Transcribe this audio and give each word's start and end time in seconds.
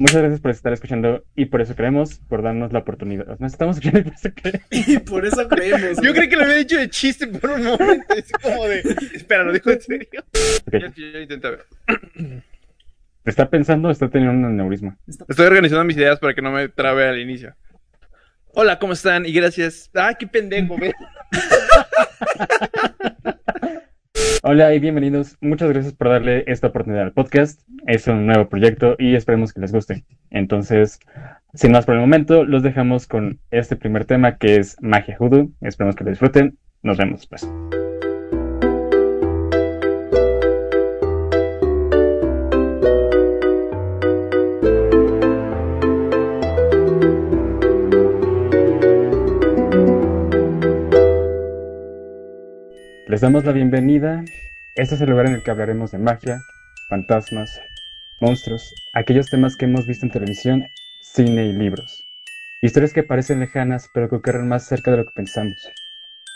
Muchas 0.00 0.16
gracias 0.16 0.40
por 0.40 0.50
estar 0.50 0.72
escuchando 0.72 1.22
y 1.36 1.44
por 1.44 1.60
eso 1.60 1.76
creemos, 1.76 2.20
por 2.26 2.42
darnos 2.42 2.72
la 2.72 2.78
oportunidad. 2.78 3.38
Nos 3.38 3.52
estamos 3.52 3.76
escuchando 3.76 3.98
y 4.08 4.08
por 4.08 4.16
eso 4.16 4.30
creemos. 4.34 4.88
Y 4.88 4.98
por 4.98 5.26
eso 5.26 5.46
creemos. 5.46 6.02
Yo 6.02 6.14
creí 6.14 6.26
que 6.30 6.36
lo 6.36 6.44
había 6.44 6.56
dicho 6.56 6.78
de 6.78 6.88
chiste 6.88 7.26
por 7.26 7.50
un 7.50 7.64
momento. 7.64 8.14
Es 8.14 8.32
como 8.42 8.64
de. 8.64 8.80
Espera, 9.14 9.44
¿lo 9.44 9.52
dijo 9.52 9.70
en 9.70 9.80
serio? 9.82 10.24
Ok. 10.66 10.72
Ya, 10.72 10.90
ya 11.12 11.20
intenté 11.20 11.50
ver. 11.50 11.66
Está 13.26 13.50
pensando 13.50 13.88
o 13.88 13.90
está 13.90 14.08
teniendo 14.08 14.38
un 14.38 14.46
aneurisma. 14.46 14.96
Estoy 15.06 15.46
organizando 15.46 15.84
mis 15.84 15.98
ideas 15.98 16.18
para 16.18 16.32
que 16.32 16.40
no 16.40 16.50
me 16.50 16.70
trabe 16.70 17.06
al 17.06 17.18
inicio. 17.18 17.54
Hola, 18.54 18.78
¿cómo 18.78 18.94
están? 18.94 19.26
Y 19.26 19.32
gracias. 19.32 19.90
¡Ah, 19.94 20.14
qué 20.18 20.26
pendejo! 20.26 20.76
Hola 24.42 24.72
y 24.74 24.78
bienvenidos. 24.78 25.36
Muchas 25.42 25.68
gracias 25.68 25.92
por 25.92 26.08
darle 26.08 26.44
esta 26.46 26.68
oportunidad 26.68 27.02
al 27.02 27.12
podcast. 27.12 27.60
Es 27.86 28.06
un 28.06 28.24
nuevo 28.24 28.48
proyecto 28.48 28.96
y 28.98 29.14
esperemos 29.14 29.52
que 29.52 29.60
les 29.60 29.70
guste. 29.70 30.04
Entonces, 30.30 30.98
sin 31.52 31.72
más 31.72 31.84
por 31.84 31.94
el 31.96 32.00
momento, 32.00 32.44
los 32.44 32.62
dejamos 32.62 33.06
con 33.06 33.38
este 33.50 33.76
primer 33.76 34.06
tema 34.06 34.38
que 34.38 34.56
es 34.56 34.78
magia 34.80 35.18
hoodoo. 35.18 35.50
Esperemos 35.60 35.94
que 35.94 36.04
lo 36.04 36.10
disfruten. 36.10 36.56
Nos 36.82 36.96
vemos 36.96 37.26
pues. 37.26 37.46
Les 53.10 53.20
damos 53.20 53.44
la 53.44 53.50
bienvenida. 53.50 54.24
Este 54.76 54.94
es 54.94 55.00
el 55.00 55.10
lugar 55.10 55.26
en 55.26 55.32
el 55.32 55.42
que 55.42 55.50
hablaremos 55.50 55.90
de 55.90 55.98
magia, 55.98 56.40
fantasmas, 56.88 57.60
monstruos, 58.20 58.72
aquellos 58.94 59.28
temas 59.28 59.56
que 59.56 59.64
hemos 59.64 59.84
visto 59.84 60.06
en 60.06 60.12
televisión, 60.12 60.64
cine 61.02 61.46
y 61.46 61.52
libros. 61.52 62.04
Historias 62.62 62.92
que 62.92 63.02
parecen 63.02 63.40
lejanas 63.40 63.90
pero 63.92 64.08
que 64.08 64.14
ocurren 64.14 64.46
más 64.46 64.64
cerca 64.64 64.92
de 64.92 64.98
lo 64.98 65.06
que 65.06 65.10
pensamos. 65.12 65.72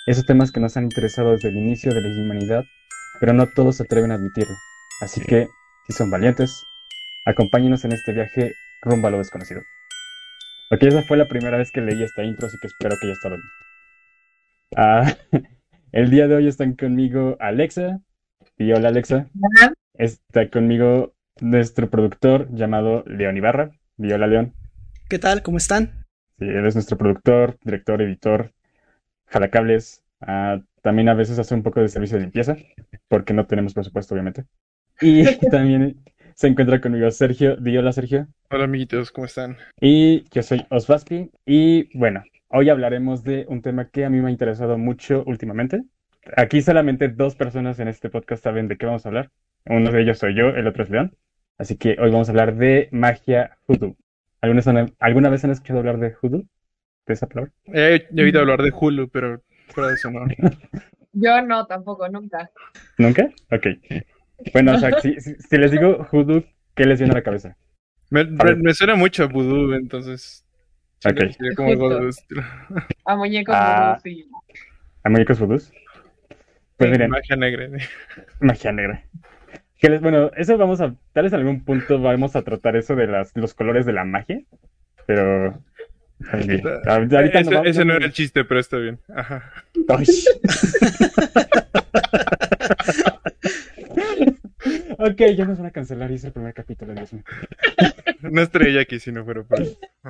Esos 0.09 0.27
temas 0.27 0.51
que 0.51 0.59
nos 0.59 0.77
han 0.77 0.83
interesado 0.83 1.31
desde 1.31 1.51
el 1.51 1.59
inicio 1.59 1.95
de 1.95 2.01
la 2.01 2.09
humanidad, 2.09 2.65
pero 3.21 3.33
no 3.35 3.47
todos 3.47 3.77
se 3.77 3.85
atreven 3.85 4.11
a 4.11 4.17
admitirlo. 4.17 4.57
Así 5.01 5.21
que, 5.21 5.47
si 5.87 5.93
son 5.93 6.11
valientes, 6.11 6.65
acompáñenos 7.25 7.85
en 7.85 7.93
este 7.93 8.13
viaje 8.13 8.53
rumbo 8.83 9.07
a 9.07 9.11
lo 9.13 9.19
desconocido. 9.19 9.63
Ok, 10.73 10.83
esa 10.83 11.05
fue 11.05 11.19
la 11.19 11.29
primera 11.29 11.57
vez 11.57 11.71
que 11.71 11.83
leí 11.83 12.03
esta 12.03 12.25
intro, 12.25 12.49
así 12.49 12.57
que 12.61 12.67
espero 12.67 12.97
que 13.01 13.07
ya 13.07 13.13
estaba 13.13 13.37
bien. 13.37 13.49
Ah, 14.77 15.17
el 15.95 16.11
día 16.11 16.27
de 16.27 16.35
hoy 16.35 16.49
están 16.49 16.75
conmigo 16.75 17.37
Alexa. 17.39 18.01
Y 18.59 18.73
hola 18.73 18.89
Alexa. 18.89 19.29
Está 19.97 20.51
conmigo 20.51 21.15
nuestro 21.41 21.89
productor 21.89 22.53
llamado 22.53 23.05
León 23.07 23.37
Ibarra. 23.37 23.71
Y 23.97 24.11
hola 24.13 24.27
León. 24.27 24.55
¿Qué 25.09 25.21
tal? 25.21 25.43
¿Cómo 25.45 25.57
están? 25.57 26.05
Sí, 26.37 26.47
él 26.47 26.67
es 26.67 26.75
nuestro 26.75 26.99
productor, 26.99 27.59
director, 27.63 28.03
editor, 28.03 28.53
jalacables. 29.27 30.03
Ah, 30.21 30.61
también 30.83 31.09
a 31.09 31.15
veces 31.15 31.39
hace 31.39 31.55
un 31.55 31.63
poco 31.63 31.81
de 31.81 31.89
servicio 31.89 32.17
de 32.17 32.25
limpieza, 32.25 32.57
porque 33.07 33.33
no 33.33 33.47
tenemos 33.47 33.73
presupuesto, 33.73 34.15
obviamente. 34.15 34.47
Y 35.01 35.23
también 35.49 36.03
se 36.35 36.49
encuentra 36.49 36.81
conmigo 36.81 37.09
Sergio. 37.13 37.57
Di 37.57 37.77
hola 37.77 37.93
Sergio. 37.93 38.27
Hola, 38.51 38.65
amiguitos, 38.65 39.13
¿cómo 39.13 39.27
están? 39.27 39.59
Y 39.81 40.25
yo 40.33 40.43
soy 40.43 40.67
Osvaspi. 40.71 41.31
Y 41.47 41.97
bueno, 41.97 42.25
hoy 42.55 42.71
hablaremos 42.71 43.23
de 43.25 43.45
un 43.49 43.61
tema 43.63 43.89
que 43.91 44.05
a 44.05 44.11
mí 44.11 44.21
me 44.21 44.29
ha 44.29 44.31
interesado 44.31 44.79
mucho 44.79 45.23
últimamente. 45.27 45.83
Aquí 46.37 46.63
solamente 46.63 47.09
dos 47.09 47.35
personas 47.37 47.79
en 47.81 47.89
este 47.89 48.09
podcast 48.09 48.43
saben 48.43 48.69
de 48.69 48.77
qué 48.79 48.87
vamos 48.87 49.05
a 49.05 49.11
hablar. 49.11 49.31
Uno 49.67 49.91
de 49.93 50.01
ellos 50.03 50.19
soy 50.19 50.35
yo, 50.35 50.49
el 50.49 50.67
otro 50.67 50.85
es 50.85 50.91
León. 50.91 51.15
Así 51.59 51.77
que 51.77 51.97
hoy 52.01 52.11
vamos 52.11 52.29
a 52.29 52.33
hablar 52.33 52.57
de 52.57 52.89
magia 52.93 53.59
hoodoo. 53.67 53.97
¿Alguna 54.41 54.59
vez 54.59 54.69
han, 54.69 54.93
¿alguna 54.99 55.29
vez 55.31 55.45
han 55.45 55.51
escuchado 55.51 55.81
hablar 55.81 55.99
de 55.99 56.15
hoodoo? 56.23 56.45
¿De 57.07 57.15
esa 57.15 57.27
palabra? 57.27 57.53
He, 57.67 58.07
he 58.17 58.23
oído 58.23 58.41
hablar 58.41 58.63
de 58.63 58.73
Hulu, 58.73 59.09
pero 59.11 59.43
fuera 59.69 59.89
de 59.89 59.95
eso 59.95 60.11
no. 60.11 60.27
Yo 61.13 61.43
no, 61.43 61.67
tampoco, 61.67 62.09
nunca. 62.09 62.51
¿Nunca? 62.99 63.29
Ok. 63.53 63.67
Bueno, 64.53 64.73
o 64.75 64.79
sea, 64.79 65.01
si, 65.01 65.21
si- 65.21 65.37
si 65.37 65.59
les 65.59 65.71
digo 65.71 66.07
hoodoo, 66.11 66.45
¿qué 66.75 66.87
les 66.87 66.99
viene 66.99 67.13
a 67.13 67.17
la 67.17 67.23
cabeza? 67.23 67.57
Me, 68.11 68.25
me, 68.25 68.55
me 68.57 68.75
suena 68.75 68.95
mucho 68.97 69.25
a 69.25 69.27
Voodoo, 69.27 69.75
entonces. 69.75 70.44
Sí, 71.05 71.11
Ok. 71.11 71.33
sería 71.33 71.55
como 71.57 71.69
algo 71.71 71.89
de 72.01 72.09
estilo. 72.09 72.43
A 73.05 73.17
muñecos 73.17 73.55
Ah. 73.57 73.99
vudú, 74.03 74.15
sí. 74.17 74.29
¿A 75.03 75.09
muñecos 75.11 75.39
voodoos? 75.39 75.73
Pues 76.77 76.91
miren, 76.91 77.11
Magia 77.11 77.37
negra. 77.37 77.69
magia 78.41 78.73
negra. 78.73 79.05
Que 79.79 79.91
les- 79.91 80.01
bueno, 80.01 80.31
eso 80.37 80.57
vamos 80.59 80.81
a, 80.81 80.95
tal 81.13 81.25
vez 81.25 81.33
en 81.33 81.41
algún 81.41 81.65
punto 81.65 82.01
vamos 82.01 82.35
a 82.37 82.43
tratar 82.43 82.75
eso 82.77 82.97
de 82.97 83.07
las, 83.07 83.37
los 83.37 83.55
colores 83.55 83.85
de 83.87 83.93
la 83.93 84.05
magia, 84.05 84.41
pero... 85.07 85.63
Ahorita 86.33 87.11
no 87.19 87.21
Ese, 87.41 87.51
vamos- 87.51 87.67
ese 87.69 87.85
no 87.85 87.95
era 87.95 88.07
el 88.07 88.13
chiste, 88.13 88.45
pero 88.45 88.61
está 88.61 88.79
bien. 88.79 88.99
Ajá. 89.15 89.53
Ok, 94.99 95.21
ya 95.37 95.45
nos 95.45 95.59
van 95.59 95.67
a 95.67 95.71
cancelar 95.71 96.11
y 96.11 96.15
es 96.15 96.25
el 96.25 96.33
primer 96.33 96.55
capítulo, 96.55 96.95
Dios 96.95 97.13
mío. 97.13 97.23
No 98.31 98.43
estaría 98.43 98.81
aquí 98.81 98.99
si 99.01 99.13
no 99.13 99.25
fuera 99.25 99.43
por. 99.43 99.59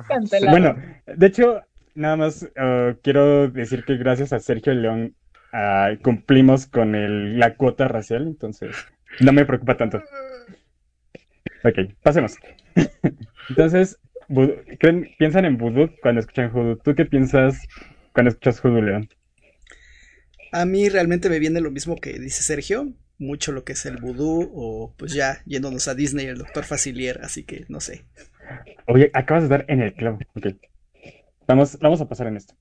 Cancelado. 0.07 0.51
Bueno, 0.51 0.75
de 1.05 1.27
hecho, 1.27 1.61
nada 1.95 2.15
más 2.15 2.49
eh, 2.55 2.95
quiero 3.03 3.49
decir 3.49 3.83
que 3.85 3.97
gracias 3.97 4.33
a 4.33 4.39
Sergio 4.39 4.73
León 4.73 5.15
ah, 5.53 5.91
cumplimos 6.01 6.65
con 6.67 6.95
el, 6.95 7.39
la 7.39 7.55
cuota 7.55 7.87
racial, 7.87 8.27
entonces 8.27 8.75
no 9.19 9.31
me 9.33 9.45
preocupa 9.45 9.77
tanto. 9.77 10.01
Ok, 11.63 11.93
pasemos. 12.03 12.37
Entonces, 13.49 13.97
vudú- 14.29 14.61
¿creen- 14.79 15.15
¿piensan 15.17 15.45
en 15.45 15.57
vudú 15.57 15.89
cuando 16.01 16.19
escuchan 16.21 16.51
hoodoo? 16.53 16.77
¿Tú 16.77 16.93
qué 16.95 17.05
piensas 17.05 17.59
cuando 18.13 18.29
escuchas 18.29 18.63
hoodoo, 18.63 18.81
León? 18.81 19.09
A 20.51 20.65
mí 20.65 20.89
realmente 20.89 21.29
me 21.29 21.39
viene 21.39 21.61
lo 21.61 21.71
mismo 21.71 21.95
que 21.95 22.19
dice 22.19 22.43
Sergio, 22.43 22.93
mucho 23.17 23.51
lo 23.51 23.63
que 23.63 23.73
es 23.73 23.85
el 23.85 23.97
vudú 23.97 24.51
o 24.53 24.93
pues 24.97 25.13
ya 25.13 25.41
yéndonos 25.45 25.87
a 25.87 25.95
Disney 25.95 26.25
el 26.27 26.37
Doctor 26.37 26.63
Facilier, 26.63 27.21
así 27.23 27.43
que 27.43 27.65
no 27.69 27.79
sé. 27.79 28.05
Oye, 28.87 29.09
acabas 29.13 29.43
de 29.43 29.49
dar 29.49 29.65
en 29.67 29.81
el 29.81 29.93
clavo. 29.93 30.19
Ok. 30.35 30.47
Vamos, 31.47 31.77
vamos 31.79 32.01
a 32.01 32.07
pasar 32.07 32.27
en 32.27 32.37
esto. 32.37 32.55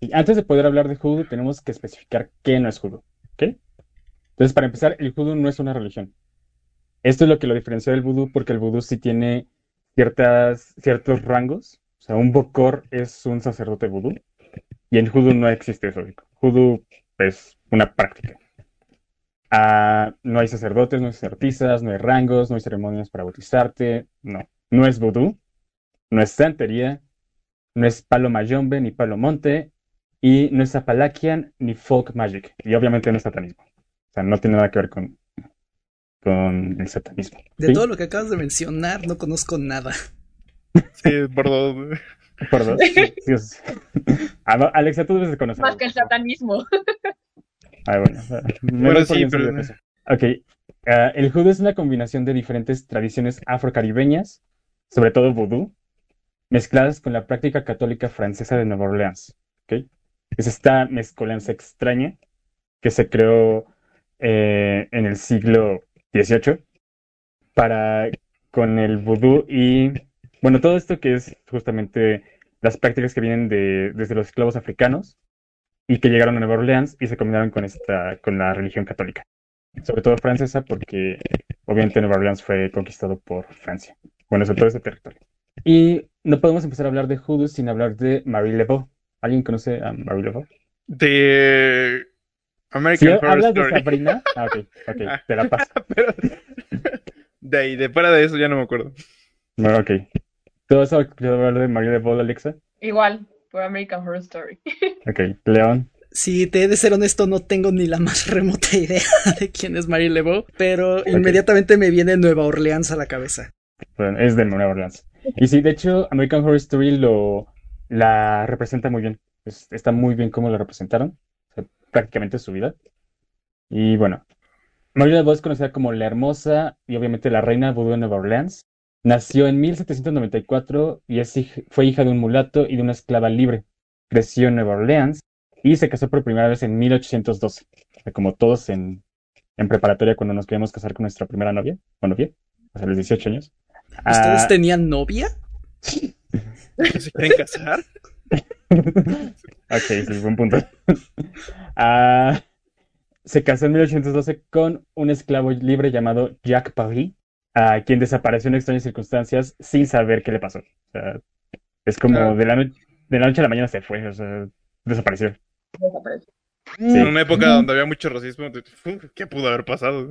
Y 0.00 0.14
antes 0.14 0.36
de 0.36 0.42
poder 0.42 0.66
hablar 0.66 0.88
de 0.88 0.96
hoodoo, 0.96 1.28
tenemos 1.28 1.60
que 1.60 1.72
especificar 1.72 2.30
qué 2.42 2.58
no 2.58 2.68
es 2.68 2.82
hoodoo. 2.82 3.04
¿Ok? 3.34 3.42
Entonces, 4.30 4.54
para 4.54 4.66
empezar, 4.66 4.96
el 4.98 5.12
hoodoo 5.14 5.34
no 5.34 5.48
es 5.48 5.58
una 5.58 5.74
religión. 5.74 6.14
Esto 7.02 7.24
es 7.24 7.28
lo 7.28 7.38
que 7.38 7.46
lo 7.46 7.54
diferencia 7.54 7.92
del 7.92 8.02
vudú, 8.02 8.30
porque 8.32 8.52
el 8.52 8.58
vudú 8.58 8.80
sí 8.80 8.96
tiene 8.96 9.46
ciertas, 9.94 10.74
ciertos 10.82 11.22
rangos. 11.22 11.80
O 11.98 12.02
sea, 12.02 12.16
un 12.16 12.32
bokor 12.32 12.84
es 12.90 13.26
un 13.26 13.42
sacerdote 13.42 13.88
vudú. 13.88 14.14
Y 14.90 14.98
en 14.98 15.08
hoodoo 15.08 15.34
no 15.34 15.48
existe 15.48 15.88
eso. 15.88 16.00
Hoodoo 16.40 16.82
es 17.18 17.58
una 17.70 17.94
práctica. 17.94 18.39
Ah, 19.50 20.14
no 20.22 20.40
hay 20.40 20.48
sacerdotes, 20.48 21.00
no 21.00 21.08
hay 21.08 21.12
sacerdotisas, 21.12 21.82
no 21.82 21.90
hay 21.90 21.98
rangos, 21.98 22.50
no 22.50 22.56
hay 22.56 22.62
ceremonias 22.62 23.10
para 23.10 23.24
bautizarte. 23.24 24.06
No. 24.22 24.48
No 24.70 24.86
es 24.86 25.00
vudú, 25.00 25.38
no 26.10 26.22
es 26.22 26.30
santería, 26.30 27.02
no 27.74 27.86
es 27.86 28.02
palo 28.02 28.30
mayombe 28.30 28.80
ni 28.80 28.92
palo 28.92 29.16
monte, 29.16 29.72
y 30.20 30.48
no 30.52 30.62
es 30.62 30.76
apalachian 30.76 31.52
ni 31.58 31.74
folk 31.74 32.14
magic. 32.14 32.54
Y 32.58 32.74
obviamente 32.74 33.10
no 33.10 33.16
es 33.16 33.24
satanismo. 33.24 33.64
O 33.64 34.12
sea, 34.12 34.22
no 34.22 34.38
tiene 34.38 34.56
nada 34.56 34.70
que 34.70 34.78
ver 34.78 34.90
con, 34.90 35.18
con 36.22 36.80
el 36.80 36.88
satanismo. 36.88 37.40
De 37.56 37.68
¿sí? 37.68 37.72
todo 37.72 37.86
lo 37.86 37.96
que 37.96 38.04
acabas 38.04 38.30
de 38.30 38.36
mencionar, 38.36 39.06
no 39.06 39.18
conozco 39.18 39.58
nada. 39.58 39.92
Sí, 40.92 41.10
por 41.34 41.48
dos. 41.48 41.98
Por 42.50 42.64
dos. 42.64 42.80
Sí, 42.80 42.94
sí, 43.26 43.38
sí. 43.38 43.56
Ah, 44.44 44.70
Alexa, 44.74 45.04
tú 45.04 45.14
debes 45.14 45.30
de 45.30 45.36
conocer. 45.36 45.62
Más 45.62 45.76
que 45.76 45.84
el 45.84 45.92
satanismo. 45.92 46.64
Ah, 47.90 47.98
bueno. 47.98 49.04
Sí, 49.06 49.26
pero-. 49.26 49.60
Ok. 50.06 50.22
ah, 50.86 51.12
el 51.14 51.30
hoodoo 51.32 51.50
es 51.50 51.60
una 51.60 51.74
combinación 51.74 52.24
de 52.24 52.32
diferentes 52.32 52.86
tradiciones 52.86 53.40
afrocaribeñas, 53.46 54.42
sobre 54.90 55.10
todo 55.10 55.32
vudú, 55.32 55.72
mezcladas 56.50 57.00
con 57.00 57.12
la 57.12 57.26
práctica 57.26 57.64
católica 57.64 58.08
francesa 58.08 58.56
de 58.56 58.64
Nueva 58.64 58.86
Orleans. 58.86 59.36
¿ok? 59.64 59.84
Es 60.36 60.46
esta 60.46 60.86
mezcolanza 60.86 61.52
extraña 61.52 62.16
que 62.80 62.90
se 62.90 63.08
creó 63.08 63.66
eh, 64.20 64.88
en 64.92 65.06
el 65.06 65.16
siglo 65.16 65.80
XVIII 66.12 66.60
para 67.54 68.08
con 68.50 68.78
el 68.78 68.98
vudú 68.98 69.44
y, 69.48 69.92
bueno, 70.42 70.60
todo 70.60 70.76
esto 70.76 70.98
que 70.98 71.14
es 71.14 71.36
justamente 71.48 72.24
las 72.60 72.76
prácticas 72.76 73.14
que 73.14 73.20
vienen 73.20 73.48
de, 73.48 73.92
desde 73.94 74.14
los 74.14 74.28
esclavos 74.28 74.56
africanos 74.56 75.18
y 75.88 75.98
que 75.98 76.08
llegaron 76.08 76.36
a 76.36 76.40
Nueva 76.40 76.54
Orleans 76.54 76.96
y 77.00 77.06
se 77.06 77.16
combinaron 77.16 77.50
con 77.50 77.64
esta, 77.64 78.18
con 78.18 78.38
la 78.38 78.54
religión 78.54 78.84
católica. 78.84 79.24
Sobre 79.84 80.02
todo 80.02 80.16
francesa, 80.16 80.62
porque 80.62 81.18
obviamente 81.64 82.00
Nueva 82.00 82.16
Orleans 82.16 82.42
fue 82.42 82.70
conquistado 82.70 83.18
por 83.20 83.46
Francia. 83.54 83.96
Bueno, 84.28 84.44
sobre 84.44 84.58
todo 84.58 84.68
ese 84.68 84.80
territorio. 84.80 85.20
Y 85.64 86.08
no 86.24 86.40
podemos 86.40 86.64
empezar 86.64 86.86
a 86.86 86.88
hablar 86.88 87.08
de 87.08 87.18
Hoodoo 87.18 87.48
sin 87.48 87.68
hablar 87.68 87.96
de 87.96 88.22
Marie 88.24 88.54
Laveau. 88.54 88.88
¿Alguien 89.20 89.42
conoce 89.42 89.80
a 89.82 89.92
Marie 89.92 90.24
Laveau? 90.24 90.46
De 90.86 92.06
American 92.70 93.12
Horror 93.14 93.30
hablas 93.30 93.54
de 93.54 93.60
Story. 93.60 93.82
Sabrina, 93.82 94.22
ah, 94.36 94.44
ok, 94.46 94.66
ok, 94.88 95.02
te 95.26 95.36
la 95.36 95.48
paso. 95.48 95.72
Pero 95.94 96.14
de 97.40 97.58
ahí, 97.58 97.76
de 97.76 97.88
fuera 97.88 98.10
de 98.10 98.24
eso 98.24 98.36
ya 98.36 98.48
no 98.48 98.56
me 98.56 98.62
acuerdo. 98.62 98.92
Bueno, 99.56 99.78
ok. 99.78 99.90
¿Tú 100.66 100.76
vas 100.76 100.92
a 100.92 100.96
hablar 100.96 101.54
de 101.54 101.66
de 101.68 101.98
Ball, 101.98 102.20
Alexa? 102.20 102.54
Igual, 102.80 103.26
por 103.50 103.62
American 103.62 104.00
Horror 104.06 104.18
Story. 104.20 104.58
Ok. 105.06 105.20
León. 105.44 105.90
Si 106.12 106.46
te 106.48 106.64
he 106.64 106.68
de 106.68 106.76
ser 106.76 106.92
honesto, 106.92 107.26
no 107.26 107.40
tengo 107.40 107.70
ni 107.72 107.86
la 107.86 107.98
más 107.98 108.26
remota 108.30 108.76
idea 108.76 109.02
de 109.38 109.50
quién 109.50 109.76
es 109.76 109.86
Marie 109.88 110.10
Laveau, 110.10 110.44
pero 110.56 111.06
inmediatamente 111.06 111.76
me 111.76 111.90
viene 111.90 112.16
Nueva 112.16 112.44
Orleans 112.44 112.90
a 112.90 112.96
la 112.96 113.06
cabeza. 113.06 113.52
Bueno, 113.96 114.18
es 114.18 114.36
de 114.36 114.44
Nueva 114.44 114.70
Orleans. 114.72 115.06
Y 115.36 115.46
sí, 115.48 115.60
de 115.60 115.70
hecho, 115.70 116.08
American 116.10 116.42
Horror 116.42 116.56
Story 116.56 116.96
lo 116.96 117.46
la 117.88 118.46
representa 118.46 118.90
muy 118.90 119.02
bien. 119.02 119.18
Es- 119.44 119.68
está 119.70 119.92
muy 119.92 120.14
bien 120.14 120.30
cómo 120.30 120.50
la 120.50 120.58
representaron. 120.58 121.16
O 121.50 121.54
sea, 121.54 121.64
prácticamente 121.90 122.38
su 122.38 122.52
vida. 122.52 122.74
Y 123.68 123.96
bueno, 123.96 124.24
de 124.94 125.22
Ball 125.22 125.34
es 125.34 125.40
conocida 125.42 125.72
como 125.72 125.92
la 125.92 126.06
hermosa 126.06 126.76
y 126.86 126.96
obviamente 126.96 127.30
la 127.30 127.40
reina 127.40 127.72
vudú 127.72 127.90
de 127.90 127.98
Nueva 127.98 128.16
Orleans. 128.16 128.62
Nació 129.02 129.46
en 129.46 129.60
1794 129.60 131.02
y 131.08 131.20
es 131.20 131.34
fue 131.70 131.86
hija 131.86 132.04
de 132.04 132.10
un 132.10 132.18
mulato 132.18 132.66
y 132.68 132.76
de 132.76 132.82
una 132.82 132.92
esclava 132.92 133.28
libre. 133.28 133.64
Creció 134.08 134.48
en 134.48 134.56
Nueva 134.56 134.74
Orleans 134.74 135.20
y 135.62 135.76
se 135.76 135.88
casó 135.88 136.08
por 136.10 136.24
primera 136.24 136.48
vez 136.48 136.62
en 136.62 136.78
1812. 136.78 137.64
O 137.98 138.00
sea, 138.02 138.12
como 138.12 138.34
todos 138.34 138.68
en, 138.68 139.02
en 139.56 139.68
preparatoria 139.68 140.16
cuando 140.16 140.34
nos 140.34 140.46
queríamos 140.46 140.72
casar 140.72 140.92
con 140.94 141.04
nuestra 141.04 141.26
primera 141.26 141.52
novia, 141.52 141.78
o 142.00 142.06
novia, 142.06 142.30
o 142.74 142.78
sea, 142.78 142.86
los 142.88 142.96
18 142.96 143.28
años. 143.30 143.52
¿Ustedes 143.88 144.42
Ah, 144.42 144.46
tenían 144.48 144.88
novia? 144.88 145.28
¿Se 145.80 146.14
quieren 147.12 147.36
casar? 147.36 147.80
Ok, 149.70 150.06
sí, 150.06 150.18
buen 150.22 150.36
punto. 150.36 150.58
Ah, 151.76 152.42
se 153.24 153.42
casó 153.42 153.66
en 153.66 153.72
1812 153.72 154.42
con 154.50 154.86
un 154.94 155.10
esclavo 155.10 155.50
libre 155.50 155.90
llamado 155.90 156.36
Jacques 156.44 156.74
Paris, 156.74 157.12
a 157.54 157.82
quien 157.84 157.98
desapareció 157.98 158.48
en 158.48 158.54
extrañas 158.56 158.82
circunstancias 158.84 159.56
sin 159.60 159.86
saber 159.86 160.22
qué 160.22 160.32
le 160.32 160.38
pasó. 160.40 160.60
O 160.60 160.62
sea, 160.92 161.20
es 161.84 161.98
como 161.98 162.18
Ah. 162.18 162.34
de 162.34 162.46
la, 162.46 162.56
no- 162.56 162.64
de 162.64 163.18
la 163.18 163.26
noche 163.26 163.40
a 163.40 163.44
la 163.44 163.48
mañana 163.48 163.68
se 163.68 163.82
fue, 163.82 164.06
o 164.06 164.12
sea, 164.12 164.48
desapareció. 164.84 165.34
Desapareció. 165.78 166.32
En 166.78 166.90
Sí. 166.92 166.98
una 167.00 167.22
época 167.22 167.46
donde 167.48 167.72
había 167.72 167.84
mucho 167.86 168.08
racismo, 168.10 168.46
¿qué 169.14 169.26
pudo 169.26 169.48
haber 169.48 169.64
pasado? 169.64 170.08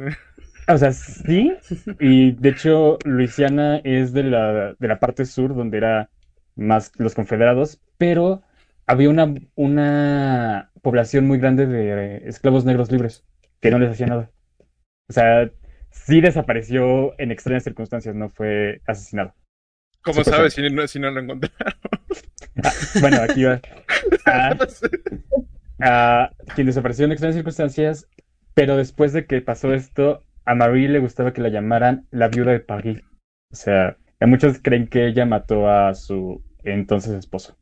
O 0.68 0.78
sea, 0.78 0.92
sí, 0.92 1.54
y 2.00 2.32
de 2.34 2.50
hecho 2.50 2.98
Luisiana 3.06 3.78
es 3.84 4.14
de 4.14 4.24
la, 4.24 4.76
de 4.78 4.88
la 4.88 5.00
parte 5.00 5.26
sur 5.26 5.56
donde 5.56 5.78
era 5.78 6.10
más 6.56 6.92
los 7.00 7.16
confederados, 7.16 7.80
pero 7.98 8.44
había 8.86 9.10
una, 9.10 9.34
una 9.56 10.72
población 10.82 11.28
muy 11.28 11.40
grande 11.40 11.66
de 11.66 12.18
esclavos 12.28 12.66
negros 12.66 12.92
libres 12.92 13.24
que 13.62 13.72
no 13.72 13.80
les 13.80 13.92
hacía 13.92 14.08
nada. 14.08 14.32
O 15.10 15.14
sea, 15.14 15.50
sí 15.92 16.22
desapareció 16.22 17.20
en 17.20 17.32
extrañas 17.32 17.64
circunstancias, 17.64 18.16
no 18.16 18.30
fue 18.30 18.82
asesinado. 18.86 19.34
¿Cómo 20.02 20.24
sabes 20.24 20.54
si 20.54 20.70
no, 20.70 20.88
si 20.88 21.00
no 21.00 21.12
lo 21.12 21.20
encontraron? 21.22 21.74
Ah, 22.62 22.74
bueno, 23.00 23.22
aquí 23.22 23.44
va. 23.46 23.62
Ah, 25.82 26.30
a 26.30 26.32
quien 26.56 26.68
desapareció 26.68 27.06
en 27.06 27.14
extrañas 27.14 27.36
circunstancias, 27.36 28.06
pero 28.54 28.76
después 28.76 29.14
de 29.14 29.26
que 29.26 29.42
pasó 29.42 29.74
esto, 29.74 30.26
a 30.44 30.56
Marie 30.56 30.90
le 30.90 31.00
gustaba 31.00 31.32
que 31.32 31.42
la 31.42 31.50
llamaran 31.50 32.06
la 32.12 32.28
viuda 32.28 32.52
de 32.52 32.60
Paris. 32.60 33.02
O 33.52 33.56
sea, 33.56 33.98
muchos 34.20 34.60
creen 34.62 34.88
que 34.88 35.08
ella 35.08 35.26
mató 35.26 35.70
a 35.70 35.94
su 35.96 36.44
entonces 36.64 37.14
esposo. 37.14 37.58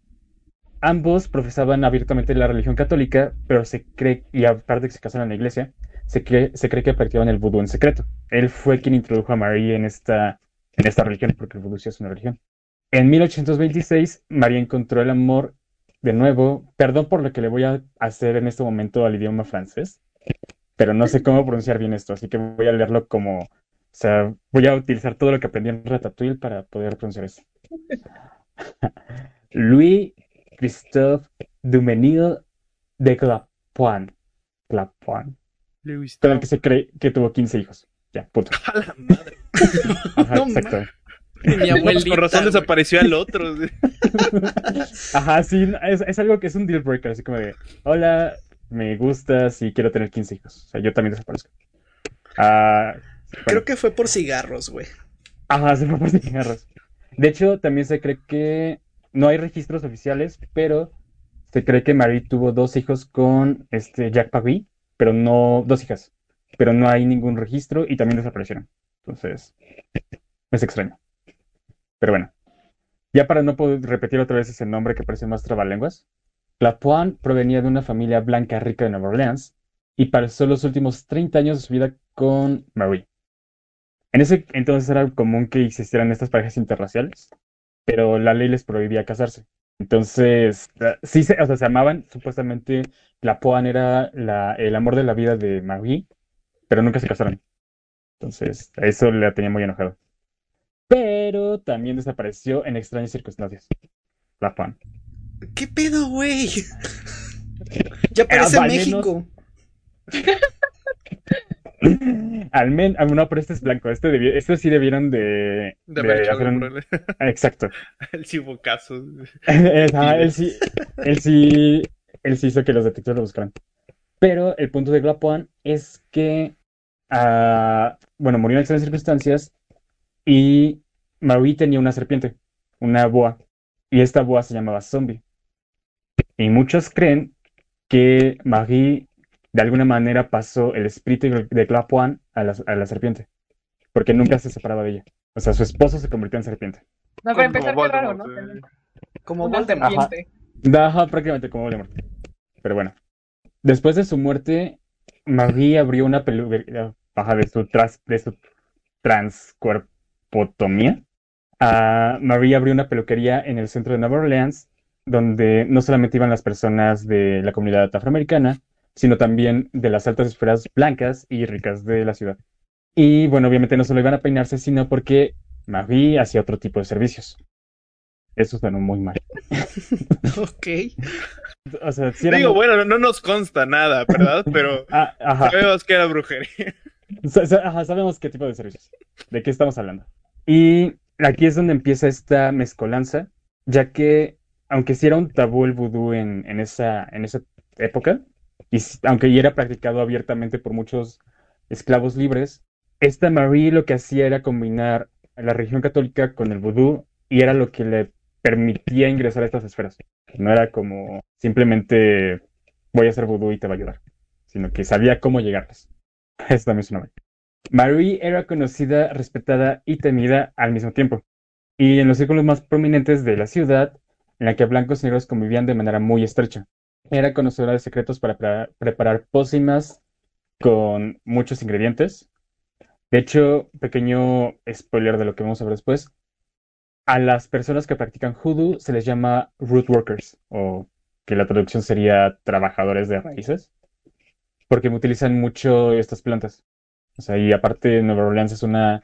Ambos 0.81 1.27
profesaban 1.27 1.83
abiertamente 1.83 2.33
la 2.33 2.47
religión 2.47 2.75
católica, 2.75 3.33
pero 3.47 3.65
se 3.65 3.83
cree, 3.83 4.23
y 4.31 4.45
aparte 4.45 4.87
que 4.87 4.93
se 4.93 4.99
casaron 4.99 5.25
en 5.25 5.29
la 5.29 5.35
iglesia, 5.35 5.73
se 6.07 6.23
cree, 6.23 6.51
se 6.55 6.69
cree 6.69 6.83
que 6.83 6.93
practicaban 6.93 7.29
el 7.29 7.37
vudú 7.37 7.59
en 7.59 7.67
secreto. 7.67 8.05
Él 8.29 8.49
fue 8.49 8.79
quien 8.81 8.95
introdujo 8.95 9.33
a 9.33 9.35
Marie 9.35 9.75
en 9.75 9.85
esta, 9.85 10.39
en 10.73 10.87
esta 10.87 11.03
religión, 11.03 11.35
porque 11.37 11.57
el 11.57 11.63
vudú 11.63 11.77
sí 11.77 11.89
es 11.89 11.99
una 11.99 12.09
religión. 12.09 12.39
En 12.91 13.09
1826, 13.09 14.23
María 14.29 14.59
encontró 14.59 15.01
el 15.01 15.09
amor 15.09 15.53
de 16.01 16.13
nuevo. 16.13 16.73
Perdón 16.77 17.07
por 17.09 17.21
lo 17.21 17.33
que 17.33 17.41
le 17.41 17.49
voy 17.49 17.63
a 17.65 17.83
hacer 17.99 18.37
en 18.37 18.47
este 18.47 18.63
momento 18.63 19.05
al 19.05 19.15
idioma 19.15 19.43
francés, 19.43 20.01
pero 20.77 20.93
no 20.93 21.07
sé 21.07 21.23
cómo 21.23 21.45
pronunciar 21.45 21.79
bien 21.79 21.93
esto, 21.93 22.13
así 22.13 22.29
que 22.29 22.37
voy 22.37 22.67
a 22.67 22.71
leerlo 22.71 23.07
como, 23.07 23.39
o 23.41 23.49
sea, 23.91 24.33
voy 24.51 24.67
a 24.67 24.75
utilizar 24.75 25.15
todo 25.15 25.31
lo 25.31 25.39
que 25.39 25.47
aprendí 25.47 25.69
en 25.69 25.85
Ratatouille 25.85 26.35
para 26.35 26.63
poder 26.63 26.97
pronunciar 26.97 27.25
esto. 27.25 27.43
Louis 29.51 30.13
Christophe 30.57 31.27
Dumenil 31.61 32.37
de 32.97 33.17
Clapoin. 33.17 34.15
Clapoin. 34.69 35.37
Lewis 35.87 36.17
Con 36.21 36.31
el 36.31 36.39
que 36.39 36.45
se 36.47 36.59
cree 36.61 36.89
que 36.99 37.11
tuvo 37.11 37.31
15 37.33 37.59
hijos. 37.59 37.87
Ya, 38.13 38.27
punto. 38.27 38.51
A 38.73 38.77
la 38.79 38.95
madre. 38.97 39.37
Ajá, 40.15 40.35
No 40.35 40.43
exacto. 40.47 40.81
Mi 41.43 41.55
Pues 41.57 41.71
abuelita. 41.71 42.09
con 42.09 42.17
razón 42.17 42.39
güey. 42.41 42.53
desapareció 42.53 42.99
al 42.99 43.13
otro. 43.13 43.55
Ajá, 45.13 45.43
sí, 45.43 45.67
es, 45.83 46.01
es 46.01 46.19
algo 46.19 46.39
que 46.39 46.47
es 46.47 46.55
un 46.55 46.65
deal 46.67 46.81
breaker, 46.81 47.11
así 47.11 47.23
como 47.23 47.37
de, 47.37 47.55
hola, 47.83 48.33
me 48.69 48.95
gustas 48.97 49.61
y 49.61 49.73
quiero 49.73 49.91
tener 49.91 50.09
15 50.09 50.35
hijos. 50.35 50.65
O 50.65 50.69
sea, 50.69 50.81
yo 50.81 50.93
también 50.93 51.11
desaparezco. 51.11 51.49
Ah, 52.37 52.93
bueno, 52.95 53.43
Creo 53.45 53.65
que 53.65 53.75
fue 53.75 53.91
por 53.91 54.07
cigarros, 54.07 54.69
güey. 54.69 54.87
ajá, 55.47 55.75
se 55.75 55.85
fue 55.87 55.97
por 55.99 56.09
cigarros. 56.09 56.67
De 57.17 57.27
hecho, 57.27 57.59
también 57.59 57.85
se 57.85 57.99
cree 58.01 58.19
que 58.27 58.79
no 59.13 59.27
hay 59.27 59.37
registros 59.37 59.83
oficiales, 59.83 60.39
pero 60.53 60.91
se 61.51 61.63
cree 61.63 61.83
que 61.83 61.93
Marie 61.93 62.21
tuvo 62.21 62.51
dos 62.51 62.75
hijos 62.75 63.05
con 63.05 63.67
este 63.71 64.11
Jack 64.11 64.29
Paris, 64.29 64.65
pero 64.97 65.13
no, 65.13 65.63
dos 65.65 65.83
hijas, 65.83 66.13
pero 66.57 66.73
no 66.73 66.89
hay 66.89 67.05
ningún 67.05 67.37
registro 67.37 67.85
y 67.87 67.97
también 67.97 68.17
desaparecieron. 68.17 68.67
Entonces, 69.05 69.55
es 70.51 70.63
extraño. 70.63 70.99
Pero 71.99 72.13
bueno, 72.13 72.31
ya 73.13 73.27
para 73.27 73.43
no 73.43 73.55
poder 73.55 73.81
repetir 73.81 74.19
otra 74.19 74.37
vez 74.37 74.49
ese 74.49 74.65
nombre 74.65 74.95
que 74.95 75.03
parece 75.03 75.27
más 75.27 75.43
trabalenguas, 75.43 76.07
Clapoin 76.59 77.17
provenía 77.17 77.61
de 77.61 77.67
una 77.67 77.81
familia 77.81 78.19
blanca 78.19 78.59
rica 78.59 78.85
de 78.85 78.91
Nueva 78.91 79.09
Orleans 79.09 79.55
y 79.95 80.05
pasó 80.07 80.45
los 80.45 80.63
últimos 80.63 81.07
30 81.07 81.39
años 81.39 81.57
de 81.57 81.67
su 81.67 81.73
vida 81.73 81.95
con 82.13 82.65
Marie. 82.73 83.07
En 84.11 84.21
ese 84.21 84.45
entonces 84.53 84.89
era 84.89 85.09
común 85.11 85.47
que 85.47 85.63
existieran 85.65 86.11
estas 86.11 86.29
parejas 86.29 86.57
interraciales, 86.57 87.29
pero 87.85 88.19
la 88.19 88.33
ley 88.33 88.47
les 88.47 88.63
prohibía 88.63 89.05
casarse. 89.05 89.45
Entonces, 89.79 90.69
eh, 90.79 90.95
sí, 91.03 91.23
se, 91.23 91.39
o 91.41 91.45
sea, 91.45 91.55
se 91.57 91.65
amaban, 91.65 92.05
supuestamente 92.11 92.81
Clapoin 93.21 93.65
era 93.65 94.09
la- 94.13 94.53
el 94.55 94.75
amor 94.75 94.95
de 94.95 95.03
la 95.03 95.13
vida 95.13 95.37
de 95.37 95.61
Marie, 95.61 96.07
pero 96.67 96.81
nunca 96.81 96.99
se 96.99 97.07
casaron. 97.07 97.41
Entonces, 98.19 98.71
a 98.77 98.85
eso 98.87 99.11
la 99.11 99.33
tenía 99.33 99.49
muy 99.51 99.63
enojado. 99.63 99.97
Pero 100.87 101.59
también 101.59 101.95
desapareció 101.97 102.65
en 102.65 102.77
extrañas 102.77 103.11
circunstancias. 103.11 103.67
Clapoin. 104.39 104.77
¿Qué 105.55 105.67
pedo, 105.67 106.09
güey? 106.09 106.49
Ya 108.11 108.25
parece 108.25 108.57
Ah, 108.57 108.63
al 108.63 108.69
menos- 108.69 108.85
México. 108.87 109.27
Al 112.51 112.71
menos, 112.71 113.11
no, 113.11 113.29
pero 113.29 113.41
este 113.41 113.53
es 113.53 113.61
blanco. 113.61 113.89
Este, 113.89 114.09
debi- 114.09 114.35
este 114.35 114.57
sí 114.57 114.69
debieron 114.69 115.11
de, 115.11 115.77
De 115.85 116.01
de 116.03 116.29
hacer 116.29 116.47
un-. 116.47 116.63
Ah, 117.19 117.29
Exacto. 117.29 117.69
Él 118.11 118.25
sí 118.25 118.39
hubo 118.39 118.59
casos. 118.61 119.03
Es- 119.47 119.93
ah, 119.93 120.17
él 120.17 120.31
sí, 120.31 120.53
él 120.97 121.19
sí, 121.19 121.81
él 122.23 122.37
sí 122.37 122.47
hizo 122.47 122.63
que 122.63 122.73
los 122.73 122.85
detectives 122.85 123.15
lo 123.15 123.21
buscaran. 123.21 123.51
Pero 124.19 124.57
el 124.57 124.71
punto 124.71 124.91
de 124.91 125.01
Glapuan 125.01 125.49
es 125.63 126.03
que, 126.11 126.55
ah, 127.09 127.97
bueno, 128.17 128.39
murió 128.39 128.57
en 128.57 128.61
extrañas 128.61 128.83
circunstancias 128.83 129.53
y 130.25 130.81
Marie 131.19 131.55
tenía 131.55 131.79
una 131.79 131.91
serpiente, 131.91 132.35
una 132.79 133.07
boa, 133.07 133.37
y 133.89 134.01
esta 134.01 134.21
boa 134.23 134.43
se 134.43 134.53
llamaba 134.53 134.81
Zombie. 134.81 135.21
Y 136.37 136.49
muchos 136.49 136.89
creen 136.89 137.35
que 137.89 138.37
Marie 138.43 139.07
de 139.53 139.61
alguna 139.61 139.85
manera 139.85 140.29
pasó 140.29 140.75
el 140.75 140.85
espíritu 140.85 141.47
de 141.49 141.65
Glapuan 141.65 142.21
a 142.33 142.43
la, 142.43 142.55
a 142.65 142.75
la 142.75 142.85
serpiente, 142.85 143.27
porque 143.93 144.13
nunca 144.13 144.39
se 144.39 144.49
separaba 144.49 144.83
de 144.83 144.89
ella. 144.89 145.03
O 145.33 145.39
sea, 145.39 145.53
su 145.53 145.63
esposo 145.63 145.99
se 145.99 146.09
convirtió 146.09 146.37
en 146.37 146.43
serpiente. 146.43 146.83
No, 147.23 147.33
para 147.33 147.45
empezar, 147.45 147.75
qué 147.75 147.87
raro, 147.87 148.13
¿no? 148.13 148.25
Como 149.23 149.49
Voldemort. 149.49 150.09
serpiente. 150.09 150.77
Ajá, 150.77 151.07
prácticamente 151.07 151.49
como 151.49 151.65
Voldemort. 151.65 151.91
Pero 152.61 152.75
bueno. 152.75 152.93
Después 153.63 153.95
de 153.95 154.03
su 154.03 154.17
muerte, 154.17 154.79
Marie 155.25 155.79
abrió 155.79 156.05
una 156.05 156.23
peluquería 156.23 156.93
baja 157.15 157.35
de 157.35 157.47
su, 157.47 157.65
tras, 157.67 158.01
de 158.05 158.19
su 158.19 158.37
transcuerpotomía. 159.01 161.03
Ah, 161.59 162.19
Marie 162.21 162.55
abrió 162.55 162.73
una 162.73 162.89
peluquería 162.89 163.41
en 163.41 163.57
el 163.57 163.67
centro 163.67 163.93
de 163.93 163.99
Nueva 163.99 164.17
Orleans, 164.17 164.69
donde 165.05 165.65
no 165.67 165.81
solamente 165.81 166.17
iban 166.17 166.29
las 166.29 166.43
personas 166.43 167.07
de 167.07 167.41
la 167.43 167.51
comunidad 167.51 167.95
afroamericana, 167.95 168.59
sino 168.97 169.17
también 169.17 169.69
de 169.71 169.89
las 169.89 170.07
altas 170.07 170.27
esferas 170.27 170.67
blancas 170.75 171.25
y 171.29 171.45
ricas 171.45 171.85
de 171.85 172.03
la 172.03 172.13
ciudad. 172.13 172.37
Y 172.95 173.27
bueno, 173.27 173.47
obviamente 173.47 173.77
no 173.77 173.85
solo 173.85 174.01
iban 174.01 174.15
a 174.15 174.21
peinarse, 174.21 174.57
sino 174.57 174.89
porque 174.89 175.35
Marie 175.67 176.19
hacía 176.19 176.41
otro 176.41 176.57
tipo 176.59 176.79
de 176.79 176.85
servicios. 176.85 177.37
Eso 178.35 178.57
suena 178.57 178.77
muy 178.79 178.99
mal. 178.99 179.15
Ok. 180.37 180.67
O 181.81 181.91
sea, 181.91 182.13
era 182.23 182.37
Digo, 182.37 182.49
muy- 182.49 182.57
bueno, 182.67 182.77
no, 182.77 182.85
no 182.85 182.99
nos 182.99 183.21
consta 183.21 183.65
nada, 183.65 184.05
¿verdad? 184.05 184.45
Pero 184.51 184.85
Ah, 184.91 185.15
ajá. 185.19 185.51
sabemos 185.51 185.83
que 185.83 185.93
era 185.93 186.05
brujería. 186.05 186.75
Ajá, 187.63 187.85
sabemos 187.85 188.19
qué 188.19 188.29
tipo 188.29 188.45
de 188.45 188.53
servicios. 188.53 188.89
¿De 189.29 189.41
qué 189.43 189.49
estamos 189.49 189.77
hablando? 189.77 190.05
Y 190.45 190.93
aquí 191.19 191.45
es 191.45 191.55
donde 191.55 191.73
empieza 191.73 192.07
esta 192.07 192.51
mezcolanza, 192.51 193.29
ya 193.65 193.91
que 193.91 194.37
aunque 194.69 194.95
sí 194.95 195.07
era 195.07 195.17
un 195.17 195.29
tabú 195.29 195.65
el 195.65 195.73
vudú 195.73 196.13
en, 196.13 196.45
en 196.47 196.59
esa, 196.59 197.07
en 197.11 197.25
esa 197.25 197.41
época, 197.77 198.21
aunque 199.03 199.31
ya 199.31 199.39
era 199.39 199.55
practicado 199.55 200.01
abiertamente 200.01 200.59
por 200.59 200.73
muchos 200.73 201.19
esclavos 201.69 202.15
libres, 202.15 202.63
esta 202.99 203.29
Marie 203.29 203.71
lo 203.71 203.85
que 203.85 203.93
hacía 203.93 204.25
era 204.25 204.41
combinar 204.41 205.09
la 205.35 205.53
religión 205.53 205.81
católica 205.81 206.33
con 206.33 206.51
el 206.51 206.59
vudú 206.59 207.05
y 207.29 207.41
era 207.41 207.53
lo 207.53 207.71
que 207.71 207.85
le 207.85 208.11
permitía 208.41 209.09
ingresar 209.09 209.43
a 209.43 209.45
estas 209.45 209.63
esferas. 209.63 209.97
No 210.37 210.51
era 210.51 210.71
como 210.71 211.21
simplemente 211.37 212.41
voy 212.93 213.07
a 213.07 213.09
hacer 213.09 213.25
vudú 213.25 213.51
y 213.51 213.59
te 213.59 213.67
va 213.67 213.75
a 213.75 213.77
ayudar, 213.77 214.01
sino 214.45 214.71
que 214.71 214.83
sabía 214.83 215.19
cómo 215.19 215.39
llegarles. 215.39 215.89
Eso 216.49 216.65
también 216.65 216.79
es 216.79 216.91
una. 216.91 217.09
Marie 217.71 218.19
era 218.21 218.45
conocida, 218.45 219.13
respetada 219.13 219.83
y 219.85 219.97
temida 219.97 220.53
al 220.55 220.71
mismo 220.71 220.91
tiempo. 220.93 221.23
Y 221.77 221.99
en 221.99 222.07
los 222.07 222.17
círculos 222.17 222.43
más 222.43 222.61
prominentes 222.61 223.23
de 223.23 223.37
la 223.37 223.45
ciudad, 223.45 223.93
en 224.39 224.45
la 224.45 224.55
que 224.55 224.65
blancos 224.65 225.03
y 225.03 225.07
negros 225.07 225.27
convivían 225.27 225.65
de 225.65 225.75
manera 225.75 225.99
muy 225.99 226.23
estrecha. 226.23 226.65
Era 227.09 227.33
conocedora 227.33 227.73
de 227.73 227.79
secretos 227.79 228.19
para 228.19 228.37
pre- 228.37 228.69
preparar 228.77 229.25
pócimas 229.31 230.01
con 230.59 231.21
muchos 231.23 231.61
ingredientes. 231.61 232.29
De 233.11 233.19
hecho, 233.19 233.69
pequeño 233.79 234.55
spoiler 234.71 235.17
de 235.17 235.25
lo 235.25 235.35
que 235.35 235.43
vamos 235.43 235.61
a 235.61 235.65
ver 235.65 235.73
después. 235.73 236.09
A 237.05 237.19
las 237.19 237.47
personas 237.47 237.87
que 237.87 237.95
practican 237.95 238.35
hoodoo 238.35 238.79
se 238.79 238.91
les 238.91 239.05
llama 239.05 239.51
root 239.59 239.89
workers, 239.89 240.37
o 240.49 240.87
que 241.25 241.35
la 241.35 241.47
traducción 241.47 241.81
sería 241.81 242.37
trabajadores 242.43 243.07
de 243.07 243.21
raíces, 243.21 243.71
porque 244.67 244.89
utilizan 244.89 245.39
mucho 245.39 245.93
estas 245.93 246.21
plantas. 246.21 246.65
O 247.17 247.21
sea, 247.21 247.37
y 247.37 247.53
aparte 247.53 248.01
Nueva 248.03 248.25
Orleans 248.25 248.51
es 248.51 248.63
una, 248.63 249.01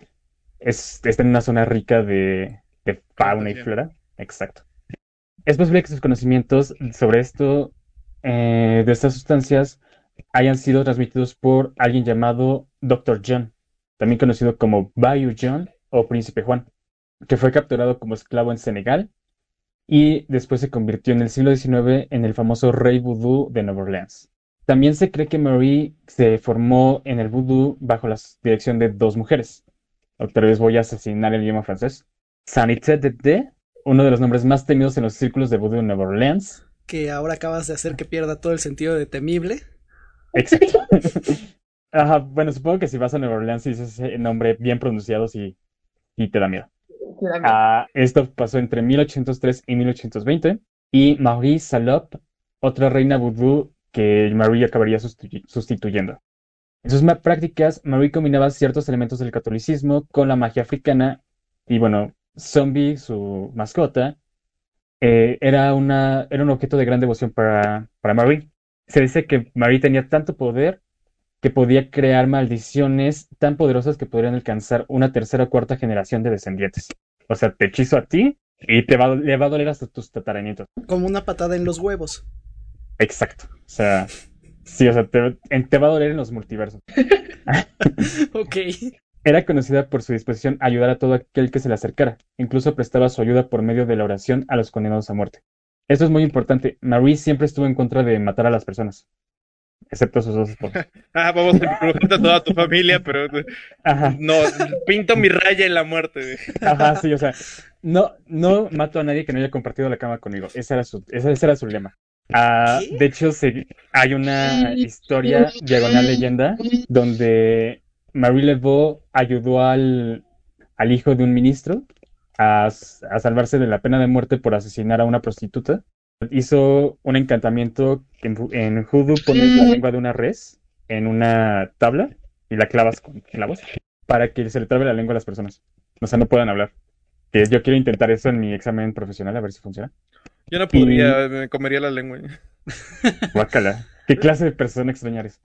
es, 0.59 0.99
está 1.05 1.23
en 1.23 1.29
una 1.29 1.41
zona 1.41 1.63
rica 1.63 2.03
de, 2.03 2.59
de 2.83 3.01
fauna 3.15 3.49
y 3.51 3.55
flora. 3.55 3.89
Exacto. 4.17 4.63
Es 5.45 5.57
posible 5.57 5.81
que 5.81 5.87
sus 5.87 6.01
conocimientos 6.01 6.75
sobre 6.91 7.19
esto, 7.19 7.71
eh, 8.23 8.83
de 8.85 8.91
estas 8.91 9.13
sustancias, 9.13 9.79
hayan 10.31 10.57
sido 10.57 10.83
transmitidos 10.83 11.35
por 11.35 11.73
alguien 11.77 12.05
llamado 12.05 12.67
Dr. 12.81 13.21
John, 13.25 13.53
también 13.97 14.19
conocido 14.19 14.57
como 14.57 14.91
Bayou 14.95 15.33
John 15.39 15.69
o 15.89 16.07
Príncipe 16.07 16.41
Juan, 16.41 16.65
que 17.27 17.37
fue 17.37 17.51
capturado 17.51 17.99
como 17.99 18.13
esclavo 18.13 18.51
en 18.51 18.57
Senegal 18.57 19.09
y 19.87 20.25
después 20.29 20.61
se 20.61 20.69
convirtió 20.69 21.13
en 21.13 21.21
el 21.21 21.29
siglo 21.29 21.55
XIX 21.55 22.07
en 22.09 22.25
el 22.25 22.33
famoso 22.33 22.71
rey 22.71 22.99
vudú 22.99 23.49
de 23.51 23.63
Nueva 23.63 23.83
Orleans. 23.83 24.29
También 24.65 24.95
se 24.95 25.11
cree 25.11 25.27
que 25.27 25.37
Marie 25.37 25.93
se 26.07 26.37
formó 26.37 27.01
en 27.05 27.19
el 27.19 27.27
vudú 27.27 27.77
bajo 27.81 28.07
la 28.07 28.15
dirección 28.41 28.79
de 28.79 28.89
dos 28.89 29.17
mujeres. 29.17 29.65
Otra 30.17 30.47
vez 30.47 30.59
voy 30.59 30.77
a 30.77 30.81
asesinar 30.81 31.33
el 31.33 31.43
idioma 31.43 31.63
francés. 31.63 32.05
Sanité 32.45 32.97
de 32.97 33.09
D, 33.09 33.51
uno 33.83 34.03
de 34.03 34.11
los 34.11 34.21
nombres 34.21 34.45
más 34.45 34.65
temidos 34.65 34.95
en 34.97 35.03
los 35.03 35.15
círculos 35.15 35.49
de 35.49 35.57
vudú 35.57 35.75
de 35.75 35.83
Nueva 35.83 36.05
Orleans. 36.05 36.65
Que 36.85 37.11
ahora 37.11 37.35
acabas 37.35 37.67
de 37.67 37.73
hacer 37.73 37.95
que 37.95 38.05
pierda 38.05 38.39
todo 38.39 38.53
el 38.53 38.59
sentido 38.59 38.95
de 38.95 39.05
temible. 39.05 39.63
Exacto. 40.33 40.79
Ajá, 41.91 42.17
bueno, 42.19 42.51
supongo 42.51 42.79
que 42.79 42.87
si 42.87 42.97
vas 42.97 43.13
a 43.13 43.19
Nueva 43.19 43.35
Orleans 43.35 43.65
y 43.67 43.69
dices 43.69 43.99
ese 43.99 44.17
nombre 44.17 44.55
bien 44.59 44.79
pronunciado, 44.79 45.27
sí, 45.27 45.55
sí 46.17 46.27
te 46.29 46.39
da 46.39 46.47
miedo. 46.47 46.67
Da 47.21 47.39
miedo. 47.39 47.53
Ah, 47.53 47.87
esto 47.93 48.33
pasó 48.33 48.57
entre 48.59 48.81
1803 48.81 49.63
y 49.67 49.75
1820 49.75 50.59
y 50.91 51.15
Marie 51.19 51.59
Salop, 51.59 52.15
otra 52.61 52.89
reina 52.89 53.17
vudú 53.17 53.73
que 53.91 54.31
Marie 54.33 54.65
acabaría 54.65 54.97
sustitu- 54.97 55.43
sustituyendo. 55.47 56.19
En 56.83 56.91
sus 56.91 57.03
prácticas, 57.21 57.81
Marie 57.83 58.11
combinaba 58.11 58.49
ciertos 58.49 58.89
elementos 58.89 59.19
del 59.19 59.31
catolicismo 59.31 60.05
con 60.11 60.27
la 60.27 60.35
magia 60.35 60.63
africana 60.63 61.21
y 61.67 61.77
bueno, 61.79 62.13
Zombie, 62.37 62.97
su 62.97 63.51
mascota, 63.55 64.17
eh, 65.05 65.37
era 65.41 65.73
una, 65.73 66.27
era 66.29 66.43
un 66.43 66.49
objeto 66.49 66.77
de 66.77 66.85
gran 66.85 67.01
devoción 67.01 67.31
para, 67.31 67.89
para 67.99 68.13
Marie. 68.13 68.49
Se 68.87 69.01
dice 69.01 69.25
que 69.25 69.51
Marie 69.53 69.79
tenía 69.81 70.07
tanto 70.07 70.37
poder 70.37 70.81
que 71.41 71.49
podía 71.49 71.89
crear 71.91 72.25
maldiciones 72.27 73.27
tan 73.37 73.57
poderosas 73.57 73.97
que 73.97 74.05
podrían 74.05 74.33
alcanzar 74.33 74.85
una 74.87 75.11
tercera 75.11 75.43
o 75.43 75.49
cuarta 75.49 75.75
generación 75.75 76.23
de 76.23 76.29
descendientes. 76.29 76.87
O 77.27 77.35
sea, 77.35 77.53
te 77.53 77.65
hechizo 77.65 77.97
a 77.97 78.05
ti 78.05 78.37
y 78.61 78.85
te 78.85 78.95
va, 78.95 79.05
a- 79.07 79.15
le 79.15 79.35
va 79.35 79.47
a 79.47 79.49
doler 79.49 79.67
hasta 79.67 79.87
tus 79.87 80.09
tataranietos. 80.09 80.67
Como 80.87 81.05
una 81.05 81.25
patada 81.25 81.57
en 81.57 81.65
los 81.65 81.79
huevos. 81.79 82.25
Exacto. 82.97 83.49
O 83.51 83.57
sea, 83.69 84.07
sí, 84.63 84.87
o 84.87 84.93
sea, 84.93 85.05
te, 85.05 85.37
te 85.69 85.77
va 85.79 85.87
a 85.87 85.91
doler 85.91 86.11
en 86.11 86.17
los 86.17 86.31
multiversos. 86.31 86.79
Ok. 88.33 88.55
Era 89.23 89.45
conocida 89.45 89.89
por 89.89 90.01
su 90.03 90.13
disposición 90.13 90.57
a 90.59 90.65
ayudar 90.67 90.89
a 90.89 90.97
todo 90.97 91.13
aquel 91.13 91.51
que 91.51 91.59
se 91.59 91.69
le 91.69 91.75
acercara. 91.75 92.17
Incluso 92.37 92.75
prestaba 92.75 93.09
su 93.09 93.21
ayuda 93.21 93.47
por 93.49 93.61
medio 93.61 93.85
de 93.85 93.95
la 93.95 94.03
oración 94.03 94.45
a 94.47 94.55
los 94.55 94.71
condenados 94.71 95.09
a 95.09 95.13
muerte. 95.13 95.39
Esto 95.87 96.05
es 96.05 96.09
muy 96.11 96.23
importante. 96.23 96.77
Marie 96.81 97.17
siempre 97.17 97.45
estuvo 97.45 97.65
en 97.65 97.75
contra 97.75 98.03
de 98.03 98.19
matar 98.19 98.47
a 98.47 98.49
las 98.49 98.65
personas. 98.65 99.07
Excepto 99.89 100.19
a 100.19 100.21
sus 100.23 100.35
dos 100.35 100.49
esposos. 100.49 100.85
Ah, 101.13 101.31
vamos 101.31 101.61
a 101.61 101.65
incluir 101.65 101.95
a 102.11 102.17
toda 102.17 102.43
tu 102.43 102.53
familia, 102.53 102.99
pero 102.99 103.27
Ajá. 103.83 104.15
no, 104.17 104.33
pinto 104.87 105.15
mi 105.15 105.29
raya 105.29 105.65
en 105.67 105.75
la 105.75 105.83
muerte. 105.83 106.37
Ajá, 106.61 106.95
sí, 106.95 107.13
o 107.13 107.17
sea, 107.19 107.33
no, 107.83 108.13
no 108.25 108.67
mato 108.71 108.99
a 108.99 109.03
nadie 109.03 109.23
que 109.23 109.31
no 109.31 109.37
haya 109.37 109.51
compartido 109.51 109.89
la 109.89 109.97
cama 109.97 110.17
conmigo. 110.17 110.47
Ese 110.55 110.73
era 110.73 110.83
su, 110.83 111.03
ese, 111.11 111.31
ese 111.31 111.45
era 111.45 111.55
su 111.55 111.67
lema. 111.67 111.95
Ah, 112.33 112.79
de 112.97 113.05
hecho, 113.05 113.31
se- 113.31 113.67
hay 113.91 114.15
una 114.15 114.73
historia, 114.73 115.51
diagonal 115.61 116.07
leyenda, 116.07 116.55
donde 116.87 117.82
Marie 118.13 118.43
Laveau 118.43 119.01
ayudó 119.11 119.63
al, 119.63 120.23
al 120.77 120.91
hijo 120.91 121.15
de 121.15 121.23
un 121.23 121.33
ministro 121.33 121.83
a, 122.37 122.69
salvarse 122.69 123.59
de 123.59 123.67
la 123.67 123.81
pena 123.81 123.99
de 123.99 124.07
muerte 124.07 124.37
por 124.37 124.55
asesinar 124.55 125.01
a 125.01 125.05
una 125.05 125.21
prostituta. 125.21 125.83
Hizo 126.31 126.99
un 127.03 127.15
encantamiento 127.15 128.03
que 128.21 128.29
en, 128.29 128.37
en 128.51 128.85
Hoodoo 128.85 129.15
pones 129.25 129.57
la 129.57 129.65
lengua 129.65 129.91
de 129.91 129.97
una 129.97 130.13
res 130.13 130.59
en 130.87 131.07
una 131.07 131.71
tabla 131.77 132.09
y 132.49 132.55
la 132.55 132.67
clavas 132.67 133.01
con 133.01 133.21
clavos 133.21 133.59
para 134.05 134.31
que 134.31 134.49
se 134.49 134.59
le 134.59 134.65
trabe 134.65 134.85
la 134.85 134.93
lengua 134.93 135.13
a 135.13 135.15
las 135.15 135.25
personas. 135.25 135.61
O 136.01 136.07
sea, 136.07 136.19
no 136.19 136.27
puedan 136.27 136.49
hablar. 136.49 136.71
Que 137.31 137.45
yo 137.45 137.63
quiero 137.63 137.77
intentar 137.77 138.11
eso 138.11 138.29
en 138.29 138.39
mi 138.39 138.53
examen 138.53 138.93
profesional 138.93 139.35
a 139.35 139.41
ver 139.41 139.51
si 139.51 139.59
funciona. 139.59 139.91
Yo 140.47 140.59
no 140.59 140.67
podría, 140.67 141.27
me 141.29 141.49
comería 141.49 141.79
la 141.79 141.89
lengua. 141.89 142.19
Guácala. 143.33 143.87
¿Qué 144.07 144.17
clase 144.17 144.45
de 144.45 144.51
persona 144.51 144.91
extraña 144.91 145.21
eres? 145.21 145.39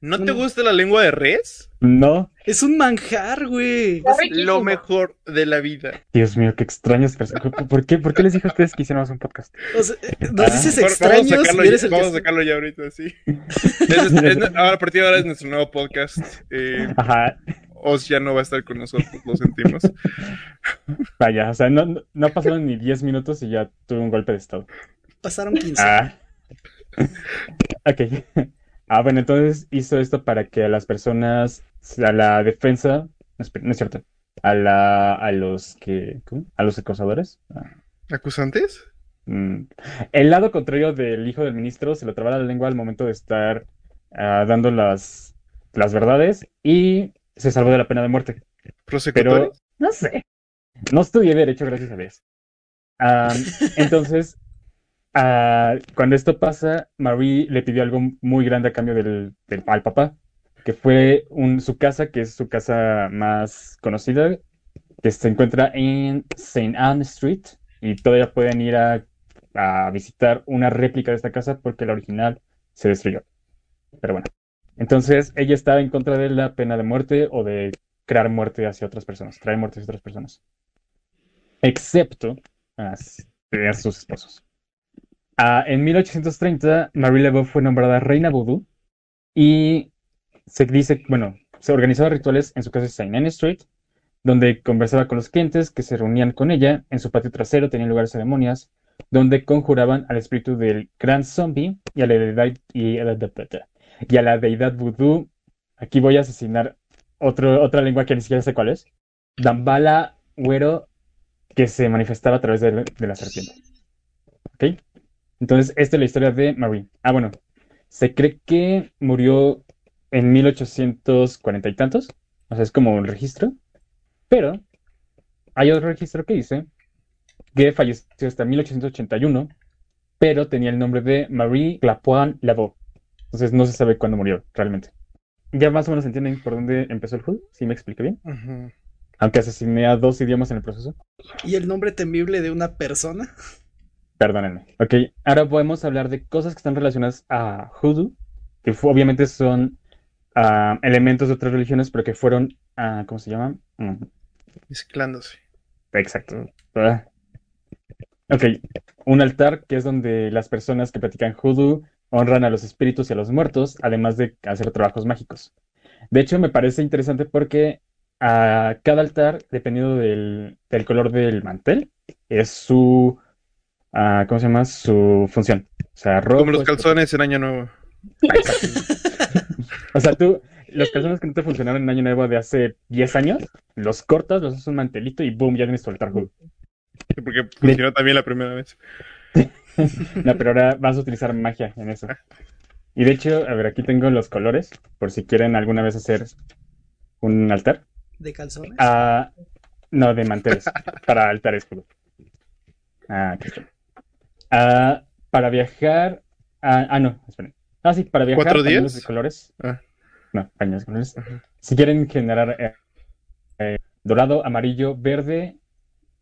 ¿No 0.00 0.22
te 0.24 0.30
gusta 0.32 0.62
la 0.62 0.72
lengua 0.72 1.02
de 1.02 1.10
res? 1.10 1.70
No, 1.80 2.30
Es 2.44 2.62
un 2.62 2.76
manjar, 2.76 3.46
güey. 3.48 3.98
Está 3.98 4.12
Lo 4.30 4.62
mejor 4.62 5.16
de 5.26 5.44
la 5.44 5.60
vida. 5.60 6.02
Dios 6.12 6.36
mío, 6.36 6.54
qué 6.56 6.62
extrañas 6.64 7.16
personas. 7.16 7.42
¿Por 7.68 7.84
qué, 7.84 7.98
¿Por 7.98 8.14
qué 8.14 8.22
les 8.22 8.32
dije 8.32 8.46
a 8.46 8.50
ustedes 8.50 8.74
que 8.74 8.82
hiciéramos 8.82 9.10
un 9.10 9.18
podcast? 9.18 9.54
O 9.78 9.82
sea, 9.82 9.96
eh, 10.02 10.16
nos 10.32 10.46
Ah. 10.50 10.54
dices 10.54 10.78
extraños 10.78 11.30
vamos 11.30 11.48
a 11.48 11.50
sacarlo, 11.50 11.64
ya, 11.64 11.88
vamos 11.90 12.06
a 12.06 12.10
sacarlo 12.12 12.42
ya 12.42 12.54
ahorita, 12.54 12.90
sí. 12.90 13.12
Es- 13.26 14.12
es- 14.12 14.42
ahora, 14.56 14.72
a 14.74 14.78
partir 14.78 15.00
de 15.02 15.06
ahora 15.08 15.18
es 15.20 15.24
nuestro 15.26 15.48
nuevo 15.48 15.70
podcast. 15.70 16.18
Eh, 16.50 16.88
Ajá, 16.96 17.38
Oz 17.74 18.08
ya 18.08 18.18
no 18.20 18.34
va 18.34 18.40
a 18.40 18.42
estar 18.42 18.62
con 18.64 18.78
nosotros, 18.78 19.08
lo 19.24 19.36
sentimos. 19.36 19.82
vaya, 21.18 21.50
o 21.50 21.54
sea, 21.54 21.70
no, 21.70 21.86
no, 21.86 22.02
no 22.12 22.28
pasaron 22.30 22.66
ni 22.66 22.76
10 22.76 23.02
minutos 23.02 23.42
y 23.42 23.50
ya 23.50 23.70
tuve 23.86 23.98
un 24.00 24.10
golpe 24.10 24.32
de 24.32 24.38
estado. 24.38 24.66
Pasaron 25.20 25.54
15. 25.54 25.82
Ah. 25.82 26.14
Ok. 27.84 28.48
Ah, 28.88 29.02
bueno, 29.02 29.20
entonces 29.20 29.66
hizo 29.70 29.98
esto 29.98 30.24
para 30.24 30.46
que 30.48 30.64
a 30.64 30.68
las 30.68 30.86
personas, 30.86 31.62
a 32.04 32.12
la 32.12 32.42
defensa, 32.42 33.08
no 33.38 33.70
es, 33.70 33.76
cierto, 33.76 34.02
a 34.42 34.54
la, 34.54 35.14
a 35.14 35.32
los 35.32 35.76
que, 35.76 36.20
¿cómo? 36.24 36.46
A 36.56 36.62
los 36.62 36.78
acosadores. 36.78 37.38
Ah, 37.54 37.76
¿Acusantes? 38.10 38.84
mm. 39.26 39.62
El 40.12 40.30
lado 40.30 40.50
contrario 40.50 40.92
del 40.92 41.28
hijo 41.28 41.44
del 41.44 41.54
ministro 41.54 41.94
se 41.94 42.06
lo 42.06 42.14
trababa 42.14 42.38
la 42.38 42.44
lengua 42.44 42.68
al 42.68 42.74
momento 42.74 43.04
de 43.04 43.12
estar 43.12 43.66
ah, 44.12 44.44
dando 44.48 44.70
las, 44.70 45.34
las 45.74 45.92
verdades 45.92 46.48
y 46.62 47.12
se 47.36 47.50
salvó 47.50 47.70
de 47.70 47.78
la 47.78 47.88
pena 47.88 48.02
de 48.02 48.08
muerte. 48.08 48.42
Pero, 49.12 49.52
no 49.78 49.92
sé. 49.92 50.22
No 50.92 51.02
estudié 51.02 51.34
derecho, 51.34 51.66
gracias 51.66 51.90
a 51.90 51.96
Dios. 51.96 52.22
Ah, 52.98 53.34
entonces, 53.76 54.38
ah, 55.14 55.74
cuando 55.94 56.16
esto 56.16 56.38
pasa, 56.38 56.88
Marie 56.98 57.46
le 57.50 57.62
pidió 57.62 57.82
algo 57.82 58.00
muy 58.20 58.44
grande 58.44 58.68
a 58.68 58.72
cambio 58.72 58.94
del, 58.94 59.34
al 59.66 59.82
papá, 59.82 60.16
que 60.64 60.72
fue 60.72 61.26
un, 61.30 61.60
su 61.60 61.78
casa, 61.78 62.10
que 62.10 62.20
es 62.22 62.34
su 62.34 62.48
casa 62.48 63.08
más 63.10 63.76
conocida, 63.80 64.38
que 65.02 65.10
se 65.12 65.28
encuentra 65.28 65.70
en 65.74 66.26
St. 66.36 66.76
Anne 66.78 67.02
Street, 67.02 67.42
y 67.80 67.96
todavía 67.96 68.32
pueden 68.34 68.60
ir 68.62 68.76
a, 68.76 69.04
visitar 69.92 70.44
una 70.46 70.70
réplica 70.70 71.12
de 71.12 71.16
esta 71.16 71.32
casa 71.32 71.60
porque 71.60 71.86
la 71.86 71.92
original 71.94 72.40
se 72.74 72.88
destruyó. 72.90 73.24
Pero 74.00 74.14
bueno. 74.14 74.26
Entonces, 74.76 75.32
ella 75.36 75.54
estaba 75.54 75.80
en 75.80 75.90
contra 75.90 76.18
de 76.18 76.30
la 76.30 76.54
pena 76.54 76.76
de 76.78 76.84
muerte 76.84 77.28
o 77.32 77.44
de 77.44 77.72
crear 78.06 78.28
muerte 78.30 78.66
hacia 78.66 78.86
otras 78.88 79.04
personas, 79.06 79.38
traer 79.40 79.58
muerte 79.58 79.80
hacia 79.80 79.84
otras 79.92 80.02
personas. 80.02 80.42
Excepto 81.62 82.36
a, 82.76 82.92
s- 82.94 83.24
a 83.52 83.72
sus 83.74 83.98
esposos. 83.98 84.44
Ah, 85.38 85.64
en 85.66 85.84
1830, 85.84 86.90
Marie 86.94 87.22
Laveau 87.22 87.44
fue 87.44 87.62
nombrada 87.62 88.00
reina 88.00 88.28
vudú 88.28 88.66
y 89.34 89.92
se 90.46 90.66
dice, 90.66 91.02
bueno, 91.08 91.36
se 91.60 91.72
organizaba 91.72 92.10
rituales 92.10 92.52
en 92.56 92.62
su 92.62 92.70
casa 92.70 92.82
de 92.82 92.88
St. 92.88 93.16
Anne 93.16 93.28
Street 93.28 93.60
donde 94.24 94.62
conversaba 94.62 95.08
con 95.08 95.16
los 95.16 95.28
clientes 95.30 95.70
que 95.70 95.82
se 95.82 95.96
reunían 95.96 96.32
con 96.32 96.50
ella. 96.50 96.84
En 96.90 96.98
su 96.98 97.10
patio 97.10 97.30
trasero 97.30 97.70
tenían 97.70 97.88
lugar 97.88 98.08
ceremonias 98.08 98.70
donde 99.10 99.44
conjuraban 99.44 100.06
al 100.08 100.16
espíritu 100.16 100.56
del 100.56 100.90
gran 100.98 101.24
zombie 101.24 101.78
y 101.94 102.02
a 102.02 102.06
la 102.06 102.14
deidad, 102.14 102.54
y 102.72 102.98
a 102.98 103.04
la, 103.04 103.18
y 104.08 104.16
a 104.16 104.22
la 104.22 104.38
deidad 104.38 104.74
vudú. 104.74 105.30
Aquí 105.76 106.00
voy 106.00 106.16
a 106.16 106.20
asesinar 106.20 106.76
otra 107.18 107.80
lengua 107.80 108.04
que 108.04 108.14
ni 108.14 108.20
siquiera 108.20 108.42
sé 108.42 108.54
cuál 108.54 108.70
es. 108.70 108.86
Dambala 109.36 110.16
Güero, 110.36 110.88
que 111.54 111.68
se 111.68 111.88
manifestaba 111.88 112.36
a 112.36 112.40
través 112.40 112.60
de, 112.60 112.72
de 112.72 113.06
la 113.06 113.14
serpiente. 113.14 113.62
¿Ok? 114.54 114.80
Entonces, 115.40 115.72
esta 115.76 115.96
es 115.96 116.00
la 116.00 116.04
historia 116.04 116.30
de 116.30 116.54
Marie. 116.54 116.86
Ah, 117.02 117.12
bueno. 117.12 117.30
Se 117.88 118.14
cree 118.14 118.40
que 118.44 118.92
murió 119.00 119.64
en 120.10 120.32
1840 120.32 121.68
y 121.68 121.74
tantos. 121.74 122.08
O 122.48 122.54
sea, 122.54 122.62
es 122.62 122.70
como 122.70 122.94
un 122.94 123.04
registro. 123.04 123.54
Pero 124.28 124.60
hay 125.54 125.70
otro 125.70 125.88
registro 125.88 126.24
que 126.24 126.34
dice 126.34 126.66
que 127.54 127.72
falleció 127.72 128.28
hasta 128.28 128.44
1881, 128.44 129.48
pero 130.18 130.48
tenía 130.48 130.70
el 130.70 130.78
nombre 130.78 131.00
de 131.00 131.26
Marie 131.30 131.78
Clapoin 131.80 132.38
Lavaux. 132.42 132.76
Entonces 133.24 133.52
no 133.52 133.66
se 133.66 133.72
sabe 133.72 133.98
cuándo 133.98 134.16
murió 134.16 134.44
realmente. 134.54 134.90
Ya 135.52 135.70
más 135.70 135.88
o 135.88 135.92
menos 135.92 136.04
entienden 136.04 136.42
por 136.42 136.54
dónde 136.54 136.86
empezó 136.90 137.16
el 137.16 137.22
hood, 137.22 137.38
si 137.52 137.66
me 137.66 137.72
explico 137.74 138.02
bien. 138.02 138.20
Aunque 139.18 139.40
asesiné 139.40 139.86
a 139.86 139.96
dos 139.96 140.20
idiomas 140.20 140.50
en 140.50 140.58
el 140.58 140.62
proceso. 140.62 140.94
¿Y 141.42 141.56
el 141.56 141.66
nombre 141.66 141.90
temible 141.92 142.40
de 142.40 142.50
una 142.50 142.76
persona? 142.76 143.34
Perdónenme. 144.18 144.66
Ok, 144.80 144.94
ahora 145.24 145.48
podemos 145.48 145.84
hablar 145.84 146.08
de 146.08 146.24
cosas 146.26 146.54
que 146.54 146.58
están 146.58 146.74
relacionadas 146.74 147.24
a 147.28 147.70
Hoodoo, 147.80 148.12
que 148.64 148.74
obviamente 148.82 149.26
son 149.26 149.78
ah, 150.34 150.78
elementos 150.82 151.28
de 151.28 151.34
otras 151.34 151.52
religiones, 151.52 151.90
pero 151.90 152.04
que 152.04 152.14
fueron, 152.14 152.48
ah, 152.76 153.04
¿cómo 153.06 153.18
se 153.20 153.30
llama? 153.30 153.54
Mm, 153.78 154.02
Mezclándose. 154.68 155.38
exacto. 155.92 156.46
Ah. 156.74 157.04
Ok, 158.30 158.44
un 159.06 159.20
altar 159.22 159.64
que 159.66 159.76
es 159.76 159.84
donde 159.84 160.30
las 160.30 160.48
personas 160.48 160.92
que 160.92 161.00
practican 161.00 161.34
Hoodoo 161.40 161.82
honran 162.10 162.44
a 162.44 162.50
los 162.50 162.64
espíritus 162.64 163.08
y 163.08 163.12
a 163.12 163.16
los 163.16 163.30
muertos, 163.30 163.78
además 163.82 164.16
de 164.16 164.36
hacer 164.42 164.70
trabajos 164.70 165.06
mágicos. 165.06 165.54
De 166.10 166.20
hecho, 166.20 166.38
me 166.38 166.50
parece 166.50 166.82
interesante 166.82 167.24
porque 167.24 167.80
a 168.20 168.78
cada 168.82 169.00
altar, 169.00 169.38
dependiendo 169.50 169.96
del, 169.96 170.58
del 170.70 170.84
color 170.84 171.10
del 171.12 171.42
mantel, 171.42 171.90
es 172.28 172.50
su, 172.50 173.18
¿cómo 174.28 174.38
se 174.40 174.46
llama? 174.46 174.64
Su 174.64 175.28
función. 175.32 175.66
O 175.82 175.86
sea, 175.94 176.20
rojo 176.20 176.40
Como 176.40 176.52
los 176.52 176.62
es- 176.62 176.66
calzones 176.68 177.12
en 177.14 177.20
Año 177.20 177.38
Nuevo. 177.38 177.68
O 179.94 180.00
sea, 180.00 180.12
tú, 180.14 180.42
las 180.68 180.90
personas 180.90 181.18
que 181.20 181.26
no 181.26 181.32
te 181.32 181.42
funcionaron 181.42 181.82
en 181.82 181.90
Año 181.90 182.02
Nuevo 182.02 182.28
de 182.28 182.36
hace 182.36 182.76
10 182.88 183.16
años, 183.16 183.38
los 183.74 184.02
cortas, 184.02 184.42
los 184.42 184.54
haces 184.54 184.66
un 184.66 184.76
mantelito 184.76 185.22
y 185.22 185.30
boom, 185.30 185.56
ya 185.56 185.64
tienes 185.64 185.82
tu 185.82 185.90
altar 185.90 186.10
Hoodoo. 186.10 186.30
Porque 187.24 187.48
funcionó 187.58 187.92
también 187.92 188.14
la 188.16 188.22
primera 188.24 188.54
vez. 188.54 188.76
No, 190.24 190.36
pero 190.36 190.50
ahora 190.50 190.76
vas 190.80 190.96
a 190.96 191.00
utilizar 191.00 191.32
magia 191.34 191.72
en 191.76 191.88
eso. 191.90 192.08
Y 192.96 193.04
de 193.04 193.12
hecho, 193.12 193.46
a 193.48 193.54
ver, 193.54 193.66
aquí 193.66 193.84
tengo 193.84 194.10
los 194.10 194.28
colores, 194.28 194.70
por 194.98 195.12
si 195.12 195.24
quieren 195.24 195.54
alguna 195.54 195.82
vez 195.82 195.94
hacer 195.94 196.24
un 197.20 197.52
altar. 197.52 197.84
¿De 198.18 198.32
calzones? 198.32 198.72
Ah, 198.78 199.30
no, 199.92 200.14
de 200.14 200.24
manteles, 200.24 200.64
para 201.06 201.28
altar 201.28 201.54
escudo. 201.54 201.84
Ah, 203.08 203.32
aquí 203.34 203.46
está. 203.46 203.68
Ah, 204.50 205.04
para 205.30 205.50
viajar. 205.50 206.22
Ah, 206.62 206.86
ah, 206.90 206.98
no, 206.98 207.20
esperen. 207.28 207.54
Ah, 207.82 207.94
sí, 207.94 208.04
para 208.04 208.24
viajar. 208.24 208.44
¿Cuatro 208.44 208.62
días? 208.62 208.94
de 208.94 209.02
colores. 209.02 209.52
Ah. 209.62 209.80
No, 210.32 210.50
pañuelos 210.58 210.82
de 210.82 210.86
colores. 210.86 211.18
Ajá. 211.18 211.44
Si 211.60 211.76
quieren 211.76 212.08
generar 212.08 212.56
eh, 212.58 212.74
eh, 213.58 213.78
dorado, 214.04 214.44
amarillo, 214.44 214.96
verde. 214.96 215.58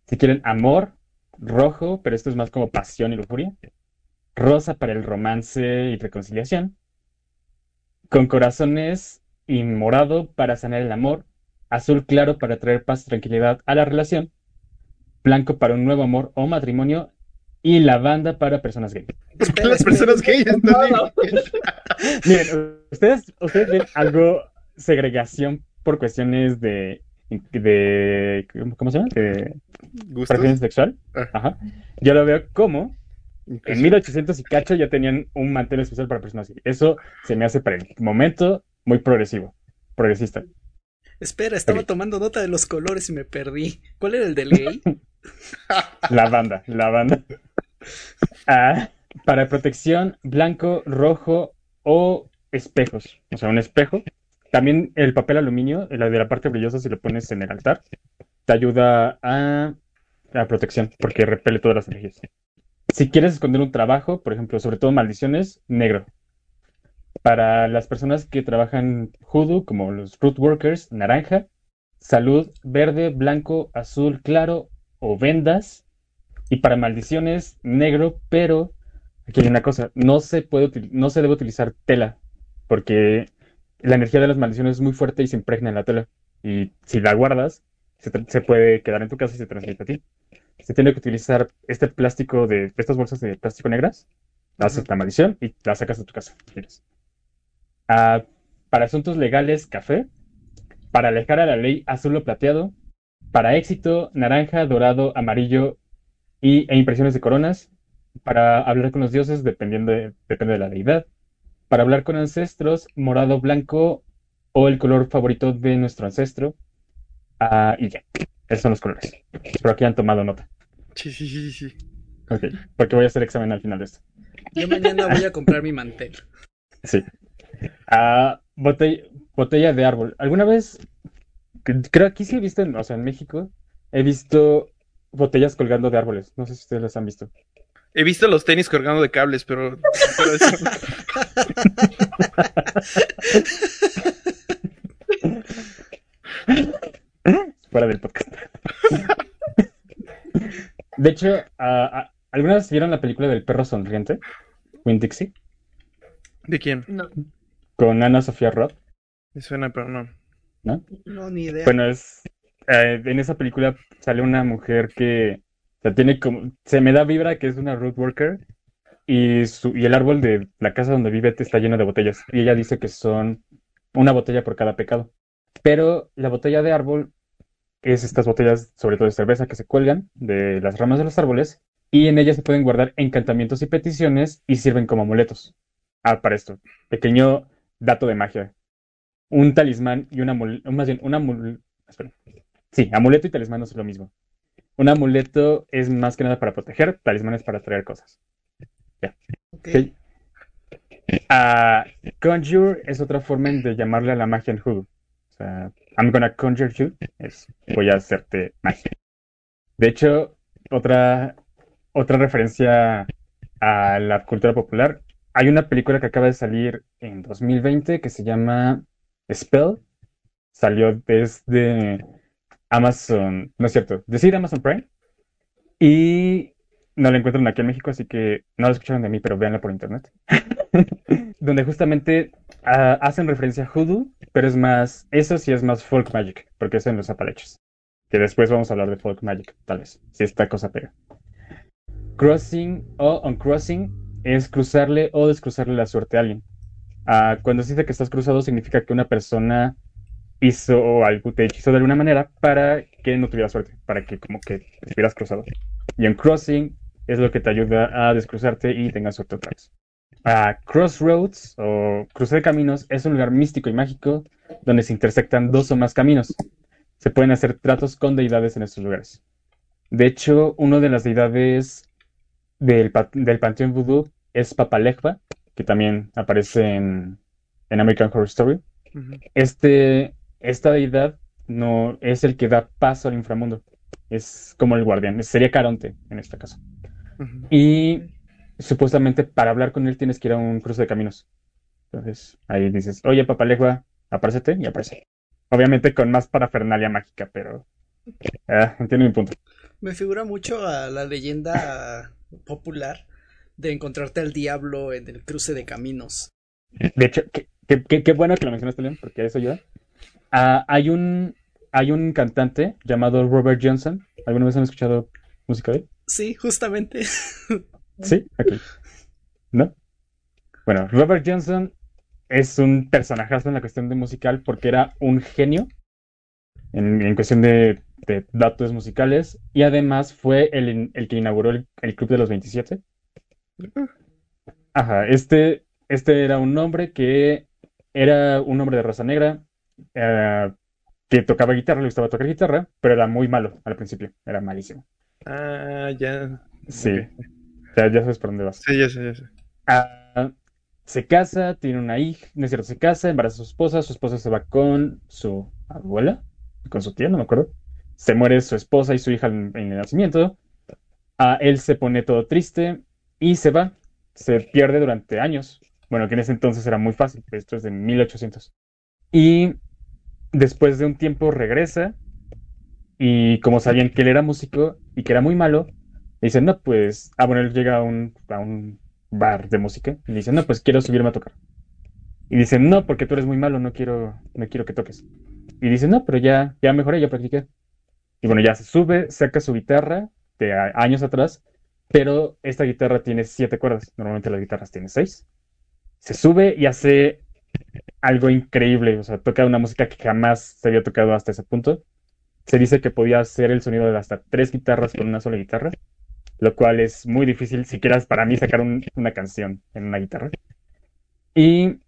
Si 0.06 0.16
quieren 0.16 0.40
amor, 0.44 0.92
rojo, 1.38 2.00
pero 2.02 2.16
esto 2.16 2.30
es 2.30 2.36
más 2.36 2.50
como 2.50 2.70
pasión 2.70 3.12
y 3.12 3.16
lujuria. 3.16 3.52
Rosa 4.34 4.74
para 4.74 4.92
el 4.92 5.02
romance 5.02 5.90
y 5.90 5.96
reconciliación. 5.96 6.76
Con 8.08 8.26
corazones 8.26 9.22
y 9.46 9.62
morado 9.64 10.30
para 10.32 10.56
sanar 10.56 10.82
el 10.82 10.92
amor. 10.92 11.24
Azul 11.68 12.06
claro 12.06 12.38
para 12.38 12.58
traer 12.58 12.84
paz 12.84 13.02
y 13.02 13.06
tranquilidad 13.06 13.60
a 13.66 13.74
la 13.74 13.84
relación. 13.84 14.30
Blanco 15.24 15.58
para 15.58 15.74
un 15.74 15.84
nuevo 15.84 16.04
amor 16.04 16.32
o 16.34 16.46
matrimonio. 16.46 17.12
Y 17.66 17.80
lavanda 17.80 18.38
para 18.38 18.62
personas 18.62 18.94
gay. 18.94 19.02
¿Por 19.06 19.16
qué 19.16 19.44
Espera, 19.44 19.68
las 19.70 19.82
personas 19.82 20.22
gays 20.22 20.46
No. 20.62 21.12
Miren, 22.24 22.76
ustedes, 22.92 23.32
ustedes 23.40 23.68
ven 23.70 23.82
algo 23.94 24.40
segregación 24.76 25.64
por 25.82 25.98
cuestiones 25.98 26.60
de, 26.60 27.02
de 27.52 28.46
¿cómo 28.76 28.90
se 28.92 28.98
llama? 28.98 29.08
De 29.12 29.54
¿Gustos? 30.06 30.28
preferencia 30.36 30.64
sexual. 30.66 30.96
Ah. 31.14 31.28
Ajá. 31.32 31.58
Yo 32.00 32.14
lo 32.14 32.24
veo 32.24 32.44
como 32.52 32.94
en 33.48 33.54
Incluso- 33.54 33.80
1800 33.82 34.38
y 34.38 34.42
cacho 34.44 34.74
ya 34.76 34.88
tenían 34.88 35.26
un 35.34 35.52
mantel 35.52 35.80
especial 35.80 36.06
para 36.06 36.20
personas 36.20 36.48
gay. 36.48 36.58
Eso 36.64 36.96
se 37.24 37.34
me 37.34 37.46
hace 37.46 37.60
para 37.60 37.76
el 37.76 37.88
momento 37.98 38.64
muy 38.84 38.98
progresivo, 38.98 39.56
progresista. 39.96 40.44
Espera, 41.18 41.56
estaba 41.56 41.82
tomando 41.82 42.20
nota 42.20 42.40
de 42.42 42.48
los 42.48 42.64
colores 42.66 43.08
y 43.08 43.12
me 43.12 43.24
perdí. 43.24 43.80
¿Cuál 43.98 44.14
era 44.14 44.26
el 44.26 44.36
del 44.36 44.50
gay? 44.50 44.82
La 46.10 46.28
banda, 46.28 46.62
la 46.68 46.88
banda. 46.90 47.20
Ah, 48.46 48.90
para 49.24 49.48
protección, 49.48 50.18
blanco, 50.22 50.82
rojo 50.86 51.52
o 51.82 52.28
espejos. 52.52 53.20
O 53.32 53.36
sea, 53.36 53.48
un 53.48 53.58
espejo. 53.58 54.02
También 54.50 54.92
el 54.94 55.14
papel 55.14 55.38
aluminio, 55.38 55.88
la 55.90 56.08
de 56.10 56.18
la 56.18 56.28
parte 56.28 56.48
brillosa, 56.48 56.78
si 56.78 56.88
lo 56.88 57.00
pones 57.00 57.30
en 57.30 57.42
el 57.42 57.50
altar, 57.50 57.82
te 58.44 58.52
ayuda 58.52 59.18
a 59.22 59.74
la 60.32 60.48
protección, 60.48 60.90
porque 60.98 61.26
repele 61.26 61.60
todas 61.60 61.76
las 61.76 61.88
energías. 61.88 62.20
Si 62.94 63.10
quieres 63.10 63.34
esconder 63.34 63.62
un 63.62 63.72
trabajo, 63.72 64.22
por 64.22 64.34
ejemplo, 64.34 64.60
sobre 64.60 64.78
todo 64.78 64.92
maldiciones, 64.92 65.62
negro. 65.68 66.06
Para 67.22 67.68
las 67.68 67.88
personas 67.88 68.26
que 68.26 68.42
trabajan 68.42 69.10
hoodoo, 69.20 69.64
como 69.64 69.92
los 69.92 70.18
root 70.20 70.38
workers, 70.38 70.92
naranja. 70.92 71.46
Salud, 71.98 72.52
verde, 72.62 73.10
blanco, 73.10 73.70
azul 73.74 74.22
claro 74.22 74.68
o 74.98 75.18
vendas. 75.18 75.85
Y 76.48 76.56
para 76.56 76.76
maldiciones, 76.76 77.58
negro, 77.62 78.20
pero 78.28 78.72
aquí 79.26 79.40
hay 79.40 79.48
una 79.48 79.62
cosa, 79.62 79.90
no 79.94 80.20
se 80.20 80.42
puede 80.42 80.70
no 80.92 81.10
se 81.10 81.22
debe 81.22 81.34
utilizar 81.34 81.74
tela, 81.84 82.18
porque 82.68 83.26
la 83.80 83.96
energía 83.96 84.20
de 84.20 84.28
las 84.28 84.36
maldiciones 84.36 84.76
es 84.76 84.80
muy 84.80 84.92
fuerte 84.92 85.22
y 85.22 85.26
se 85.26 85.36
impregna 85.36 85.68
en 85.68 85.74
la 85.74 85.84
tela. 85.84 86.08
Y 86.42 86.72
si 86.84 87.00
la 87.00 87.14
guardas, 87.14 87.62
se, 87.98 88.40
puede 88.40 88.82
quedar 88.82 89.02
en 89.02 89.08
tu 89.08 89.16
casa 89.16 89.34
y 89.34 89.38
se 89.38 89.46
transmite 89.46 89.82
a 89.82 89.86
ti. 89.86 90.02
Se 90.60 90.74
tiene 90.74 90.92
que 90.92 90.98
utilizar 90.98 91.48
este 91.68 91.88
plástico 91.88 92.46
de, 92.46 92.72
estas 92.76 92.96
bolsas 92.96 93.20
de 93.20 93.36
plástico 93.36 93.68
negras, 93.68 94.06
haces 94.58 94.88
la 94.88 94.96
maldición 94.96 95.36
y 95.40 95.54
la 95.64 95.74
sacas 95.74 95.98
de 95.98 96.04
tu 96.04 96.12
casa. 96.12 96.36
Ah, 97.88 98.24
para 98.70 98.86
asuntos 98.86 99.16
legales, 99.16 99.66
café. 99.66 100.06
Para 100.90 101.08
alejar 101.08 101.40
a 101.40 101.46
la 101.46 101.56
ley, 101.56 101.82
azul 101.86 102.16
o 102.16 102.24
plateado. 102.24 102.72
Para 103.32 103.56
éxito, 103.56 104.10
naranja, 104.14 104.64
dorado, 104.66 105.12
amarillo 105.16 105.78
y, 106.46 106.66
e 106.72 106.76
impresiones 106.76 107.14
de 107.14 107.20
coronas. 107.20 107.70
Para 108.22 108.62
hablar 108.62 108.92
con 108.92 109.02
los 109.02 109.12
dioses, 109.12 109.42
dependiendo 109.44 109.92
de- 109.92 110.12
depende 110.28 110.54
de 110.54 110.58
la 110.60 110.68
deidad. 110.68 111.06
Para 111.68 111.82
hablar 111.82 112.04
con 112.04 112.16
ancestros, 112.16 112.86
morado, 112.94 113.40
blanco 113.40 114.04
o 114.52 114.68
el 114.68 114.78
color 114.78 115.08
favorito 115.08 115.52
de 115.52 115.76
nuestro 115.76 116.06
ancestro. 116.06 116.54
Ah, 117.40 117.76
y 117.78 117.88
ya, 117.88 118.02
esos 118.48 118.62
son 118.62 118.70
los 118.70 118.80
colores. 118.80 119.12
Espero 119.42 119.76
que 119.76 119.84
hayan 119.84 119.94
tomado 119.94 120.24
nota. 120.24 120.48
Sí, 120.94 121.10
sí, 121.12 121.28
sí, 121.28 121.50
sí. 121.50 121.70
sí. 121.70 121.76
Ok, 122.30 122.44
porque 122.76 122.96
voy 122.96 123.04
a 123.04 123.08
hacer 123.08 123.22
examen 123.22 123.52
al 123.52 123.60
final 123.60 123.78
de 123.78 123.84
esto. 123.84 124.00
Yo 124.54 124.66
mañana 124.68 125.06
voy 125.08 125.24
a 125.24 125.32
comprar 125.32 125.62
mi 125.62 125.72
mantel. 125.72 126.12
Sí. 126.82 127.02
Ah, 127.88 128.40
botella, 128.56 129.02
botella 129.36 129.72
de 129.72 129.84
árbol. 129.84 130.14
¿Alguna 130.18 130.44
vez? 130.44 130.78
cre- 131.64 131.88
Creo 131.90 132.06
aquí 132.06 132.24
sí 132.24 132.36
he 132.36 132.40
visto, 132.40 132.62
en- 132.62 132.76
o 132.76 132.84
sea, 132.84 132.96
en 132.96 133.04
México, 133.04 133.50
he 133.92 134.02
visto 134.02 134.70
botellas 135.16 135.56
colgando 135.56 135.90
de 135.90 135.98
árboles. 135.98 136.32
No 136.36 136.46
sé 136.46 136.54
si 136.54 136.62
ustedes 136.62 136.82
las 136.82 136.96
han 136.96 137.06
visto. 137.06 137.30
He 137.94 138.04
visto 138.04 138.28
los 138.28 138.44
tenis 138.44 138.68
colgando 138.68 139.00
de 139.02 139.10
cables, 139.10 139.44
pero... 139.44 139.78
pero 140.18 140.32
eso- 140.34 140.56
Fuera 147.70 147.86
del 147.86 148.00
podcast. 148.00 148.32
De 150.96 151.10
hecho, 151.10 151.28
ah, 151.58 152.10
¿alguna 152.30 152.54
vez 152.54 152.70
vieron 152.70 152.90
la 152.90 153.00
película 153.00 153.28
del 153.28 153.44
perro 153.44 153.64
sonriente? 153.64 154.18
Winn 154.84 154.98
Dixie, 155.00 155.32
¿De 156.44 156.58
quién? 156.58 156.84
No. 156.86 157.10
con 157.74 158.02
Ana 158.02 158.22
Sofía 158.22 158.50
Roth, 158.50 158.74
Me 159.34 159.42
suena, 159.42 159.70
pero 159.70 159.88
no. 159.88 160.08
¿no? 160.62 160.84
No, 161.04 161.30
ni 161.30 161.44
idea. 161.44 161.64
Bueno, 161.64 161.86
es 161.88 162.22
eh, 162.68 163.02
en 163.04 163.20
esa 163.20 163.36
película 163.36 163.76
sale 164.00 164.22
una 164.22 164.44
mujer 164.44 164.88
que 164.94 165.42
tiene 165.94 166.18
como 166.18 166.50
se 166.64 166.80
me 166.80 166.92
da 166.92 167.04
vibra 167.04 167.38
que 167.38 167.46
es 167.46 167.56
una 167.56 167.76
root 167.76 167.96
worker 167.96 168.40
y 169.06 169.46
su 169.46 169.76
y 169.76 169.84
el 169.86 169.94
árbol 169.94 170.20
de 170.20 170.48
la 170.58 170.74
casa 170.74 170.92
donde 170.92 171.10
vive 171.10 171.34
está 171.38 171.58
lleno 171.58 171.78
de 171.78 171.84
botellas 171.84 172.24
y 172.32 172.40
ella 172.40 172.54
dice 172.54 172.78
que 172.78 172.88
son 172.88 173.44
una 173.94 174.12
botella 174.12 174.44
por 174.44 174.56
cada 174.56 174.76
pecado. 174.76 175.12
Pero 175.62 176.10
la 176.16 176.28
botella 176.28 176.62
de 176.62 176.72
árbol 176.72 177.12
es 177.82 178.04
estas 178.04 178.26
botellas, 178.26 178.72
sobre 178.76 178.96
todo 178.96 179.06
de 179.06 179.12
cerveza, 179.12 179.46
que 179.46 179.56
se 179.56 179.64
cuelgan 179.64 180.10
de 180.14 180.60
las 180.60 180.78
ramas 180.78 180.98
de 180.98 181.04
los 181.04 181.18
árboles 181.18 181.62
y 181.90 182.08
en 182.08 182.18
ellas 182.18 182.36
se 182.36 182.42
pueden 182.42 182.62
guardar 182.64 182.92
encantamientos 182.96 183.62
y 183.62 183.66
peticiones 183.66 184.42
y 184.46 184.56
sirven 184.56 184.86
como 184.86 185.02
amuletos. 185.02 185.54
Ah, 186.02 186.20
para 186.20 186.34
esto, 186.36 186.60
pequeño 186.88 187.48
dato 187.78 188.06
de 188.06 188.14
magia. 188.14 188.54
Un 189.30 189.54
talismán 189.54 190.08
y 190.10 190.20
un 190.20 190.30
amuleto, 190.30 190.72
más 190.72 190.86
bien, 190.86 191.00
un 191.02 191.14
amuleto, 191.14 191.60
Sí, 192.76 192.90
amuleto 192.92 193.26
y 193.26 193.30
talismán 193.30 193.60
no 193.60 193.64
es 193.64 193.74
lo 193.74 193.84
mismo. 193.84 194.12
Un 194.76 194.90
amuleto 194.90 195.66
es 195.72 195.88
más 195.88 196.14
que 196.14 196.24
nada 196.24 196.38
para 196.38 196.52
proteger, 196.52 197.00
talismán 197.02 197.32
es 197.32 197.42
para 197.42 197.62
traer 197.62 197.84
cosas. 197.84 198.20
Ya. 199.00 199.16
Ok. 199.52 199.68
Ok. 199.68 199.92
Ah, 201.30 201.86
conjure 202.20 202.82
es 202.84 203.00
otra 203.00 203.22
forma 203.22 203.50
de 203.50 203.76
llamarle 203.76 204.12
a 204.12 204.16
la 204.16 204.26
magia 204.26 204.50
en 204.50 204.58
juego. 204.58 204.80
O 204.80 205.32
sea, 205.32 205.72
I'm 205.96 206.10
gonna 206.10 206.34
conjure 206.34 206.70
you 206.70 206.94
es 207.18 207.46
voy 207.74 207.88
a 207.88 207.96
hacerte 207.96 208.52
magia. 208.60 208.90
De 209.78 209.88
hecho, 209.88 210.36
otra, 210.70 211.34
otra 211.92 212.18
referencia 212.18 213.06
a 213.58 213.98
la 214.00 214.26
cultura 214.26 214.52
popular. 214.52 215.00
Hay 215.32 215.48
una 215.48 215.70
película 215.70 215.98
que 215.98 216.06
acaba 216.08 216.26
de 216.26 216.34
salir 216.34 216.84
en 217.00 217.22
2020 217.22 218.02
que 218.02 218.10
se 218.10 218.22
llama 218.22 218.84
Spell. 219.32 219.78
Salió 220.52 221.00
desde 221.06 222.04
Amazon, 222.70 223.52
no 223.58 223.66
es 223.66 223.72
cierto, 223.72 224.02
decir 224.06 224.34
Amazon 224.34 224.60
Prime. 224.60 224.88
Y 225.78 226.54
no 226.96 227.10
la 227.10 227.18
encuentran 227.18 227.46
aquí 227.46 227.60
en 227.60 227.66
México, 227.66 227.90
así 227.90 228.06
que 228.06 228.44
no 228.56 228.66
la 228.66 228.72
escucharon 228.72 229.02
de 229.02 229.10
mí, 229.10 229.20
pero 229.20 229.36
véanla 229.36 229.60
por 229.60 229.70
internet. 229.70 230.10
Donde 231.40 231.64
justamente 231.64 232.32
ah, 232.64 232.98
hacen 233.02 233.28
referencia 233.28 233.64
a 233.64 233.70
Hoodoo, 233.70 234.10
pero 234.32 234.48
es 234.48 234.56
más, 234.56 235.06
eso 235.10 235.36
sí 235.38 235.52
es 235.52 235.62
más 235.62 235.84
folk 235.84 236.12
magic, 236.14 236.48
porque 236.58 236.78
es 236.78 236.86
en 236.86 236.96
los 236.96 237.10
Apalaches. 237.10 237.56
Que 238.08 238.18
después 238.18 238.50
vamos 238.50 238.70
a 238.70 238.74
hablar 238.74 238.88
de 238.88 238.96
folk 238.96 239.22
magic, 239.22 239.54
tal 239.64 239.78
vez, 239.78 240.00
si 240.12 240.24
esta 240.24 240.48
cosa 240.48 240.70
pega. 240.70 240.94
Crossing 242.16 242.86
o 242.96 243.20
uncrossing 243.28 244.20
es 244.24 244.48
cruzarle 244.48 245.10
o 245.12 245.28
descruzarle 245.28 245.74
la 245.74 245.86
suerte 245.86 246.16
a 246.16 246.20
alguien. 246.20 246.42
Ah, 247.04 247.38
cuando 247.42 247.62
se 247.62 247.74
dice 247.74 247.84
que 247.84 247.92
estás 247.92 248.10
cruzado, 248.10 248.40
significa 248.40 248.84
que 248.84 248.92
una 248.92 249.06
persona 249.06 249.76
hizo 250.46 251.04
algo, 251.04 251.32
te 251.32 251.44
hechizó 251.44 251.70
de 251.70 251.78
alguna 251.78 251.96
manera 251.96 252.30
para 252.40 252.84
que 253.02 253.16
no 253.16 253.28
tuviera 253.28 253.48
suerte, 253.48 253.76
para 253.86 254.04
que 254.04 254.18
como 254.18 254.40
que 254.40 254.66
estuvieras 254.82 255.14
cruzado. 255.14 255.44
Y 255.96 256.06
uncrossing 256.06 256.76
es 257.06 257.18
lo 257.18 257.30
que 257.30 257.40
te 257.40 257.50
ayuda 257.50 258.08
a 258.08 258.14
descruzarte 258.14 258.72
y 258.72 258.90
tengas 258.90 259.16
suerte 259.16 259.36
otra 259.36 259.50
vez. 259.50 259.72
Ah, 260.24 260.58
Crossroads 260.64 261.54
o 261.58 262.06
cruce 262.12 262.36
de 262.36 262.42
caminos 262.42 262.86
es 262.88 263.06
un 263.06 263.12
lugar 263.12 263.30
místico 263.30 263.70
y 263.70 263.72
mágico 263.72 264.24
donde 264.62 264.82
se 264.82 264.92
intersectan 264.92 265.52
dos 265.52 265.70
o 265.70 265.76
más 265.76 265.94
caminos. 265.94 266.34
Se 266.98 267.10
pueden 267.10 267.30
hacer 267.30 267.58
tratos 267.58 267.96
con 267.96 268.16
deidades 268.16 268.56
en 268.56 268.64
estos 268.64 268.82
lugares. 268.82 269.22
De 269.90 270.06
hecho, 270.06 270.54
una 270.58 270.80
de 270.80 270.88
las 270.88 271.04
deidades 271.04 271.84
del, 272.58 272.92
del 273.12 273.38
panteón 273.38 273.72
vudú 273.72 274.10
es 274.32 274.54
Papalejva, 274.54 275.20
que 275.54 275.62
también 275.62 276.10
aparece 276.16 276.74
en, 276.74 277.18
en 277.70 277.80
American 277.80 278.08
Horror 278.08 278.26
Story. 278.26 278.60
Ujú. 278.94 279.20
Este, 279.34 280.15
esta 280.40 280.72
deidad 280.72 281.18
no 281.46 281.98
es 282.00 282.24
el 282.24 282.36
que 282.36 282.48
da 282.48 282.68
paso 282.78 283.08
al 283.08 283.14
inframundo. 283.14 283.62
Es 284.10 284.54
como 284.58 284.76
el 284.76 284.84
guardián. 284.84 285.22
Sería 285.22 285.50
Caronte 285.50 285.96
en 286.10 286.18
este 286.18 286.38
caso. 286.38 286.58
Y 287.50 288.02
supuestamente 288.58 289.24
para 289.24 289.50
hablar 289.50 289.72
con 289.72 289.86
él 289.86 289.96
tienes 289.96 290.18
que 290.18 290.28
ir 290.28 290.32
a 290.32 290.38
un 290.38 290.60
cruce 290.60 290.82
de 290.82 290.88
caminos. 290.88 291.26
Entonces 291.92 292.38
ahí 292.48 292.70
dices, 292.70 293.00
oye, 293.04 293.24
Papalegua, 293.24 293.84
apárcete 294.10 294.56
y 294.58 294.66
aparece. 294.66 295.04
Obviamente 295.50 295.94
con 295.94 296.10
más 296.10 296.28
parafernalia 296.28 296.88
mágica, 296.88 297.30
pero 297.32 297.66
ah, 298.48 298.76
entiendo 298.78 299.06
mi 299.06 299.12
punto. 299.12 299.32
Me 299.80 299.94
figura 299.94 300.24
mucho 300.24 300.66
a 300.66 300.90
la 300.90 301.04
leyenda 301.04 302.12
popular 302.44 303.06
de 303.56 303.72
encontrarte 303.72 304.20
al 304.20 304.32
diablo 304.32 304.92
en 304.92 305.08
el 305.08 305.24
cruce 305.24 305.54
de 305.54 305.64
caminos. 305.64 306.30
De 306.96 307.06
hecho, 307.06 307.22
qué, 307.32 307.48
qué- 307.66 307.82
qué- 307.84 308.02
qué 308.02 308.12
bueno 308.12 308.34
que 308.34 308.44
lo 308.44 308.50
mencionaste, 308.50 308.82
León, 308.82 308.98
porque 309.00 309.24
eso 309.24 309.38
ayuda. 309.38 309.60
Ah, 310.38 310.66
hay 310.68 310.90
un, 310.90 311.34
hay 311.72 311.92
un 311.92 312.12
cantante 312.12 312.76
llamado 312.84 313.26
Robert 313.26 313.58
Johnson. 313.62 314.06
¿Alguna 314.26 314.44
vez 314.44 314.56
han 314.58 314.64
escuchado 314.64 315.08
música 315.46 315.72
de 315.72 315.78
él? 315.78 315.88
Sí, 316.06 316.34
justamente. 316.34 317.02
Sí, 318.00 318.24
ok. 318.38 318.52
¿No? 319.52 319.74
Bueno, 320.66 320.88
Robert 320.88 321.24
Johnson 321.26 321.72
es 322.28 322.58
un 322.58 322.90
personajazo 322.90 323.48
en 323.48 323.54
la 323.54 323.60
cuestión 323.60 323.88
de 323.88 323.94
musical 323.94 324.42
porque 324.42 324.68
era 324.68 324.94
un 325.00 325.20
genio 325.20 325.68
en, 326.72 327.02
en 327.02 327.14
cuestión 327.14 327.42
de, 327.42 327.82
de 328.06 328.26
datos 328.32 328.72
musicales 328.72 329.40
y 329.52 329.62
además 329.62 330.14
fue 330.14 330.48
el, 330.52 330.90
el 330.94 331.08
que 331.08 331.16
inauguró 331.16 331.50
el, 331.50 331.66
el 331.82 331.94
Club 331.96 332.10
de 332.10 332.18
los 332.18 332.28
27. 332.28 332.80
Ajá, 334.74 335.06
este, 335.08 335.64
este 335.88 336.24
era 336.24 336.38
un 336.38 336.56
hombre 336.58 336.92
que 336.92 337.46
era 337.94 338.40
un 338.42 338.60
hombre 338.60 338.76
de 338.76 338.82
raza 338.82 339.04
negra 339.04 339.42
eh, 339.94 340.50
que 341.08 341.22
tocaba 341.22 341.54
guitarra, 341.54 341.80
le 341.80 341.88
gustaba 341.88 342.08
tocar 342.08 342.26
guitarra, 342.26 342.68
pero 342.80 342.94
era 342.94 343.06
muy 343.06 343.28
malo 343.28 343.60
al 343.64 343.76
principio, 343.76 344.12
era 344.26 344.40
malísimo. 344.40 344.86
Ah, 345.26 345.90
ya. 345.98 346.40
Sí, 346.68 346.90
ya, 347.76 347.90
ya 347.92 348.00
sabes 348.02 348.18
por 348.18 348.30
dónde 348.30 348.44
vas. 348.44 348.62
Sí, 348.64 348.76
ya 348.78 348.88
sé, 348.88 349.04
ya 349.04 349.14
sé. 349.14 349.22
Ah, 349.66 350.30
se 350.84 351.06
casa, 351.06 351.54
tiene 351.54 351.78
una 351.78 351.98
hija, 351.98 352.26
no 352.34 352.44
es 352.44 352.50
cierto, 352.50 352.64
se 352.66 352.78
casa, 352.78 353.10
embaraza 353.10 353.34
a 353.34 353.38
su 353.38 353.42
esposa, 353.44 353.82
su 353.82 353.92
esposa 353.92 354.18
se 354.18 354.30
va 354.30 354.44
con 354.44 355.00
su 355.08 355.50
abuela, 355.68 356.22
con 356.70 356.82
su 356.82 356.94
tía, 356.94 357.08
no 357.08 357.16
me 357.18 357.24
acuerdo. 357.24 357.52
Se 357.96 358.14
muere 358.14 358.40
su 358.40 358.54
esposa 358.56 358.94
y 358.94 358.98
su 358.98 359.10
hija 359.10 359.26
en, 359.28 359.52
en 359.54 359.72
el 359.72 359.78
nacimiento. 359.78 360.38
Ah, 361.18 361.38
él 361.40 361.58
se 361.60 361.76
pone 361.76 362.02
todo 362.02 362.26
triste 362.26 362.80
y 363.18 363.36
se 363.36 363.50
va, 363.50 363.72
se 364.14 364.40
pierde 364.40 364.80
durante 364.80 365.20
años. 365.20 365.60
Bueno, 365.90 366.08
que 366.08 366.14
en 366.14 366.20
ese 366.20 366.32
entonces 366.32 366.66
era 366.66 366.78
muy 366.78 366.92
fácil, 366.92 367.24
esto 367.32 367.56
es 367.56 367.62
de 367.62 367.70
1800. 367.70 368.52
Y 369.12 369.54
después 370.38 370.78
de 370.78 370.86
un 370.86 370.96
tiempo 370.96 371.30
regresa 371.30 371.94
y 372.98 373.40
como 373.40 373.60
sabían 373.60 373.90
que 373.90 374.02
él 374.02 374.08
era 374.08 374.22
músico 374.22 374.76
y 374.94 375.02
que 375.02 375.12
era 375.12 375.20
muy 375.20 375.34
malo, 375.34 375.66
le 376.20 376.26
dicen, 376.28 376.44
no, 376.44 376.60
pues, 376.60 377.10
ah, 377.18 377.26
bueno, 377.26 377.42
él 377.42 377.52
llega 377.52 377.76
a 377.76 377.82
un, 377.82 378.14
a 378.28 378.38
un 378.38 378.78
bar 379.10 379.48
de 379.48 379.58
música 379.58 379.98
y 380.06 380.12
le 380.12 380.16
dicen, 380.18 380.34
no, 380.34 380.44
pues 380.44 380.60
quiero 380.60 380.80
subirme 380.80 381.10
a 381.10 381.12
tocar. 381.12 381.32
Y 382.28 382.36
dicen, 382.36 382.68
no, 382.68 382.86
porque 382.86 383.06
tú 383.06 383.14
eres 383.14 383.26
muy 383.26 383.36
malo, 383.36 383.58
no 383.58 383.72
quiero, 383.72 384.18
no 384.34 384.48
quiero 384.48 384.64
que 384.64 384.72
toques. 384.72 385.04
Y 385.60 385.68
dicen, 385.68 385.90
no, 385.90 386.04
pero 386.04 386.18
ya, 386.18 386.56
ya 386.60 386.72
mejoré, 386.72 387.00
ya 387.00 387.08
practiqué. 387.08 387.46
Y 388.20 388.26
bueno, 388.26 388.42
ya 388.42 388.54
se 388.54 388.64
sube, 388.64 389.10
saca 389.10 389.40
su 389.40 389.52
guitarra 389.54 390.10
de 390.38 390.52
años 390.74 391.02
atrás, 391.02 391.44
pero 391.88 392.38
esta 392.42 392.64
guitarra 392.64 393.02
tiene 393.02 393.24
siete 393.24 393.58
cuerdas. 393.58 393.92
Normalmente 393.96 394.30
las 394.30 394.40
guitarras 394.40 394.70
tienen 394.70 394.88
seis. 394.88 395.26
Se 395.98 396.14
sube 396.14 396.54
y 396.58 396.66
hace 396.66 397.25
algo 398.00 398.30
increíble, 398.30 398.98
o 398.98 399.04
sea, 399.04 399.18
toca 399.18 399.46
una 399.46 399.58
música 399.58 399.88
que 399.88 400.02
jamás 400.02 400.56
se 400.60 400.68
había 400.68 400.82
tocado 400.82 401.14
hasta 401.14 401.32
ese 401.32 401.42
punto. 401.44 401.84
Se 402.46 402.58
dice 402.58 402.80
que 402.80 402.90
podía 402.92 403.20
hacer 403.20 403.50
el 403.52 403.62
sonido 403.62 403.90
de 403.92 403.98
hasta 403.98 404.22
tres 404.30 404.52
guitarras 404.52 404.94
con 404.94 405.08
una 405.08 405.20
sola 405.20 405.36
guitarra, 405.38 405.70
lo 406.38 406.56
cual 406.56 406.80
es 406.80 407.06
muy 407.06 407.26
difícil, 407.26 407.64
si 407.66 407.80
quieras, 407.80 408.06
para 408.06 408.26
mí 408.26 408.36
sacar 408.38 408.60
un- 408.62 408.84
una 408.96 409.12
canción 409.14 409.62
en 409.74 409.84
una 409.86 409.98
guitarra. 409.98 410.30
Y 411.34 411.80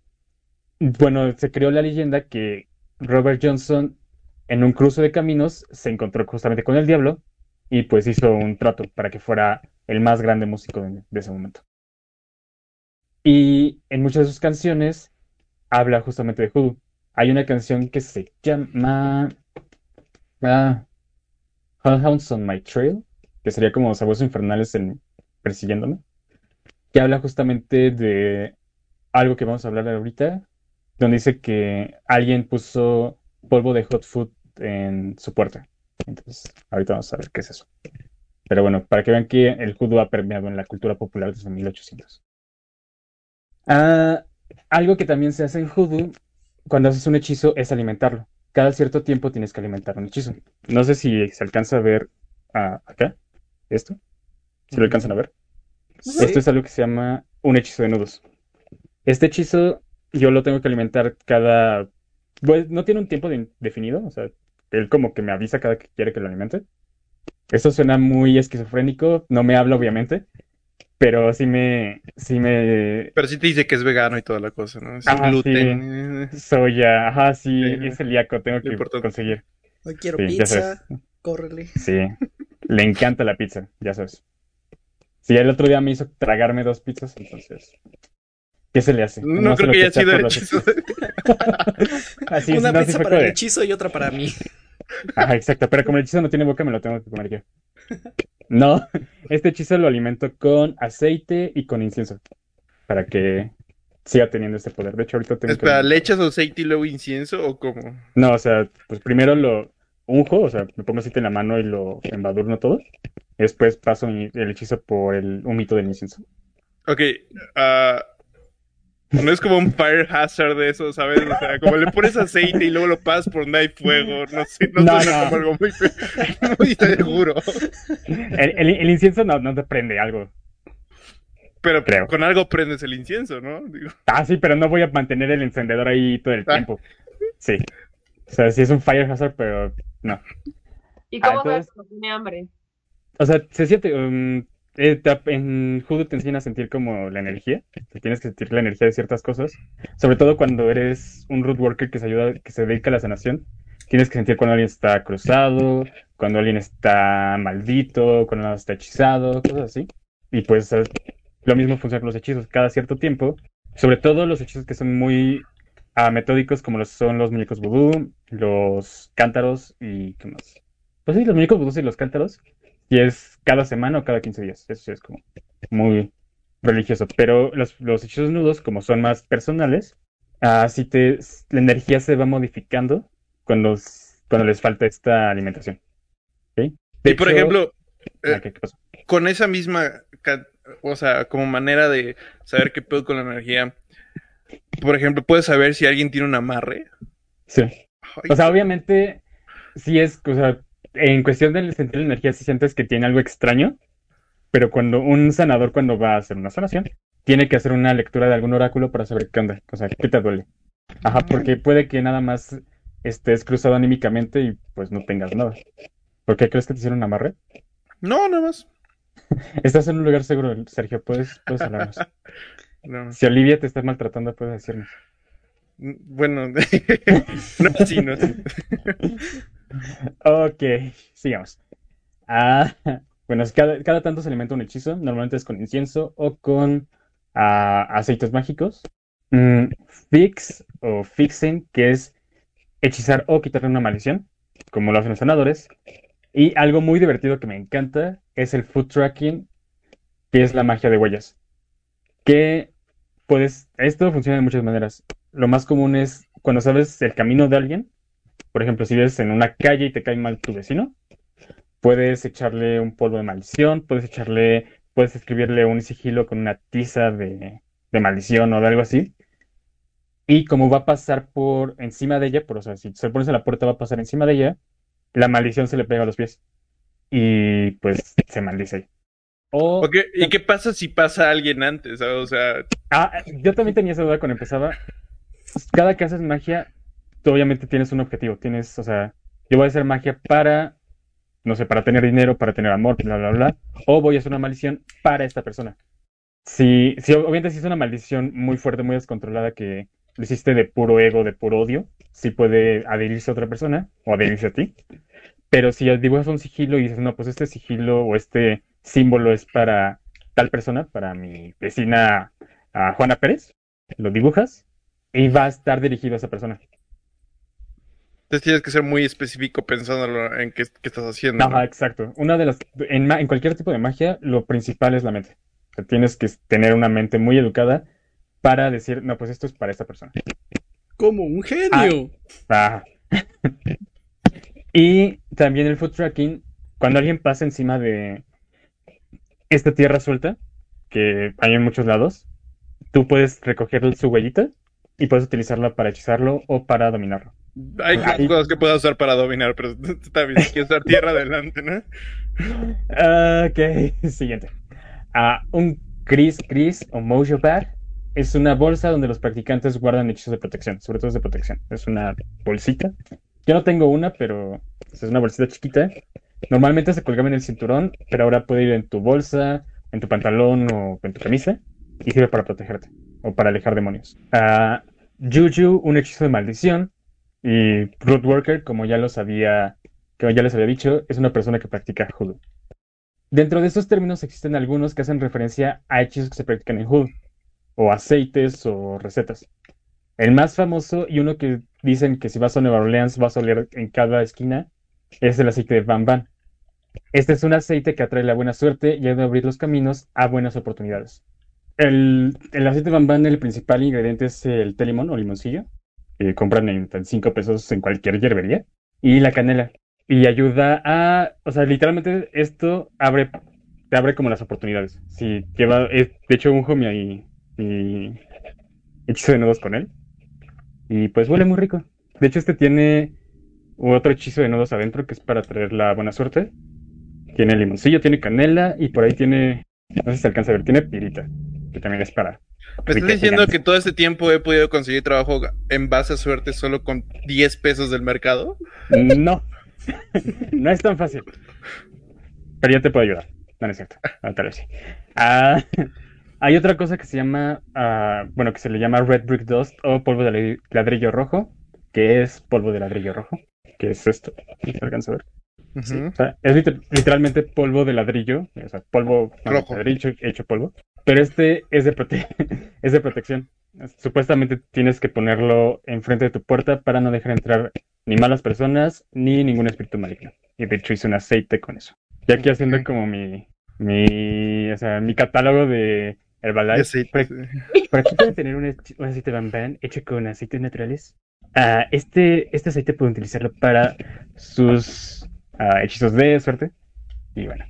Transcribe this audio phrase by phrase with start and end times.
[0.80, 2.68] bueno, se creó la leyenda que
[3.00, 3.98] Robert Johnson
[4.48, 7.22] en un cruce de caminos se encontró justamente con el diablo
[7.70, 11.30] y pues hizo un trato para que fuera el más grande músico de, de ese
[11.32, 11.62] momento.
[13.24, 15.12] Y en muchas de sus canciones
[15.70, 16.76] habla justamente de Hoodoo.
[17.14, 19.28] Hay una canción que se llama
[20.42, 20.84] ah,
[21.84, 23.04] Hellhounds on My Trail,
[23.42, 25.00] que sería como Sabuesos Infernales en
[25.42, 25.98] Persiguiéndome,
[26.92, 28.54] que habla justamente de
[29.12, 30.42] algo que vamos a hablar ahorita,
[30.98, 35.66] donde dice que alguien puso polvo de hot food en su puerta.
[36.06, 37.66] Entonces, ahorita vamos a ver qué es eso.
[38.48, 41.50] Pero bueno, para que vean que el judo ha permeado en la cultura popular desde
[41.50, 42.22] 1800.
[43.66, 44.24] Ah,
[44.70, 46.10] algo que también se hace en judo
[46.68, 48.26] cuando haces un hechizo es alimentarlo.
[48.52, 50.34] Cada cierto tiempo tienes que alimentar un hechizo.
[50.68, 52.10] No sé si se alcanza a ver
[52.54, 53.16] ah, acá,
[53.68, 53.96] esto.
[54.70, 55.32] Si lo alcanzan a ver.
[56.00, 56.24] Sí.
[56.24, 58.22] Esto es algo que se llama un hechizo de nudos.
[59.04, 59.82] Este hechizo
[60.12, 61.88] yo lo tengo que alimentar cada...
[62.40, 64.30] Pues no tiene un tiempo de- definido, o sea,
[64.70, 66.62] él como que me avisa cada que quiere que lo alimente.
[67.50, 70.26] Eso suena muy esquizofrénico, no me habla obviamente,
[70.98, 74.50] pero sí me, sí me, Pero sí te dice que es vegano y toda la
[74.50, 75.00] cosa, ¿no?
[75.02, 76.30] Sin Ah, gluten.
[76.38, 79.06] soya, ajá, sí, Sí, es celíaco, tengo que importante.
[79.08, 79.44] conseguir.
[79.84, 80.84] Hoy quiero Sí, pizza,
[81.22, 81.68] córrele.
[81.74, 81.92] Sí,
[82.68, 84.24] le encanta la pizza, ya sabes.
[85.20, 87.72] Sí, el otro día me hizo tragarme dos pizzas, entonces,
[88.72, 89.22] ¿qué se le hace?
[89.22, 90.62] No creo que haya sido hechizo.
[92.30, 94.32] Así, Una no, pizza para el hechizo y otra para mí.
[95.16, 97.38] Ajá, exacto, pero como el hechizo no tiene boca, me lo tengo que comer yo.
[98.48, 98.86] No,
[99.28, 102.20] este hechizo lo alimento con aceite y con incienso,
[102.86, 103.50] para que
[104.04, 104.96] siga teniendo este poder.
[104.96, 105.52] De hecho, ahorita tengo que...
[105.52, 107.94] Espera, ¿le echas aceite y luego incienso o cómo?
[108.14, 109.70] No, o sea, pues primero lo
[110.06, 112.80] unjo, o sea, me pongo aceite en la mano y lo embadurno todo.
[113.04, 116.22] Y después paso el hechizo por el humito del incienso.
[116.86, 117.02] Ok,
[117.54, 118.02] ah,
[119.10, 121.20] no es como un fire hazard de eso, ¿sabes?
[121.20, 124.44] O sea, como le pones aceite y luego lo pasas por donde hay fuego, no
[124.44, 125.24] sé, no, No, no.
[125.24, 125.70] como algo muy,
[126.58, 127.34] muy seguro.
[128.06, 130.30] El, el- el incienso no, no te prende algo.
[131.60, 132.06] Pero Creo.
[132.06, 133.62] con algo prendes el incienso, ¿no?
[133.66, 136.52] Digo, Ah, sí, pero no voy a mantener el encendedor ahí todo el Ah.
[136.54, 136.80] tiempo.
[137.38, 137.56] Sí.
[138.26, 140.20] O sea, sí es un fire hazard, pero no.
[141.10, 142.46] ¿Y Ah, cómo sabes entonces- cuando tiene hambre?
[143.18, 143.92] O sea, se siente.
[143.94, 144.44] um,
[144.78, 147.62] eh, te- en Hoodoo te enseñan a sentir como la energía.
[148.00, 149.52] Tienes que sentir la energía de ciertas cosas.
[149.96, 153.00] Sobre todo cuando eres un root worker que se ayuda, que se dedica a la
[153.00, 153.46] sanación.
[153.88, 155.84] Tienes que sentir cuando alguien está cruzado,
[156.16, 159.88] cuando alguien está maldito, cuando alguien está hechizado, cosas así.
[160.30, 160.84] Y pues eh,
[161.44, 162.46] lo mismo funciona con los hechizos.
[162.48, 163.36] Cada cierto tiempo,
[163.76, 165.42] sobre todo los hechizos que son muy
[165.94, 170.54] ah, metódicos, como los son los muñecos vudú, los cántaros y ¿qué más?
[171.04, 172.40] Pues sí, los muñecos vudú y los cántaros.
[172.88, 174.64] Y es cada semana o cada 15 días.
[174.68, 175.18] Eso sí es como
[175.70, 176.12] muy
[176.62, 177.06] religioso.
[177.16, 179.96] Pero los, los hechizos nudos, como son más personales,
[180.40, 181.18] así te,
[181.50, 183.10] la energía se va modificando
[183.44, 183.74] cuando,
[184.28, 185.80] cuando les falta esta alimentación.
[187.04, 187.72] Y por hecho- ejemplo,
[188.22, 188.76] eh, Ah, ¿qué- qué pasó?
[189.06, 190.02] con esa misma,
[190.82, 193.74] o sea, como manera de saber qué pedo con la energía,
[194.80, 196.86] por ejemplo, puedes saber si alguien tiene un amarre.
[197.46, 197.62] Sí.
[197.62, 199.22] Ay, O sea, obviamente,
[199.76, 200.60] sí es, o sea,
[200.98, 203.76] en cuestión del sentir la energía, sí sientes que tiene algo extraño,
[204.50, 206.84] pero cuando un sanador, cuando va a hacer una sanación,
[207.24, 210.08] tiene que hacer una lectura de algún oráculo para saber qué onda, o sea, qué
[210.08, 210.46] te duele.
[211.04, 212.60] Ajá, porque puede que nada más
[213.04, 215.54] estés cruzado anímicamente y pues no tengas nada.
[216.24, 217.34] ¿Por qué crees que te hicieron un amarre?
[218.00, 218.68] no, nada más.
[219.62, 221.98] Estás en un lugar seguro, Sergio, puedes, puedes hablarnos.
[222.84, 223.12] No.
[223.12, 224.88] Si Olivia te está maltratando, puedes decirnos.
[225.76, 226.48] Bueno,
[227.58, 228.16] no, sí, no.
[228.16, 228.34] sí.
[230.24, 230.62] Ok,
[231.14, 231.58] sigamos.
[232.26, 232.74] Ah,
[233.28, 234.96] bueno, cada, cada tanto se alimenta un hechizo.
[234.96, 236.88] Normalmente es con incienso o con
[237.34, 238.82] ah, aceites mágicos.
[239.30, 239.66] Mm,
[240.10, 242.14] fix o fixing, que es
[242.82, 244.28] hechizar o quitarle una maldición,
[244.70, 245.68] como lo hacen los sanadores.
[246.32, 249.48] Y algo muy divertido que me encanta es el foot tracking,
[250.32, 251.36] que es la magia de huellas.
[252.24, 252.72] Que
[253.26, 255.04] puedes, esto funciona de muchas maneras.
[255.32, 257.90] Lo más común es cuando sabes el camino de alguien.
[258.58, 260.92] Por ejemplo, si ves en una calle y te cae mal tu vecino,
[261.78, 267.12] puedes echarle un polvo de maldición, puedes echarle, puedes escribirle un sigilo con una tiza
[267.12, 269.14] de, de maldición o de algo así.
[270.26, 273.28] Y como va a pasar por encima de ella, por, o sea, si se pones
[273.28, 274.56] en la puerta va a pasar encima de ella,
[275.12, 276.40] la maldición se le pega a los pies.
[277.12, 278.86] Y pues se maldice ahí.
[279.52, 282.00] O, Ok, ¿Y qué pasa si pasa alguien antes?
[282.00, 284.76] O sea, Ah, yo también tenía esa duda cuando empezaba.
[285.70, 286.74] Cada que haces magia,
[287.32, 288.36] obviamente tienes un objetivo.
[288.36, 289.14] Tienes, o sea,
[289.50, 290.76] yo voy a hacer magia para,
[291.44, 293.56] no sé, para tener dinero, para tener amor, bla, bla, bla.
[293.86, 295.76] O voy a hacer una maldición para esta persona.
[296.44, 300.64] Si, si obviamente si es una maldición muy fuerte, muy descontrolada que lo hiciste de
[300.64, 304.74] puro ego, de puro odio, sí puede adherirse a otra persona o adherirse a ti.
[305.50, 309.46] Pero si dibujas un sigilo y dices, no, pues este sigilo o este símbolo es
[309.46, 310.00] para
[310.34, 312.32] tal persona, para mi vecina
[312.72, 313.54] a Juana Pérez,
[313.96, 314.66] lo dibujas
[315.12, 316.60] y va a estar dirigido a esa persona.
[318.28, 321.48] Entonces tienes que ser muy específico pensándolo en qué, qué estás haciendo.
[321.48, 321.56] ¿no?
[321.56, 322.12] Ajá, exacto.
[322.16, 322.58] Una de las,
[322.90, 325.38] en, ma- en cualquier tipo de magia, lo principal es la mente.
[325.70, 327.84] O sea, tienes que tener una mente muy educada
[328.42, 330.12] para decir, no, pues esto es para esta persona.
[330.96, 332.10] Como un genio.
[332.48, 332.84] Ajá.
[334.72, 336.42] Y también el foot tracking,
[336.78, 338.24] cuando alguien pasa encima de
[339.48, 340.36] esta tierra suelta,
[340.90, 342.26] que hay en muchos lados,
[342.92, 344.50] tú puedes recoger su huellita
[344.98, 347.32] y puedes utilizarla para hechizarlo o para dominarlo.
[347.82, 351.62] Hay cosas que puedas usar para dominar, pero está bien, hay que usar tierra adelante,
[351.62, 351.82] ¿no?
[353.46, 354.50] Ok, siguiente.
[355.14, 357.74] Ah, un Chris Chris o Mojo Bag
[358.14, 361.60] es una bolsa donde los practicantes guardan hechizos de protección, sobre todo es de protección.
[361.70, 362.92] Es una bolsita
[363.46, 364.60] Yo no tengo una, pero
[364.92, 365.90] es una bolsita chiquita.
[366.50, 370.08] Normalmente se colgaba en el cinturón, pero ahora puede ir en tu bolsa, en tu
[370.08, 371.60] pantalón o en tu camisa
[372.04, 372.88] y sirve para protegerte
[373.22, 374.16] o para alejar demonios.
[374.32, 374.78] Uh,
[375.20, 376.92] Juju, un hechizo de maldición.
[377.42, 379.76] Y Rootworker, como ya lo sabía,
[380.18, 382.40] como ya les había dicho, es una persona que practica Hoodoo.
[383.30, 386.86] Dentro de estos términos existen algunos que hacen referencia a hechizos que se practican en
[386.86, 387.08] Hoodoo,
[387.74, 389.48] o aceites o recetas.
[390.16, 393.40] El más famoso y uno que dicen que si vas a Nueva Orleans vas a
[393.40, 394.68] oler en cada esquina
[395.20, 396.28] es el aceite de Van.
[397.12, 400.08] Este es un aceite que atrae la buena suerte y ayuda a abrir los caminos
[400.14, 401.22] a buenas oportunidades.
[401.76, 405.66] El, aceite de Van, el principal ingrediente es el telimón o limoncillo,
[406.18, 408.64] que compran en 5 pesos en cualquier hierbería,
[409.00, 409.70] y la canela.
[410.06, 413.30] Y ayuda a, o sea, literalmente esto abre,
[413.90, 414.98] te abre como las oportunidades.
[415.08, 417.26] Si lleva, de hecho, un homie ahí
[417.58, 418.14] y
[419.06, 419.88] hechizo de nudos con él.
[420.88, 421.84] Y pues huele muy rico.
[422.20, 423.12] De hecho, este tiene
[423.76, 426.50] otro hechizo de nudos adentro que es para traer la buena suerte.
[427.36, 430.64] Tiene limoncillo, tiene canela y por ahí tiene, no sé si se alcanza a ver,
[430.64, 431.28] tiene pirita,
[431.72, 432.40] que también es para...
[432.86, 436.52] ¿Me estás diciendo que todo este tiempo he podido conseguir trabajo en base a suerte
[436.52, 438.56] solo con 10 pesos del mercado?
[438.90, 439.42] No,
[440.52, 441.22] no es tan fácil.
[442.60, 443.26] Pero yo te puedo ayudar.
[443.60, 443.96] No, no es cierto.
[444.22, 444.62] No, tal vez sí.
[445.16, 445.64] Ah,
[446.40, 449.74] hay otra cosa que se llama, uh, bueno, que se le llama Red Brick Dust
[449.82, 451.52] o polvo de ladrillo rojo,
[451.92, 453.38] que es polvo de ladrillo rojo,
[453.78, 455.24] que es esto, ¿se alcanza a ver?
[455.82, 456.54] Sí, o sea, es
[456.90, 459.74] literalmente polvo de ladrillo, o sea, polvo rojo.
[459.74, 460.72] ladrillo hecho polvo,
[461.04, 462.26] pero este es de, prote
[462.82, 463.48] es de protección.
[463.98, 467.72] Supuestamente tienes que ponerlo enfrente de tu puerta para no dejar entrar
[468.06, 470.32] ni malas personas ni ningún espíritu maligno.
[470.56, 471.94] Y de hecho hice un aceite con eso.
[472.26, 473.46] Y aquí haciendo como mi,
[473.78, 477.06] mi, o sea, mi catálogo de Herbalife.
[477.90, 481.16] Por, aquí pueden tener un, aceite Van Van hecho con aceites naturales.
[481.56, 483.96] Uh, este, este aceite pueden utilizarlo para
[484.36, 485.17] sus
[485.58, 486.70] uh, hechizos de suerte.
[487.34, 487.64] Y bueno.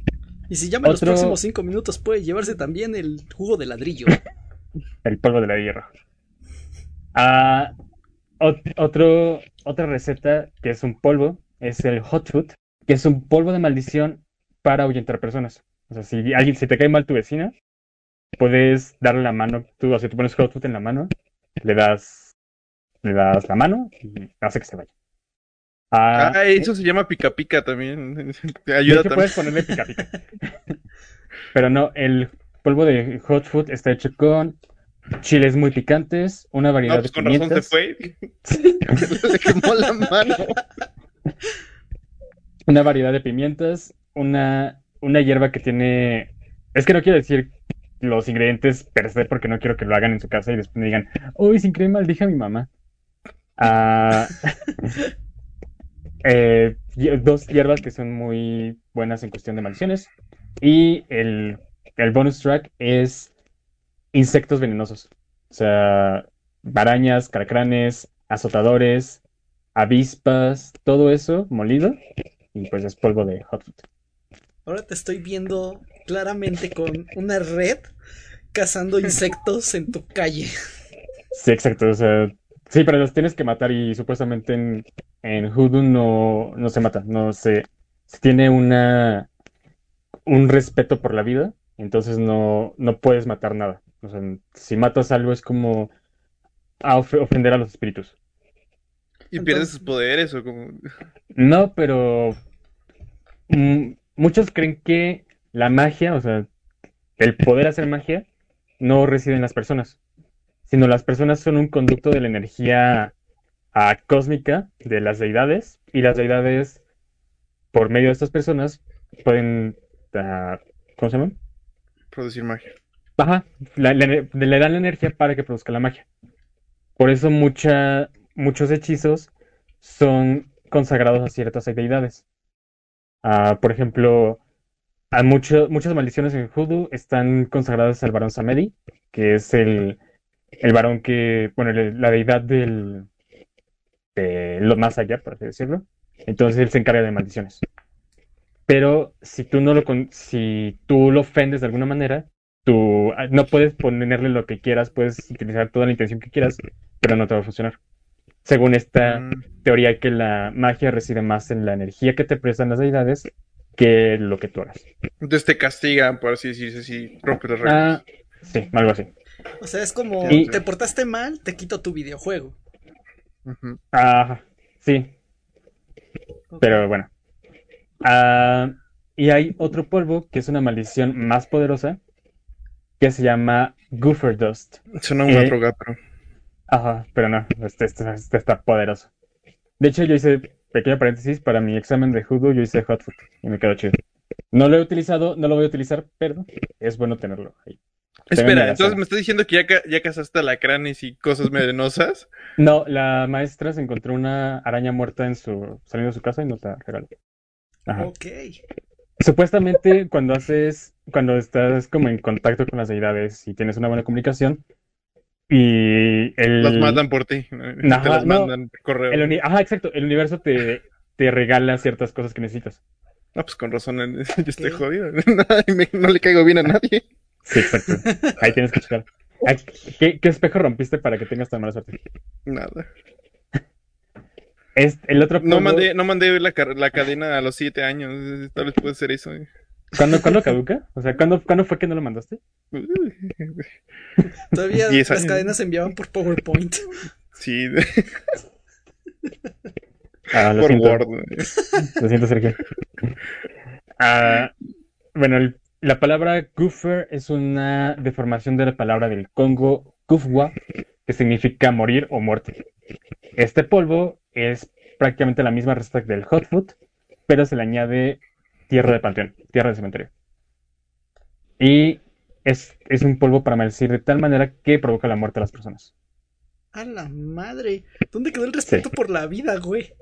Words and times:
Y 0.48 0.56
si 0.56 0.70
llama 0.70 0.88
en 0.88 0.92
los 0.92 1.00
próximos 1.00 1.40
cinco 1.40 1.62
minutos, 1.62 1.98
puede 1.98 2.22
llevarse 2.22 2.54
también 2.54 2.94
el 2.94 3.22
jugo 3.34 3.56
de 3.56 3.66
ladrillo. 3.66 4.06
el 5.04 5.18
polvo 5.18 5.40
de 5.40 5.46
ladrillo 5.46 5.72
rojo. 5.74 5.92
Uh, 7.16 7.88
otro, 8.76 9.40
otra 9.64 9.86
receta 9.86 10.48
que 10.62 10.70
es 10.70 10.82
un 10.82 11.00
polvo 11.00 11.38
es 11.60 11.84
el 11.84 12.00
hot 12.00 12.30
food, 12.30 12.52
que 12.86 12.92
es 12.94 13.04
un 13.04 13.26
polvo 13.26 13.52
de 13.52 13.58
maldición 13.58 14.24
para 14.62 14.84
ahuyentar 14.84 15.20
personas. 15.20 15.64
O 15.88 15.94
sea, 15.94 16.02
si 16.02 16.32
alguien 16.34 16.54
se 16.54 16.66
te 16.66 16.78
cae 16.78 16.88
mal 16.88 17.06
tu 17.06 17.14
vecina, 17.14 17.52
puedes 18.38 18.96
darle 19.00 19.22
la 19.22 19.32
mano, 19.32 19.64
tú, 19.78 19.92
o 19.92 19.98
sea, 19.98 20.08
tú 20.08 20.16
pones 20.16 20.34
hot 20.34 20.52
food 20.52 20.64
en 20.66 20.72
la 20.72 20.80
mano, 20.80 21.08
le 21.62 21.74
das, 21.74 22.36
le 23.02 23.12
das 23.12 23.48
la 23.48 23.56
mano 23.56 23.90
y 24.02 24.30
hace 24.40 24.60
que 24.60 24.66
se 24.66 24.76
vaya. 24.76 24.90
Ah, 25.90 26.32
ah 26.34 26.44
eso 26.44 26.74
se 26.74 26.82
llama 26.82 27.08
pica 27.08 27.34
pica 27.34 27.62
también. 27.62 28.32
Ayuda 28.66 29.02
también. 29.02 29.14
puedes 29.14 29.34
ponerle 29.34 29.62
pica 29.62 29.84
pica. 29.84 30.08
Pero 31.54 31.70
no, 31.70 31.92
el 31.94 32.28
polvo 32.62 32.84
de 32.84 33.20
hot 33.20 33.44
food 33.44 33.70
está 33.70 33.90
hecho 33.92 34.10
con 34.16 34.58
chiles 35.20 35.56
muy 35.56 35.70
picantes, 35.70 36.46
una 36.50 36.70
variedad 36.70 36.96
no, 36.96 37.00
pues 37.00 37.12
de 37.12 37.14
con 37.14 37.24
pimientas. 37.24 37.50
Razón 37.50 37.62
se 37.62 37.94
fue. 37.94 39.28
Le 39.32 39.38
quemó 39.38 39.74
la 39.74 39.92
mano. 39.92 40.34
Una 42.66 42.82
variedad 42.82 43.12
de 43.12 43.20
pimientas, 43.20 43.94
una, 44.14 44.82
una 45.00 45.20
hierba 45.22 45.50
que 45.50 45.60
tiene. 45.60 46.34
Es 46.74 46.84
que 46.84 46.92
no 46.92 47.02
quiero 47.02 47.16
decir 47.16 47.50
los 48.00 48.28
ingredientes 48.28 48.84
per 48.84 49.10
se 49.10 49.24
porque 49.24 49.48
no 49.48 49.58
quiero 49.58 49.76
que 49.76 49.84
lo 49.84 49.94
hagan 49.96 50.12
en 50.12 50.20
su 50.20 50.28
casa 50.28 50.52
y 50.52 50.56
después 50.56 50.76
me 50.76 50.86
digan, 50.86 51.08
uy, 51.34 51.58
sin 51.58 51.72
crema, 51.72 52.02
dije 52.02 52.24
a 52.24 52.28
mi 52.28 52.36
mamá. 52.36 52.68
Ah, 53.56 54.28
eh, 56.24 56.76
dos 57.22 57.46
hierbas 57.46 57.80
que 57.80 57.90
son 57.90 58.12
muy 58.12 58.78
buenas 58.92 59.22
en 59.22 59.30
cuestión 59.30 59.56
de 59.56 59.62
maldiciones. 59.62 60.08
Y 60.60 61.04
el, 61.08 61.58
el 61.96 62.10
bonus 62.10 62.40
track 62.40 62.70
es 62.78 63.32
insectos 64.12 64.60
venenosos. 64.60 65.08
O 65.50 65.54
sea, 65.54 66.26
barañas, 66.62 67.28
caracranes, 67.28 68.08
azotadores, 68.28 69.22
avispas, 69.74 70.72
todo 70.84 71.10
eso 71.10 71.46
molido. 71.50 71.94
Y 72.54 72.68
pues 72.68 72.84
es 72.84 72.96
polvo 72.96 73.24
de 73.24 73.42
hot 73.44 73.64
food. 73.64 73.74
Ahora 74.64 74.82
te 74.82 74.94
estoy 74.94 75.18
viendo 75.18 75.80
claramente 76.06 76.70
con 76.70 77.06
una 77.16 77.38
red 77.38 77.78
cazando 78.52 78.98
insectos 78.98 79.74
en 79.74 79.90
tu 79.90 80.06
calle. 80.06 80.48
Sí, 81.32 81.52
exacto. 81.52 81.88
O 81.88 81.94
sea, 81.94 82.30
sí, 82.68 82.84
pero 82.84 82.98
los 82.98 83.12
tienes 83.12 83.34
que 83.34 83.44
matar 83.44 83.72
y 83.72 83.94
supuestamente 83.94 84.54
en, 84.54 84.84
en 85.22 85.46
Hoodoo 85.46 85.82
no, 85.82 86.52
no 86.56 86.68
se 86.68 86.80
mata. 86.80 87.02
No 87.04 87.32
se, 87.32 87.64
se 88.06 88.18
tiene 88.20 88.50
una 88.50 89.28
un 90.28 90.48
respeto 90.48 91.00
por 91.00 91.14
la 91.14 91.22
vida, 91.22 91.54
entonces 91.78 92.18
no, 92.18 92.74
no 92.76 92.98
puedes 92.98 93.26
matar 93.26 93.54
nada. 93.54 93.80
O 94.02 94.08
sea, 94.10 94.20
si 94.54 94.76
matas 94.76 95.10
algo 95.10 95.32
es 95.32 95.42
como 95.42 95.90
a 96.80 96.98
ofender 96.98 97.52
a 97.52 97.58
los 97.58 97.70
espíritus. 97.70 98.16
¿Y 99.30 99.40
pierdes 99.40 99.70
sus 99.70 99.80
poderes 99.80 100.34
o 100.34 100.44
como...? 100.44 100.68
No, 101.28 101.74
pero 101.74 102.36
mm, 103.48 103.92
muchos 104.16 104.50
creen 104.50 104.80
que 104.84 105.24
la 105.52 105.70
magia, 105.70 106.14
o 106.14 106.20
sea, 106.20 106.46
el 107.16 107.36
poder 107.36 107.66
hacer 107.66 107.86
magia, 107.86 108.26
no 108.78 109.06
reside 109.06 109.34
en 109.34 109.42
las 109.42 109.54
personas, 109.54 110.00
sino 110.68 110.86
las 110.86 111.02
personas 111.02 111.40
son 111.40 111.56
un 111.56 111.68
conducto 111.68 112.10
de 112.10 112.20
la 112.20 112.28
energía 112.28 113.14
ah, 113.72 113.98
cósmica 114.06 114.68
de 114.78 115.00
las 115.00 115.18
deidades 115.18 115.80
y 115.92 116.02
las 116.02 116.16
deidades, 116.16 116.82
por 117.72 117.88
medio 117.88 118.08
de 118.08 118.12
estas 118.12 118.30
personas, 118.30 118.82
pueden, 119.24 119.76
uh, 120.14 120.58
¿cómo 120.96 121.10
se 121.10 121.18
llama? 121.18 121.32
Producir 122.10 122.44
magia. 122.44 122.72
Ajá, 123.16 123.44
le 123.76 124.58
dan 124.58 124.72
la 124.72 124.78
energía 124.78 125.10
para 125.10 125.34
que 125.34 125.42
produzca 125.42 125.72
la 125.72 125.80
magia. 125.80 126.06
Por 126.96 127.10
eso 127.10 127.30
mucha, 127.30 128.10
muchos 128.34 128.70
hechizos 128.70 129.30
son 129.80 130.52
consagrados 130.70 131.22
a 131.22 131.30
ciertas 131.30 131.64
deidades. 131.64 132.26
Ah, 133.22 133.58
por 133.60 133.72
ejemplo, 133.72 134.38
a 135.10 135.22
muchas 135.22 135.94
maldiciones 135.94 136.34
en 136.34 136.50
Hoodoo 136.54 136.88
están 136.92 137.46
consagradas 137.46 138.02
al 138.02 138.12
varón 138.12 138.30
Samedi, 138.30 138.74
que 139.10 139.34
es 139.34 139.54
el, 139.54 139.98
el 140.50 140.72
varón 140.72 141.00
que, 141.00 141.52
bueno, 141.56 141.72
la 141.72 142.10
deidad 142.10 142.40
del, 142.40 143.04
de 144.14 144.58
lo 144.60 144.76
más 144.76 144.98
allá, 144.98 145.18
por 145.18 145.34
así 145.34 145.46
decirlo. 145.46 145.84
Entonces 146.26 146.60
él 146.60 146.70
se 146.70 146.78
encarga 146.78 147.02
de 147.02 147.10
maldiciones. 147.10 147.60
Pero 148.66 149.14
si 149.22 149.44
tú 149.44 149.60
no 149.60 149.74
lo, 149.74 149.82
si 150.10 150.78
tú 150.86 151.10
lo 151.10 151.20
ofendes 151.20 151.60
de 151.60 151.66
alguna 151.66 151.86
manera, 151.86 152.26
tú 152.64 153.12
ah, 153.12 153.26
no 153.30 153.46
puedes 153.46 153.74
ponerle 153.74 154.28
lo 154.28 154.44
que 154.44 154.60
quieras, 154.60 154.90
puedes 154.90 155.30
utilizar 155.30 155.70
toda 155.70 155.86
la 155.86 155.92
intención 155.92 156.20
que 156.20 156.30
quieras, 156.30 156.58
pero 157.00 157.16
no 157.16 157.26
te 157.26 157.34
va 157.34 157.40
a 157.40 157.44
funcionar. 157.44 157.78
Según 158.44 158.74
esta 158.74 159.20
mm. 159.20 159.62
teoría 159.62 159.98
que 159.98 160.10
la 160.10 160.52
magia 160.54 160.90
reside 160.90 161.22
más 161.22 161.50
en 161.50 161.64
la 161.64 161.72
energía 161.72 162.14
que 162.14 162.24
te 162.24 162.36
prestan 162.36 162.68
las 162.70 162.78
deidades 162.78 163.30
que 163.76 164.18
lo 164.18 164.38
que 164.38 164.48
tú 164.48 164.60
hagas. 164.60 164.84
Entonces 165.20 165.44
te 165.44 165.56
castigan, 165.56 166.18
por 166.18 166.32
así 166.32 166.48
decirse, 166.48 166.82
si 166.82 167.18
rompes 167.22 167.52
las 167.52 167.60
reglas. 167.60 167.74
Ah, 167.74 168.04
sí, 168.42 168.68
algo 168.72 168.90
así. 168.90 169.06
O 169.60 169.66
sea, 169.66 169.82
es 169.82 169.92
como, 169.92 170.28
te 170.28 170.60
portaste 170.60 171.04
mal, 171.04 171.40
te 171.40 171.56
quito 171.56 171.80
tu 171.80 171.92
videojuego. 171.92 172.54
Ajá, 173.90 174.42
sí. 174.80 175.14
Pero 176.60 176.88
bueno. 176.88 177.08
Ah, 178.04 178.72
y 179.16 179.30
hay 179.30 179.54
otro 179.58 179.88
polvo 179.88 180.28
que 180.30 180.38
es 180.38 180.48
una 180.48 180.60
maldición 180.60 181.16
más 181.26 181.46
poderosa 181.46 181.98
que 183.00 183.10
se 183.10 183.22
llama 183.22 183.74
Goofer 183.90 184.36
Dust. 184.36 184.78
Suena 185.02 185.24
una 185.24 185.42
Eh. 185.42 185.46
droga, 185.46 185.72
pero. 185.78 185.98
Ajá, 186.66 187.06
pero 187.14 187.28
no, 187.28 187.46
este, 187.64 187.86
este- 187.86 188.12
este 188.12 188.36
está 188.36 188.60
poderoso. 188.62 189.10
De 189.78 189.88
hecho, 189.88 190.04
yo 190.04 190.14
hice, 190.14 190.38
pequeño 190.72 190.98
paréntesis, 190.98 191.40
para 191.40 191.60
mi 191.60 191.76
examen 191.76 192.12
de 192.12 192.22
judo 192.24 192.52
yo 192.52 192.60
hice 192.62 192.82
Hot 192.82 193.02
Foot 193.02 193.14
y 193.42 193.48
me 193.48 193.58
quedó 193.58 193.74
chido. 193.74 193.92
No 194.50 194.68
lo 194.68 194.76
he 194.76 194.80
utilizado, 194.82 195.36
no 195.36 195.48
lo 195.48 195.54
voy 195.54 195.64
a 195.64 195.68
utilizar, 195.68 196.06
pero 196.18 196.44
es 196.80 196.98
bueno 196.98 197.16
tenerlo 197.16 197.54
ahí. 197.66 197.80
Espera, 198.30 198.68
entonces 198.70 198.96
me 198.96 199.02
estás 199.02 199.18
diciendo 199.18 199.46
que 199.46 199.56
ya, 199.56 199.66
ca- 199.66 199.82
ya 199.88 200.02
cazaste 200.02 200.38
alacranes 200.38 201.02
y 201.02 201.14
cosas 201.16 201.50
venenosas. 201.50 202.28
No, 202.58 202.84
la 202.88 203.26
maestra 203.28 203.72
se 203.72 203.80
encontró 203.80 204.12
una 204.14 204.58
araña 204.58 204.90
muerta 204.90 205.26
en 205.26 205.36
su, 205.36 205.80
saliendo 205.84 206.08
de 206.10 206.12
su 206.14 206.20
casa 206.22 206.42
y 206.42 206.46
nos 206.46 206.60
la 206.64 206.76
regaló. 206.84 207.06
Ajá. 207.86 208.04
Ok. 208.06 208.26
Supuestamente 209.20 210.08
cuando 210.08 210.34
haces, 210.34 210.94
cuando 211.12 211.36
estás 211.36 211.86
como 211.86 212.08
en 212.08 212.18
contacto 212.18 212.66
con 212.66 212.78
las 212.78 212.88
deidades 212.88 213.46
y 213.46 213.54
tienes 213.54 213.76
una 213.76 213.86
buena 213.88 214.02
comunicación 214.02 214.64
y 215.48 216.34
el, 216.40 216.62
Las 216.62 216.74
mandan 216.74 217.08
por 217.08 217.24
ti. 217.24 217.46
te 217.50 217.86
las 217.88 218.24
no. 218.26 218.40
mandan 218.40 218.68
por 218.68 218.80
correo. 218.82 219.12
el 219.12 219.22
uni- 219.22 219.40
ajá, 219.42 219.60
exacto, 219.60 219.92
el 219.92 220.04
universo 220.04 220.40
te, 220.40 220.82
te 221.16 221.30
regala 221.30 221.78
ciertas 221.78 222.12
cosas 222.12 222.34
que 222.34 222.40
necesitas. 222.40 222.82
No, 223.34 223.44
pues 223.44 223.56
con 223.56 223.70
razón, 223.70 223.98
yo 224.36 224.44
estoy 224.46 224.70
jodido. 224.70 225.10
No 225.92 226.08
le 226.08 226.20
caigo 226.20 226.44
bien 226.44 226.58
a 226.58 226.62
nadie. 226.64 227.04
Sí, 227.48 227.60
exacto. 227.60 227.92
Ahí 228.40 228.52
tienes 228.52 228.72
que 228.72 228.80
checar. 228.80 229.04
Ay, 229.46 229.56
¿Qué, 229.98 230.18
qué 230.20 230.28
espejo 230.28 230.58
rompiste 230.58 230.98
para 230.98 231.18
que 231.18 231.26
tengas 231.26 231.48
tan 231.48 231.60
mala 231.60 231.72
suerte? 231.72 232.00
Nada. 232.44 232.86
El 235.08 235.22
otro 235.22 235.40
No 235.42 235.60
mandé, 235.60 235.92
no 235.94 236.04
mandé 236.04 236.38
la, 236.38 236.52
la 236.76 236.90
cadena 236.90 237.36
a 237.36 237.40
los 237.40 237.56
siete 237.56 237.82
años. 237.82 238.50
Tal 238.54 238.66
vez 238.66 238.74
puede 238.74 238.94
ser 238.94 239.10
eso. 239.10 239.32
eh. 239.34 239.48
¿Cuándo, 239.96 240.20
¿cuándo 240.20 240.42
caduca? 240.42 240.88
O 240.94 241.00
sea, 241.02 241.16
¿cuándo, 241.16 241.42
¿cuándo 241.42 241.64
fue 241.64 241.78
que 241.78 241.86
no 241.86 241.94
lo 241.94 242.02
mandaste? 242.02 242.38
Todavía 244.50 244.90
las 244.90 245.10
años. 245.10 245.24
cadenas 245.26 245.56
se 245.56 245.62
enviaban 245.64 245.94
por 245.94 246.08
PowerPoint. 246.10 246.76
Sí, 247.34 247.66
Ah, 250.34 250.52
lo 250.52 250.60
por 250.60 250.68
siento. 250.70 250.88
Word. 250.90 251.22
eh. 251.30 251.44
Lo 252.02 252.08
siento, 252.08 252.26
Sergio. 252.26 252.54
Ah, 253.98 254.52
bueno, 255.14 255.38
el- 255.38 255.56
la 255.80 256.00
palabra 256.00 256.48
goofer 256.56 257.08
es 257.10 257.30
una 257.30 257.94
deformación 257.94 258.56
de 258.56 258.66
la 258.66 258.76
palabra 258.76 259.08
del 259.08 259.28
Congo 259.30 259.94
gufwa, 260.08 260.52
que 261.06 261.12
significa 261.12 261.70
morir 261.70 262.06
o 262.10 262.20
muerte. 262.20 262.66
Este 263.36 263.64
polvo 263.64 264.18
es 264.32 264.70
prácticamente 264.98 265.42
la 265.42 265.50
misma 265.50 265.74
receta 265.74 266.00
del 266.00 266.24
hot 266.24 266.46
food, 266.46 266.72
pero 267.26 267.46
se 267.46 267.56
le 267.56 267.62
añade 267.62 268.20
tierra 268.68 268.92
de 268.92 269.00
panteón, 269.00 269.34
tierra 269.52 269.70
de 269.70 269.76
cementerio. 269.76 270.10
Y 271.58 272.00
es, 272.44 272.76
es 272.88 273.02
un 273.02 273.18
polvo 273.18 273.44
para 273.44 273.56
maldecir 273.56 273.90
de 273.90 273.98
tal 273.98 274.18
manera 274.18 274.54
que 274.54 274.78
provoca 274.78 275.08
la 275.08 275.16
muerte 275.16 275.38
a 275.40 275.42
las 275.42 275.52
personas. 275.52 275.94
A 276.72 276.84
la 276.84 277.08
madre. 277.08 277.84
¿Dónde 278.12 278.32
quedó 278.32 278.44
el 278.44 278.52
respeto 278.52 278.90
por 278.90 279.10
la 279.10 279.26
vida, 279.26 279.58
güey? 279.58 279.92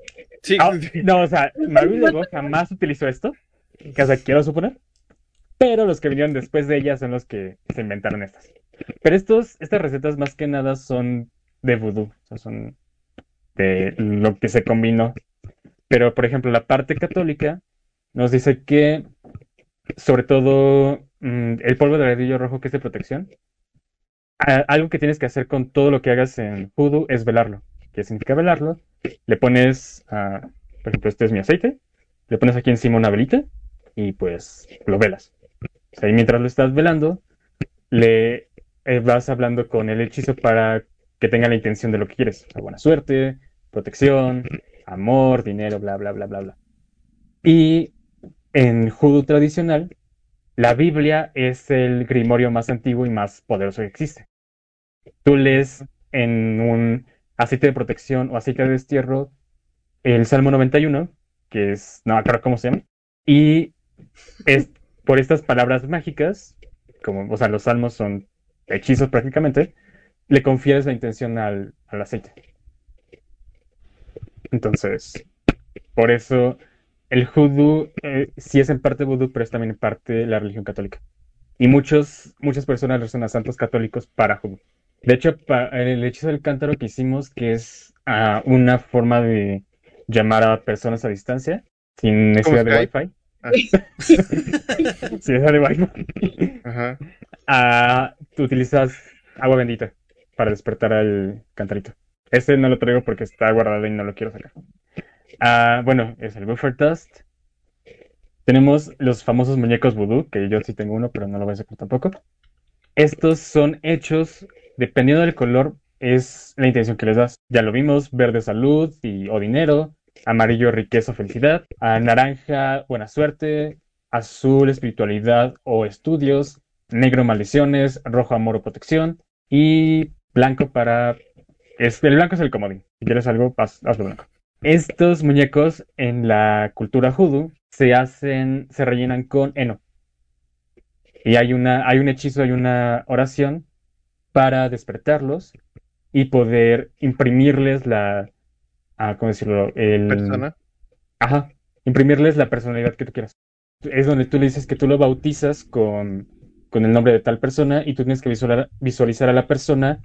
Sí, 0.43 0.57
Ah, 0.59 0.71
no, 1.03 1.21
o 1.21 1.27
sea, 1.27 1.51
Marvel 1.67 2.01
Lego 2.01 2.21
jamás 2.31 2.71
utilizó 2.71 3.07
esto, 3.07 3.31
que 3.95 4.01
o 4.01 4.05
sea, 4.05 4.17
quiero 4.17 4.43
suponer, 4.43 4.77
pero 5.57 5.85
los 5.85 6.01
que 6.01 6.09
vinieron 6.09 6.33
después 6.33 6.67
de 6.67 6.77
ella 6.77 6.97
son 6.97 7.11
los 7.11 7.25
que 7.25 7.57
se 7.73 7.81
inventaron 7.81 8.23
estas. 8.23 8.51
Pero 9.01 9.15
estas 9.15 9.81
recetas 9.81 10.17
más 10.17 10.35
que 10.35 10.47
nada 10.47 10.75
son 10.75 11.31
de 11.61 11.75
vudú, 11.75 12.03
o 12.03 12.27
sea, 12.27 12.37
son 12.37 12.77
de 13.55 13.95
lo 13.97 14.37
que 14.37 14.49
se 14.49 14.63
combinó. 14.63 15.13
Pero, 15.87 16.13
por 16.13 16.25
ejemplo, 16.25 16.51
la 16.51 16.67
parte 16.67 16.95
católica 16.95 17.61
nos 18.13 18.31
dice 18.31 18.63
que, 18.63 19.05
sobre 19.95 20.23
todo, 20.23 21.07
mm, 21.19 21.55
el 21.63 21.77
polvo 21.77 21.97
de 21.97 22.05
ladrillo 22.05 22.37
rojo 22.37 22.59
que 22.59 22.67
es 22.67 22.71
de 22.71 22.79
protección, 22.79 23.29
algo 24.67 24.89
que 24.89 24.99
tienes 24.99 25.19
que 25.19 25.25
hacer 25.25 25.47
con 25.47 25.71
todo 25.71 25.91
lo 25.91 26.01
que 26.01 26.11
hagas 26.11 26.37
en 26.37 26.71
vudú 26.75 27.05
es 27.09 27.25
velarlo. 27.25 27.63
¿Qué 27.93 28.03
significa 28.03 28.35
velarlo? 28.35 28.79
Le 29.25 29.37
pones, 29.37 30.05
ah, 30.09 30.41
por 30.83 30.91
ejemplo, 30.91 31.09
este 31.09 31.25
es 31.25 31.31
mi 31.31 31.39
aceite, 31.39 31.79
le 32.29 32.37
pones 32.37 32.55
aquí 32.55 32.69
encima 32.69 32.97
una 32.97 33.09
velita 33.09 33.43
y 33.95 34.11
pues 34.13 34.67
lo 34.85 34.99
velas. 34.99 35.33
Y 35.91 36.13
mientras 36.13 36.41
lo 36.41 36.47
estás 36.47 36.73
velando, 36.73 37.21
le 37.89 38.49
eh, 38.85 38.99
vas 38.99 39.29
hablando 39.29 39.67
con 39.67 39.89
el 39.89 40.01
hechizo 40.01 40.35
para 40.35 40.83
que 41.19 41.27
tenga 41.27 41.49
la 41.49 41.55
intención 41.55 41.91
de 41.91 41.97
lo 41.97 42.07
que 42.07 42.15
quieres. 42.15 42.45
O 42.49 42.51
sea, 42.51 42.61
buena 42.61 42.77
suerte, 42.77 43.39
protección, 43.71 44.43
amor, 44.85 45.43
dinero, 45.43 45.79
bla, 45.79 45.97
bla, 45.97 46.11
bla, 46.11 46.25
bla, 46.25 46.39
bla. 46.39 46.57
Y 47.43 47.93
en 48.53 48.89
judo 48.89 49.23
tradicional, 49.23 49.95
la 50.55 50.73
Biblia 50.73 51.31
es 51.35 51.69
el 51.69 52.05
grimorio 52.05 52.49
más 52.51 52.69
antiguo 52.69 53.05
y 53.05 53.09
más 53.09 53.41
poderoso 53.41 53.81
que 53.81 53.87
existe. 53.87 54.25
Tú 55.23 55.35
lees 55.35 55.85
en 56.11 56.61
un 56.61 57.05
aceite 57.37 57.67
de 57.67 57.73
protección 57.73 58.31
o 58.31 58.37
aceite 58.37 58.63
de 58.63 58.69
destierro 58.69 59.31
el 60.03 60.25
Salmo 60.25 60.51
91, 60.51 61.09
que 61.49 61.73
es, 61.73 62.01
no 62.05 62.17
acuerdo 62.17 62.41
cómo 62.41 62.57
se 62.57 62.69
llama, 62.69 62.83
y 63.25 63.73
es 64.45 64.69
por 65.07 65.19
estas 65.19 65.41
palabras 65.41 65.87
mágicas, 65.87 66.57
como, 67.03 67.33
o 67.33 67.37
sea, 67.37 67.47
los 67.47 67.63
salmos 67.63 67.93
son 67.93 68.27
hechizos 68.67 69.09
prácticamente, 69.09 69.73
le 70.27 70.43
confieres 70.43 70.85
la 70.85 70.91
intención 70.91 71.37
al, 71.37 71.73
al 71.87 72.01
aceite. 72.01 72.33
Entonces, 74.51 75.25
por 75.95 76.11
eso 76.11 76.57
el 77.09 77.25
judú 77.25 77.89
eh, 78.03 78.31
sí 78.35 78.59
es 78.59 78.69
en 78.69 78.81
parte 78.81 79.05
vudú, 79.05 79.31
pero 79.31 79.43
es 79.43 79.49
también 79.49 79.71
en 79.71 79.77
parte 79.77 80.25
la 80.25 80.39
religión 80.39 80.65
católica. 80.65 81.01
Y 81.57 81.69
muchos, 81.69 82.35
muchas 82.39 82.65
personas 82.65 82.99
rezan 82.99 83.23
a 83.23 83.29
santos 83.29 83.55
católicos 83.55 84.07
para 84.07 84.35
judú. 84.35 84.59
De 85.03 85.13
hecho, 85.13 85.37
el 85.71 86.03
hechizo 86.03 86.27
del 86.27 86.41
cántaro 86.41 86.73
que 86.73 86.87
hicimos, 86.87 87.29
que 87.29 87.53
es 87.53 87.93
ah, 88.05 88.43
una 88.45 88.77
forma 88.77 89.21
de 89.21 89.63
llamar 90.07 90.43
a 90.43 90.61
personas 90.63 91.05
a 91.05 91.09
distancia, 91.09 91.63
sin 91.95 92.33
necesidad 92.33 92.65
de? 92.65 92.77
Wi-Fi. 92.77 93.11
Ah. 93.41 93.51
necesidad 95.11 95.51
de 95.51 95.59
Wi-Fi. 95.59 96.61
Ajá. 96.63 96.97
Ah, 97.47 98.15
tú 98.35 98.43
utilizas 98.43 98.97
agua 99.35 99.57
bendita 99.57 99.93
para 100.35 100.51
despertar 100.51 100.93
al 100.93 101.43
cantarito. 101.53 101.93
Este 102.31 102.57
no 102.57 102.69
lo 102.69 102.79
traigo 102.79 103.03
porque 103.03 103.23
está 103.23 103.51
guardado 103.51 103.85
y 103.85 103.89
no 103.89 104.03
lo 104.03 104.13
quiero 104.13 104.31
sacar. 104.31 104.51
Ah, 105.39 105.81
bueno, 105.85 106.15
es 106.19 106.35
el 106.35 106.45
Buffer 106.45 106.75
Dust. 106.75 107.21
Tenemos 108.45 108.93
los 108.97 109.23
famosos 109.23 109.57
muñecos 109.57 109.95
vudú, 109.95 110.29
que 110.29 110.47
yo 110.49 110.61
sí 110.61 110.73
tengo 110.73 110.93
uno, 110.93 111.11
pero 111.11 111.27
no 111.27 111.37
lo 111.37 111.45
voy 111.45 111.53
a 111.53 111.57
sacar 111.57 111.77
tampoco. 111.77 112.11
Estos 112.95 113.39
son 113.39 113.79
hechos, 113.83 114.47
dependiendo 114.77 115.21
del 115.21 115.35
color, 115.35 115.75
es 115.99 116.53
la 116.55 116.67
intención 116.67 116.97
que 116.97 117.07
les 117.07 117.17
das. 117.17 117.35
Ya 117.49 117.61
lo 117.61 117.71
vimos, 117.71 118.11
verde 118.11 118.41
salud 118.41 118.93
y, 119.01 119.27
o 119.29 119.39
dinero, 119.39 119.96
amarillo 120.25 120.71
riqueza 120.71 121.11
o 121.11 121.15
felicidad, 121.15 121.65
a 121.79 121.99
naranja 121.99 122.85
buena 122.87 123.07
suerte, 123.07 123.77
azul 124.11 124.69
espiritualidad 124.69 125.55
o 125.63 125.85
estudios, 125.85 126.61
negro 126.89 127.23
maldiciones, 127.23 128.01
rojo 128.05 128.35
amor 128.35 128.55
o 128.57 128.61
protección 128.63 129.21
y 129.49 130.11
blanco 130.33 130.71
para... 130.71 131.15
Es, 131.79 132.03
el 132.03 132.15
blanco 132.15 132.35
es 132.35 132.41
el 132.41 132.49
comodín. 132.51 132.83
Si 132.99 133.05
quieres 133.05 133.27
algo, 133.27 133.53
haz- 133.57 133.81
hazlo 133.85 134.05
blanco. 134.05 134.25
Estos 134.63 135.23
muñecos 135.23 135.85
en 135.97 136.27
la 136.27 136.71
cultura 136.73 137.11
hoodoo 137.11 137.51
se 137.69 137.93
hacen, 137.93 138.67
se 138.71 138.85
rellenan 138.85 139.23
con 139.23 139.51
heno. 139.55 139.79
Y 141.23 141.35
hay 141.35 141.53
una, 141.53 141.87
hay 141.87 141.99
un 141.99 142.09
hechizo, 142.09 142.41
hay 142.41 142.51
una 142.51 143.03
oración 143.07 143.65
para 144.31 144.69
despertarlos 144.69 145.53
y 146.13 146.25
poder 146.25 146.91
imprimirles 146.99 147.85
la, 147.85 148.29
ah, 148.97 149.17
¿cómo 149.17 149.29
decirlo? 149.29 149.71
El, 149.75 150.07
Persona. 150.07 150.55
Ajá, 151.19 151.49
imprimirles 151.85 152.37
la 152.37 152.49
personalidad 152.49 152.95
que 152.95 153.05
tú 153.05 153.11
quieras. 153.11 153.33
Es 153.81 154.05
donde 154.05 154.25
tú 154.25 154.37
le 154.37 154.45
dices 154.45 154.67
que 154.67 154.75
tú 154.75 154.87
lo 154.87 154.97
bautizas 154.97 155.63
con, 155.63 156.27
con 156.69 156.85
el 156.85 156.91
nombre 156.91 157.13
de 157.13 157.19
tal 157.19 157.39
persona 157.39 157.83
y 157.85 157.93
tú 157.93 158.03
tienes 158.03 158.21
que 158.21 158.29
visualizar, 158.29 158.69
visualizar 158.79 159.29
a 159.29 159.33
la 159.33 159.47
persona 159.47 159.99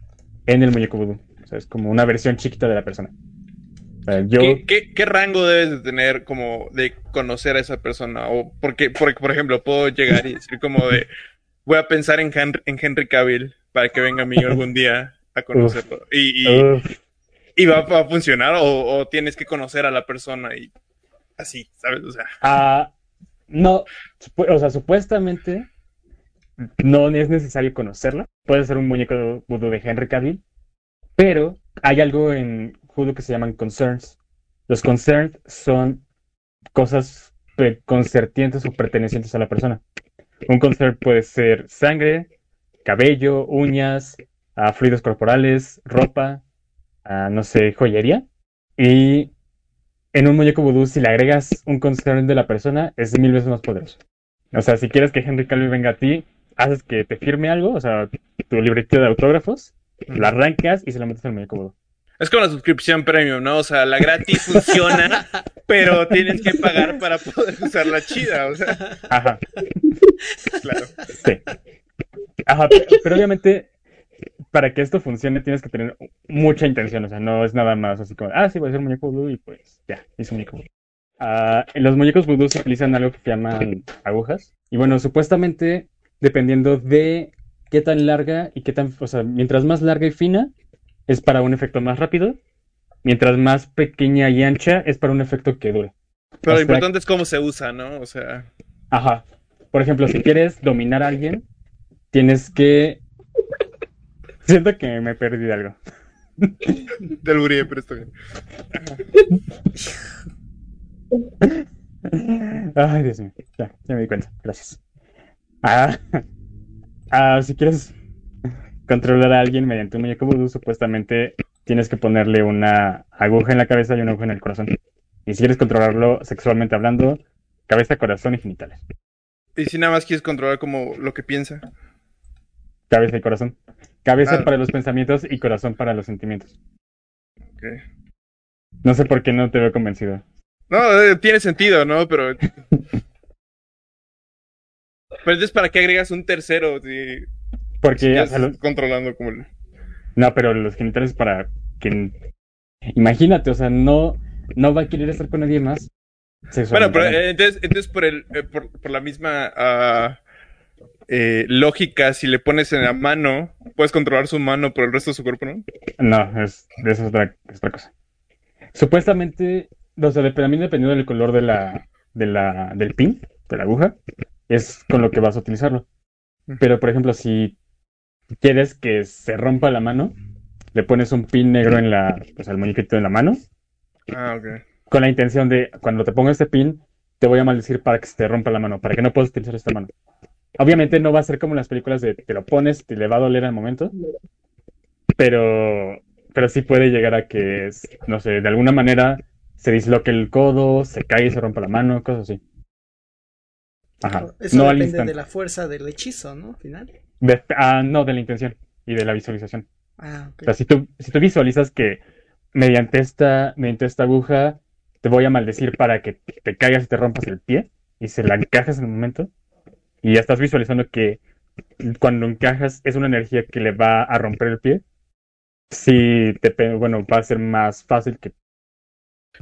en 0.46 0.62
el 0.62 0.72
muñeco 0.72 0.98
vudú. 0.98 1.20
O 1.42 1.46
sea, 1.46 1.58
es 1.58 1.66
como 1.66 1.90
una 1.90 2.04
versión 2.04 2.36
chiquita 2.36 2.68
de 2.68 2.74
la 2.74 2.84
persona. 2.84 3.10
O 4.00 4.04
sea, 4.04 4.20
yo, 4.26 4.40
¿Qué, 4.40 4.64
qué, 4.66 4.94
qué 4.94 5.04
rango 5.04 5.46
debes 5.46 5.70
de 5.70 5.78
tener 5.80 6.24
como 6.24 6.68
de 6.72 6.94
conocer 7.12 7.56
a 7.56 7.60
esa 7.60 7.80
persona? 7.82 8.28
O 8.28 8.52
porque, 8.60 8.90
porque, 8.90 9.20
por 9.20 9.30
ejemplo, 9.30 9.62
puedo 9.62 9.88
llegar 9.88 10.26
y 10.26 10.34
decir 10.34 10.58
como 10.60 10.88
de 10.88 11.06
voy 11.64 11.78
a 11.78 11.88
pensar 11.88 12.20
en 12.20 12.30
Henry, 12.34 12.60
en 12.66 12.78
Henry 12.80 13.06
Cavill 13.06 13.54
para 13.72 13.88
que 13.88 14.00
venga 14.00 14.22
a 14.24 14.26
mí 14.26 14.36
algún 14.38 14.74
día 14.74 15.14
a 15.34 15.42
conocerlo. 15.42 16.06
Y, 16.10 16.46
y 17.56 17.66
va, 17.66 17.80
a 17.80 18.08
funcionar 18.08 18.54
o, 18.58 19.06
tienes 19.08 19.36
que 19.36 19.44
conocer 19.44 19.86
a 19.86 19.90
la 19.90 20.06
persona 20.06 20.56
y 20.56 20.72
así, 21.36 21.68
¿sabes? 21.74 22.02
O 22.04 22.10
sea, 22.10 22.24
ah, 22.40 22.92
no, 23.48 23.84
o 24.36 24.58
sea, 24.58 24.70
supuestamente 24.70 25.68
no 26.82 27.08
es 27.08 27.28
necesario 27.28 27.74
conocerla. 27.74 28.26
Puede 28.44 28.64
ser 28.64 28.78
un 28.78 28.88
muñeco 28.88 29.44
vudú 29.48 29.70
de 29.70 29.80
Henry 29.82 30.08
Cavill, 30.08 30.42
pero 31.16 31.58
hay 31.82 32.00
algo 32.00 32.32
en 32.32 32.78
Voodoo 32.94 33.14
que 33.14 33.22
se 33.22 33.32
llaman 33.32 33.54
concerns. 33.54 34.18
Los 34.68 34.82
concerned 34.82 35.38
son 35.46 36.04
cosas 36.72 37.34
concernientes 37.84 38.64
o 38.64 38.72
pertenecientes 38.72 39.34
a 39.34 39.38
la 39.38 39.48
persona. 39.48 39.80
Un 40.48 40.58
concern 40.58 40.96
puede 40.96 41.22
ser 41.22 41.66
sangre, 41.68 42.40
cabello, 42.84 43.46
uñas, 43.46 44.16
ah, 44.56 44.72
fluidos 44.72 45.02
corporales, 45.02 45.80
ropa, 45.84 46.42
ah, 47.04 47.28
no 47.30 47.42
sé, 47.42 47.72
joyería. 47.72 48.24
Y 48.76 49.32
en 50.12 50.28
un 50.28 50.36
muñeco 50.36 50.62
vudú, 50.62 50.86
si 50.86 51.00
le 51.00 51.08
agregas 51.08 51.62
un 51.66 51.80
concern 51.80 52.26
de 52.26 52.34
la 52.34 52.46
persona, 52.46 52.92
es 52.96 53.18
mil 53.18 53.32
veces 53.32 53.48
más 53.48 53.60
poderoso. 53.60 53.98
O 54.54 54.60
sea, 54.60 54.76
si 54.76 54.88
quieres 54.88 55.12
que 55.12 55.20
Henry 55.20 55.46
Cavill 55.46 55.68
venga 55.68 55.90
a 55.90 55.96
ti, 55.96 56.24
haces 56.56 56.82
que 56.82 57.04
te 57.04 57.16
firme 57.16 57.48
algo, 57.48 57.72
o 57.72 57.80
sea, 57.80 58.08
tu 58.48 58.60
libretito 58.60 59.00
de 59.00 59.06
autógrafos, 59.06 59.74
la 60.06 60.28
arrancas 60.28 60.82
y 60.86 60.92
se 60.92 60.98
la 60.98 61.06
metes 61.06 61.24
al 61.24 61.32
muñeco 61.32 61.56
vudú. 61.56 61.74
Es 62.18 62.30
como 62.30 62.44
la 62.44 62.50
suscripción 62.50 63.04
premium, 63.04 63.42
¿no? 63.42 63.58
O 63.58 63.64
sea, 63.64 63.84
la 63.84 63.98
gratis 63.98 64.42
funciona, 64.42 65.26
pero 65.66 66.06
tienes 66.06 66.40
que 66.40 66.54
pagar 66.54 66.98
para 66.98 67.18
poder 67.18 67.56
usarla 67.60 68.00
chida, 68.00 68.46
o 68.46 68.54
sea, 68.54 68.98
Ajá, 69.10 69.38
claro. 70.60 70.86
sí. 71.08 71.40
Ajá, 72.46 72.68
pero, 72.68 72.84
pero 73.02 73.16
obviamente, 73.16 73.71
para 74.52 74.72
que 74.72 74.82
esto 74.82 75.00
funcione, 75.00 75.40
tienes 75.40 75.62
que 75.62 75.68
tener 75.68 75.96
mucha 76.28 76.66
intención, 76.66 77.04
o 77.04 77.08
sea, 77.08 77.18
no 77.18 77.44
es 77.44 77.54
nada 77.54 77.74
más 77.74 77.98
así 78.00 78.14
como, 78.14 78.30
ah, 78.32 78.48
sí, 78.48 78.60
voy 78.60 78.68
a 78.68 78.70
hacer 78.70 78.78
un 78.78 78.84
muñeco 78.84 79.10
vudú 79.10 79.30
y 79.30 79.36
pues 79.38 79.82
ya, 79.88 80.06
hice 80.18 80.34
un 80.34 80.38
muñeco 80.38 80.58
vudú. 80.58 80.68
Ah, 81.18 81.66
en 81.74 81.82
los 81.82 81.96
muñecos 81.96 82.26
vudú 82.26 82.48
se 82.48 82.60
utilizan 82.60 82.94
algo 82.94 83.10
que 83.10 83.18
se 83.18 83.30
llaman 83.30 83.84
agujas. 84.04 84.54
Y 84.70 84.76
bueno, 84.76 84.98
supuestamente, 84.98 85.88
dependiendo 86.20 86.78
de 86.78 87.32
qué 87.70 87.80
tan 87.80 88.06
larga 88.06 88.50
y 88.54 88.62
qué 88.62 88.72
tan, 88.72 88.92
o 88.98 89.06
sea, 89.06 89.22
mientras 89.22 89.64
más 89.64 89.82
larga 89.82 90.06
y 90.06 90.10
fina, 90.10 90.50
es 91.06 91.20
para 91.20 91.42
un 91.42 91.54
efecto 91.54 91.80
más 91.80 91.98
rápido. 91.98 92.34
Mientras 93.04 93.36
más 93.36 93.66
pequeña 93.66 94.30
y 94.30 94.44
ancha, 94.44 94.80
es 94.80 94.98
para 94.98 95.12
un 95.12 95.20
efecto 95.20 95.58
que 95.58 95.72
dure. 95.72 95.92
Pero 96.40 96.56
lo 96.56 96.62
importante 96.62 96.98
es 96.98 97.06
cómo 97.06 97.24
se 97.24 97.38
usa, 97.40 97.72
¿no? 97.72 98.00
O 98.00 98.06
sea, 98.06 98.46
Ajá. 98.90 99.24
Por 99.70 99.82
ejemplo, 99.82 100.06
si 100.06 100.22
quieres 100.22 100.60
dominar 100.60 101.02
a 101.02 101.08
alguien, 101.08 101.44
tienes 102.10 102.50
que. 102.50 103.01
Siento 104.46 104.76
que 104.76 105.00
me 105.00 105.14
perdí 105.14 105.44
de 105.44 105.52
algo. 105.52 105.76
del 106.36 107.38
Uribe, 107.38 107.64
pero 107.66 107.80
está 107.80 107.94
bien. 107.94 108.12
Ay, 112.74 113.02
Dios 113.02 113.20
mío. 113.20 113.32
Ya, 113.58 113.72
ya 113.84 113.94
me 113.94 114.00
di 114.02 114.08
cuenta. 114.08 114.30
Gracias. 114.42 114.82
Ah, 115.62 115.98
ah, 117.10 117.40
si 117.42 117.54
quieres 117.54 117.94
controlar 118.88 119.32
a 119.32 119.40
alguien 119.40 119.66
mediante 119.66 119.96
un 119.96 120.02
muñeco 120.02 120.26
vudú, 120.26 120.48
supuestamente 120.48 121.34
tienes 121.64 121.88
que 121.88 121.96
ponerle 121.96 122.42
una 122.42 123.06
aguja 123.10 123.52
en 123.52 123.58
la 123.58 123.66
cabeza 123.66 123.96
y 123.96 124.00
una 124.00 124.10
aguja 124.12 124.24
en 124.24 124.32
el 124.32 124.40
corazón. 124.40 124.66
Y 125.24 125.34
si 125.34 125.38
quieres 125.38 125.56
controlarlo 125.56 126.18
sexualmente 126.24 126.74
hablando, 126.74 127.18
cabeza, 127.66 127.96
corazón 127.96 128.34
y 128.34 128.38
genitales. 128.38 128.80
Y 129.56 129.66
si 129.66 129.78
nada 129.78 129.92
más 129.92 130.04
quieres 130.04 130.22
controlar 130.22 130.58
como 130.58 130.94
lo 130.98 131.14
que 131.14 131.22
piensa. 131.22 131.60
Cabeza 132.88 133.16
y 133.16 133.20
corazón. 133.20 133.56
Cabeza 134.04 134.36
Ah. 134.40 134.44
para 134.44 134.56
los 134.56 134.70
pensamientos 134.70 135.26
y 135.28 135.38
corazón 135.38 135.74
para 135.74 135.94
los 135.94 136.06
sentimientos. 136.06 136.58
Ok. 137.54 137.62
No 138.82 138.94
sé 138.94 139.04
por 139.04 139.22
qué 139.22 139.32
no 139.32 139.50
te 139.50 139.58
veo 139.60 139.72
convencido. 139.72 140.24
No, 140.68 141.00
eh, 141.02 141.16
tiene 141.16 141.38
sentido, 141.40 141.84
¿no? 141.84 142.08
Pero. 142.08 142.36
Pero 145.24 145.34
entonces, 145.34 145.52
¿para 145.52 145.68
qué 145.68 145.80
agregas 145.80 146.10
un 146.10 146.24
tercero? 146.24 146.80
Si, 146.80 147.24
Porque, 147.80 148.18
o 148.18 148.26
sea, 148.26 148.52
controlando 148.58 149.14
como 149.16 149.30
el. 149.30 149.46
no, 150.16 150.34
pero 150.34 150.54
los 150.54 150.74
genitales 150.74 151.12
para 151.14 151.48
quien... 151.78 152.12
Imagínate, 152.96 153.50
o 153.50 153.54
sea, 153.54 153.70
no, 153.70 154.16
no 154.56 154.74
va 154.74 154.82
a 154.82 154.88
querer 154.88 155.10
estar 155.10 155.28
con 155.28 155.40
nadie 155.40 155.60
más. 155.60 155.88
Bueno, 156.70 156.90
pero 156.90 157.04
eh, 157.04 157.30
entonces, 157.30 157.62
entonces 157.62 157.86
por 157.92 158.04
el 158.04 158.26
eh, 158.34 158.42
por, 158.42 158.68
por 158.72 158.90
la 158.90 159.00
misma 159.00 159.52
ah, 159.56 160.18
eh, 161.12 161.44
lógica, 161.48 162.14
si 162.14 162.26
le 162.26 162.38
pones 162.40 162.72
en 162.72 162.82
la 162.82 162.92
mano, 162.94 163.54
puedes 163.76 163.92
controlar 163.92 164.26
su 164.28 164.38
mano 164.38 164.72
por 164.74 164.84
el 164.84 164.92
resto 164.92 165.10
de 165.10 165.14
su 165.14 165.22
cuerpo, 165.22 165.46
¿no? 165.46 165.64
No, 165.98 166.42
es, 166.42 166.68
eso 166.84 166.90
es 166.90 167.08
otra, 167.08 167.36
es 167.48 167.56
otra 167.58 167.70
cosa. 167.70 167.94
Supuestamente, 168.74 169.68
o 170.00 170.10
sea, 170.10 170.34
también 170.34 170.62
dependiendo 170.62 170.94
del 170.96 171.06
color 171.06 171.32
de 171.32 171.42
la, 171.42 171.88
de 172.14 172.26
la, 172.26 172.72
del 172.74 172.94
pin, 172.94 173.20
de 173.48 173.56
la 173.56 173.64
aguja, 173.64 173.96
es 174.48 174.84
con 174.88 175.02
lo 175.02 175.10
que 175.10 175.20
vas 175.20 175.36
a 175.36 175.40
utilizarlo. 175.40 175.86
Pero, 176.58 176.80
por 176.80 176.90
ejemplo, 176.90 177.12
si 177.14 177.58
quieres 178.40 178.74
que 178.74 179.04
se 179.04 179.36
rompa 179.36 179.70
la 179.70 179.80
mano, 179.80 180.14
le 180.74 180.84
pones 180.84 181.12
un 181.12 181.26
pin 181.26 181.52
negro 181.52 181.78
en 181.78 181.90
la, 181.90 182.22
pues, 182.36 182.48
al 182.48 182.58
muñequito 182.58 182.96
de 182.96 183.02
la 183.02 183.10
mano, 183.10 183.36
Ah, 184.12 184.34
ok. 184.36 184.46
con 184.88 185.02
la 185.02 185.08
intención 185.08 185.48
de, 185.48 185.70
cuando 185.80 186.04
te 186.04 186.12
ponga 186.12 186.30
este 186.30 186.46
pin, 186.46 186.82
te 187.18 187.26
voy 187.26 187.38
a 187.40 187.44
maldecir 187.44 187.82
para 187.82 187.98
que 188.00 188.06
se 188.06 188.16
te 188.16 188.28
rompa 188.28 188.50
la 188.50 188.58
mano, 188.60 188.80
para 188.80 188.94
que 188.94 189.02
no 189.02 189.12
puedas 189.12 189.30
utilizar 189.30 189.54
esta 189.54 189.70
mano. 189.72 189.88
Obviamente 190.58 191.00
no 191.00 191.12
va 191.12 191.20
a 191.20 191.24
ser 191.24 191.38
como 191.38 191.54
en 191.54 191.58
las 191.58 191.68
películas 191.68 192.00
de 192.00 192.14
te 192.14 192.34
lo 192.34 192.44
pones, 192.44 192.84
te 192.86 192.96
le 192.96 193.06
va 193.06 193.16
a 193.16 193.20
doler 193.20 193.44
al 193.44 193.52
momento, 193.52 193.90
pero, 195.16 196.00
pero 196.34 196.48
sí 196.48 196.62
puede 196.62 196.90
llegar 196.90 197.14
a 197.14 197.26
que, 197.26 197.66
es, 197.66 197.88
no 198.06 198.20
sé, 198.20 198.40
de 198.40 198.48
alguna 198.48 198.72
manera 198.72 199.18
se 199.56 199.72
disloque 199.72 200.10
el 200.10 200.30
codo, 200.30 200.84
se 200.84 201.04
cae 201.04 201.26
y 201.26 201.30
se 201.30 201.40
rompa 201.40 201.60
la 201.60 201.68
mano, 201.68 202.02
cosas 202.02 202.22
así. 202.22 202.42
Ajá. 204.02 204.34
Eso 204.40 204.56
No 204.56 204.64
depende 204.64 205.04
de 205.04 205.14
la 205.14 205.24
fuerza 205.26 205.68
del 205.68 205.88
hechizo, 205.88 206.34
¿no? 206.34 206.50
Al 206.50 206.56
final. 206.56 206.90
De- 207.20 207.44
ah, 207.56 207.82
no, 207.84 208.04
de 208.04 208.12
la 208.12 208.20
intención 208.20 208.56
y 208.84 208.94
de 208.94 209.04
la 209.04 209.12
visualización. 209.12 209.68
Ah, 209.98 210.30
ok. 210.32 210.42
O 210.42 210.44
sea, 210.46 210.54
si 210.54 210.64
tú, 210.64 210.88
si 210.98 211.12
tú 211.12 211.20
visualizas 211.20 211.70
que 211.70 212.00
mediante 212.52 212.98
esta, 212.98 213.54
mediante 213.56 213.86
esta 213.86 214.02
aguja 214.02 214.60
te 215.00 215.08
voy 215.08 215.24
a 215.24 215.30
maldecir 215.30 215.76
para 215.76 216.02
que 216.02 216.20
te 216.42 216.56
caigas 216.56 216.84
y 216.84 216.86
te 216.88 216.96
rompas 216.96 217.26
el 217.26 217.40
pie 217.40 217.70
y 218.00 218.08
se 218.08 218.22
la 218.24 218.34
encajas 218.34 218.78
en 218.78 218.84
el 218.84 218.90
momento 218.90 219.30
y 220.02 220.14
ya 220.14 220.20
estás 220.20 220.40
visualizando 220.40 220.88
que 220.90 221.20
cuando 221.98 222.26
encajas 222.26 222.80
es 222.84 222.96
una 222.96 223.06
energía 223.06 223.44
que 223.46 223.60
le 223.60 223.72
va 223.72 224.02
a 224.02 224.18
romper 224.18 224.48
el 224.48 224.60
pie, 224.60 224.82
sí, 225.70 226.34
te, 226.40 226.74
bueno, 226.74 227.06
va 227.10 227.18
a 227.18 227.22
ser 227.22 227.38
más 227.38 227.84
fácil 227.84 228.18
que... 228.18 228.32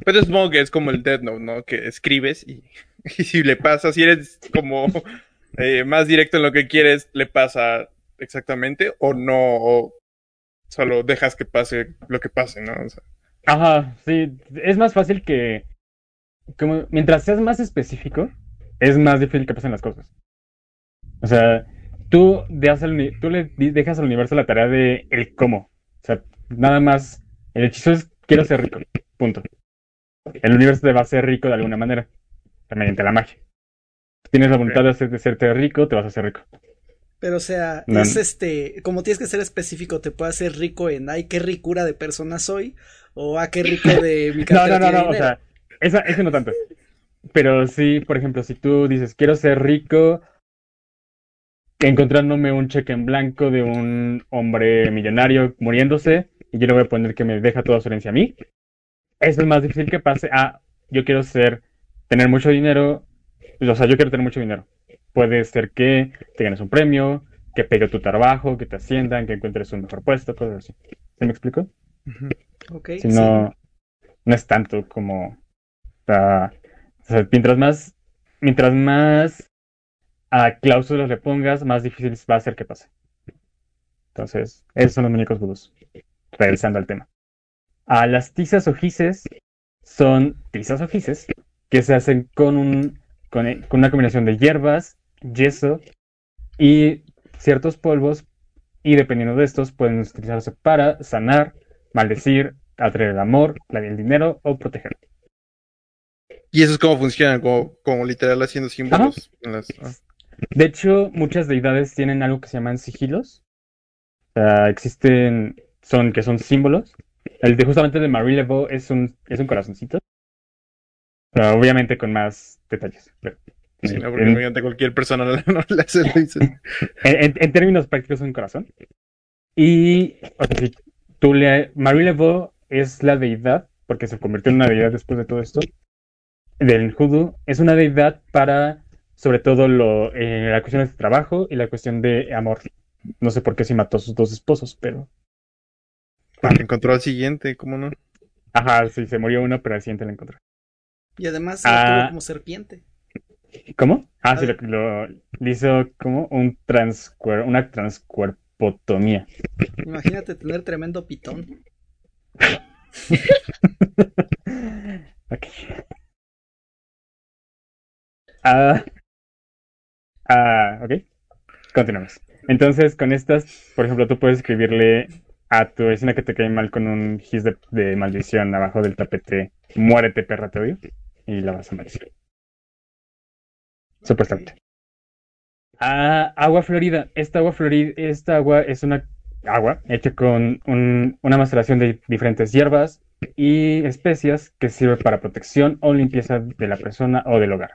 Pero 0.05 0.19
yo 0.19 0.25
supongo 0.25 0.51
que 0.51 0.61
es 0.61 0.71
como 0.71 0.91
el 0.91 1.03
Death 1.03 1.21
Note, 1.21 1.43
¿no? 1.43 1.63
Que 1.63 1.87
escribes 1.87 2.47
y, 2.47 2.63
y 3.03 3.23
si 3.23 3.43
le 3.43 3.57
pasa, 3.57 3.91
si 3.91 4.03
eres 4.03 4.39
como 4.53 4.87
eh, 5.57 5.83
más 5.83 6.07
directo 6.07 6.37
en 6.37 6.43
lo 6.43 6.51
que 6.51 6.67
quieres, 6.67 7.09
le 7.13 7.25
pasa 7.25 7.89
exactamente 8.19 8.93
o 8.99 9.13
no, 9.13 9.35
o 9.35 9.93
solo 10.69 11.03
dejas 11.03 11.35
que 11.35 11.45
pase 11.45 11.95
lo 12.07 12.19
que 12.19 12.29
pase, 12.29 12.61
¿no? 12.61 12.73
O 12.85 12.89
sea, 12.89 13.03
Ajá, 13.45 13.95
sí, 14.05 14.37
es 14.63 14.77
más 14.77 14.93
fácil 14.93 15.23
que... 15.23 15.65
Como, 16.57 16.85
mientras 16.91 17.23
seas 17.23 17.39
más 17.39 17.59
específico, 17.59 18.29
es 18.79 18.97
más 18.97 19.19
difícil 19.19 19.47
que 19.47 19.53
pasen 19.53 19.71
las 19.71 19.81
cosas. 19.81 20.13
O 21.21 21.27
sea, 21.27 21.65
tú, 22.09 22.43
dejas 22.49 22.83
al 22.83 22.93
uni- 22.93 23.19
tú 23.19 23.29
le 23.29 23.51
dejas 23.57 23.99
al 23.99 24.05
universo 24.05 24.35
la 24.35 24.45
tarea 24.45 24.67
de 24.67 25.07
el 25.11 25.35
cómo. 25.35 25.71
O 26.03 26.05
sea, 26.05 26.23
nada 26.49 26.79
más, 26.79 27.23
el 27.53 27.65
hechizo 27.65 27.91
es 27.91 28.11
quiero 28.27 28.45
ser 28.45 28.61
rico, 28.63 28.79
punto. 29.17 29.41
El 30.33 30.53
universo 30.55 30.81
te 30.81 30.93
va 30.93 30.99
a 30.99 31.03
hacer 31.03 31.25
rico 31.25 31.47
de 31.47 31.55
alguna 31.55 31.77
manera, 31.77 32.09
mediante 32.69 33.03
la 33.03 33.11
magia. 33.13 33.37
Tienes 34.31 34.51
la 34.51 34.57
voluntad 34.57 34.83
de, 34.83 34.89
hacer, 34.91 35.09
de 35.11 35.19
serte 35.19 35.53
rico, 35.53 35.87
te 35.87 35.95
vas 35.95 36.05
a 36.05 36.09
hacer 36.09 36.25
rico. 36.25 36.41
Pero, 37.19 37.37
o 37.37 37.39
sea, 37.39 37.87
No. 37.87 38.03
es 38.03 38.15
este, 38.15 38.81
como 38.83 39.03
tienes 39.03 39.19
que 39.19 39.27
ser 39.27 39.39
específico, 39.41 40.01
te 40.01 40.09
puede 40.11 40.29
hacer 40.31 40.57
rico 40.57 40.89
en, 40.89 41.09
ay, 41.09 41.25
qué 41.25 41.37
ricura 41.39 41.85
de 41.85 41.93
persona 41.93 42.39
soy, 42.39 42.75
o 43.13 43.37
ah, 43.39 43.51
qué 43.51 43.61
rico 43.63 43.99
de 43.99 44.33
mi 44.35 44.43
No, 44.49 44.67
cartera 44.67 44.79
no, 44.79 44.79
no, 44.79 44.91
tiene 44.91 45.03
no, 45.03 45.09
o 45.09 45.13
sea, 45.15 45.39
esa, 45.79 45.99
ese 45.99 46.23
no 46.23 46.31
tanto. 46.31 46.51
Pero 47.33 47.67
sí, 47.67 48.01
por 48.01 48.17
ejemplo, 48.17 48.43
si 48.43 48.55
tú 48.55 48.87
dices, 48.87 49.15
quiero 49.15 49.35
ser 49.35 49.61
rico, 49.63 50.21
encontrándome 51.87 52.51
un 52.51 52.67
cheque 52.67 52.93
en 52.93 53.05
blanco 53.05 53.49
de 53.51 53.63
un 53.63 54.23
hombre 54.29 54.91
millonario 54.91 55.55
muriéndose, 55.59 56.29
y 56.51 56.59
yo 56.59 56.67
le 56.67 56.73
voy 56.73 56.83
a 56.83 56.89
poner 56.89 57.15
que 57.15 57.23
me 57.23 57.41
deja 57.41 57.63
toda 57.63 57.81
su 57.81 57.89
herencia 57.89 58.09
a 58.09 58.13
mí, 58.13 58.35
eso 59.19 59.41
es 59.41 59.47
más 59.47 59.61
difícil 59.61 59.89
que 59.89 59.99
pase 59.99 60.29
a, 60.31 60.61
yo 60.89 61.05
quiero 61.05 61.23
ser, 61.23 61.63
tener 62.07 62.27
mucho 62.29 62.49
dinero, 62.49 63.05
o 63.59 63.75
sea, 63.75 63.85
yo 63.85 63.95
quiero 63.95 64.11
tener 64.11 64.23
mucho 64.23 64.39
dinero. 64.39 64.67
Puede 65.13 65.43
ser 65.43 65.71
que 65.71 66.11
te 66.35 66.43
ganes 66.43 66.61
un 66.61 66.69
premio, 66.69 67.23
que 67.53 67.63
pegue 67.63 67.87
tu 67.87 67.99
trabajo, 67.99 68.57
que 68.57 68.65
te 68.65 68.77
asciendan, 68.77 69.27
que 69.27 69.33
encuentres 69.33 69.73
un 69.73 69.81
mejor 69.81 70.03
puesto, 70.03 70.35
cosas 70.35 70.57
así. 70.57 70.73
¿Se 71.17 71.25
me 71.25 71.31
explico? 71.31 71.67
Ok, 72.71 72.89
Si 72.97 73.01
sí. 73.01 73.07
no, 73.09 73.53
no 74.25 74.35
es 74.35 74.47
tanto 74.47 74.87
como. 74.87 75.37
o 76.07 77.03
sea, 77.05 77.27
mientras 77.31 77.57
más. 77.57 77.95
Mientras 78.39 78.73
más 78.73 79.50
a 80.31 80.57
cláusulas 80.59 81.09
le 81.09 81.17
pongas, 81.17 81.63
más 81.65 81.83
difícil 81.83 82.13
va 82.29 82.35
a 82.35 82.39
ser 82.39 82.55
que 82.55 82.65
pase. 82.65 82.89
Entonces, 84.09 84.65
esos 84.75 84.93
son 84.93 85.03
los 85.03 85.11
muñecos 85.11 85.39
vudús. 85.39 85.73
Regresando 86.31 86.79
al 86.79 86.87
tema. 86.87 87.07
A 87.85 88.07
las 88.07 88.33
tizas 88.33 88.67
o 88.67 88.73
gises 88.73 89.23
son 89.83 90.41
tizas 90.51 90.81
o 90.81 90.87
gises 90.87 91.27
que 91.69 91.83
se 91.83 91.93
hacen 91.93 92.29
con 92.35 92.57
un 92.57 92.99
con, 93.29 93.61
con 93.63 93.79
una 93.79 93.89
combinación 93.91 94.25
de 94.25 94.37
hierbas, 94.37 94.97
yeso 95.21 95.79
y 96.57 97.03
ciertos 97.37 97.77
polvos 97.77 98.25
y 98.83 98.95
dependiendo 98.95 99.35
de 99.35 99.45
estos 99.45 99.71
pueden 99.71 99.99
utilizarse 99.99 100.51
para 100.51 101.01
sanar, 101.03 101.53
maldecir, 101.93 102.55
atraer 102.77 103.11
el 103.11 103.19
amor, 103.19 103.55
el 103.69 103.95
dinero 103.97 104.39
o 104.43 104.57
proteger. 104.57 104.97
Y 106.51 106.63
eso 106.63 106.73
es 106.73 106.77
como 106.77 106.97
funciona, 106.97 107.39
como, 107.39 107.73
como 107.83 108.03
literal 108.05 108.41
haciendo 108.41 108.69
símbolos. 108.69 109.31
en 109.41 109.51
las- 109.53 109.67
ah. 109.81 109.91
De 110.49 110.65
hecho, 110.65 111.11
muchas 111.13 111.47
deidades 111.47 111.93
tienen 111.93 112.23
algo 112.23 112.41
que 112.41 112.47
se 112.49 112.57
llaman 112.57 112.77
sigilos. 112.77 113.43
Existen, 114.67 115.61
son, 115.81 116.13
que 116.13 116.23
son 116.23 116.39
símbolos. 116.39 116.95
El 117.41 117.55
de 117.57 117.65
justamente 117.65 117.99
de 117.99 118.07
Marie 118.07 118.37
Laveau 118.37 118.67
es 118.69 118.89
un, 118.89 119.15
es 119.27 119.39
un 119.39 119.47
corazoncito. 119.47 119.99
Obviamente 121.33 121.97
con 121.97 122.11
más 122.13 122.59
detalles. 122.69 123.11
pero- 123.21 123.37
Sí, 123.83 123.97
no, 123.97 124.11
porque 124.11 124.25
en, 124.25 124.53
cualquier 124.61 124.93
persona 124.93 125.25
no, 125.47 125.53
no 125.53 125.61
le 125.69 125.81
hace 125.81 126.03
en- 127.03 127.51
términos 127.51 127.87
prácticos 127.87 128.19
es 128.21 128.25
un 128.27 128.33
corazón. 128.33 128.67
Y, 129.55 130.17
o 130.37 130.45
sea, 130.45 130.55
si 130.59 130.71
tú 131.17 131.33
le... 131.33 131.71
Marie 131.73 132.03
Laveau 132.03 132.53
es 132.69 133.01
la 133.01 133.17
deidad, 133.17 133.67
porque 133.87 134.05
se 134.05 134.19
convirtió 134.19 134.51
en 134.51 134.57
una 134.57 134.67
deidad 134.67 134.91
después 134.91 135.17
de 135.17 135.25
todo 135.25 135.41
esto, 135.41 135.61
del 136.59 136.93
hoodoo. 136.95 137.35
Es 137.47 137.59
una 137.59 137.73
deidad 137.73 138.21
para, 138.31 138.83
sobre 139.15 139.39
todo, 139.39 139.67
lo, 139.67 140.13
eh, 140.15 140.49
la 140.51 140.61
cuestión 140.61 140.85
de 140.85 140.93
trabajo 140.93 141.47
y 141.49 141.55
la 141.55 141.67
cuestión 141.67 142.01
de 142.01 142.33
amor. 142.33 142.59
No 143.19 143.31
sé 143.31 143.41
por 143.41 143.55
qué 143.55 143.63
si 143.63 143.73
mató 143.73 143.97
a 143.97 143.99
sus 143.99 144.15
dos 144.15 144.31
esposos, 144.31 144.75
pero... 144.79 145.07
Porque 146.41 146.63
encontró 146.63 146.93
al 146.93 147.01
siguiente, 147.01 147.55
¿cómo 147.55 147.77
no? 147.77 147.91
Ajá, 148.53 148.87
sí, 148.89 149.05
se 149.07 149.19
murió 149.19 149.41
uno, 149.43 149.61
pero 149.61 149.75
al 149.75 149.81
siguiente 149.81 150.05
lo 150.05 150.11
encontró. 150.11 150.37
Y 151.17 151.27
además 151.27 151.63
la 151.63 151.81
Ah. 151.81 151.99
tuvo 152.01 152.09
como 152.09 152.21
serpiente. 152.21 152.83
¿Cómo? 153.77 154.09
Ah, 154.23 154.37
sí, 154.37 154.45
Ah. 154.49 154.55
lo, 154.61 155.07
lo- 155.07 155.49
hizo 155.51 155.89
como 155.97 156.27
un 156.31 156.57
transcuer, 156.65 157.41
una 157.41 157.69
transcuerpotomía. 157.69 159.27
Imagínate 159.85 160.35
tener 160.35 160.63
tremendo 160.63 161.05
pitón. 161.05 161.63
Ok. 165.31 165.47
Ah, 168.43 168.83
ah, 170.31 170.79
ok. 170.83 170.91
Continuamos. 171.73 172.19
Entonces, 172.47 172.95
con 172.95 173.13
estas, 173.13 173.73
por 173.75 173.85
ejemplo, 173.85 174.07
tú 174.07 174.19
puedes 174.19 174.39
escribirle 174.39 175.07
a 175.49 175.69
tu 175.71 175.85
vecina 175.85 176.13
que 176.15 176.23
te 176.23 176.33
cae 176.33 176.49
mal 176.49 176.71
con 176.71 176.87
un 176.87 177.19
gis 177.19 177.43
de, 177.43 177.95
maldición 177.95 178.53
abajo 178.55 178.81
del 178.81 178.95
tapete, 178.95 179.51
muérete, 179.75 180.23
perra, 180.23 180.49
te 180.49 180.59
odio, 180.59 180.77
y 181.25 181.41
la 181.41 181.53
vas 181.53 181.71
a 181.71 181.75
maldecir. 181.75 182.11
Supuestamente. 184.03 184.55
Ah, 185.79 186.33
agua 186.35 186.61
florida. 186.63 187.09
Esta 187.15 187.39
agua 187.39 187.51
florida, 187.53 187.93
esta 187.97 188.35
agua 188.37 188.61
es 188.61 188.83
una 188.83 189.07
agua 189.43 189.81
hecha 189.85 190.13
con 190.13 190.61
un- 190.65 191.17
una 191.21 191.37
maceración 191.37 191.79
de 191.79 191.99
diferentes 192.07 192.51
hierbas 192.51 193.01
y 193.35 193.83
especias 193.85 194.51
que 194.59 194.69
sirve 194.69 194.97
para 194.97 195.19
protección 195.19 195.77
o 195.81 195.93
limpieza 195.93 196.39
de 196.39 196.67
la 196.67 196.77
persona 196.77 197.23
o 197.25 197.39
del 197.39 197.51
hogar. 197.53 197.71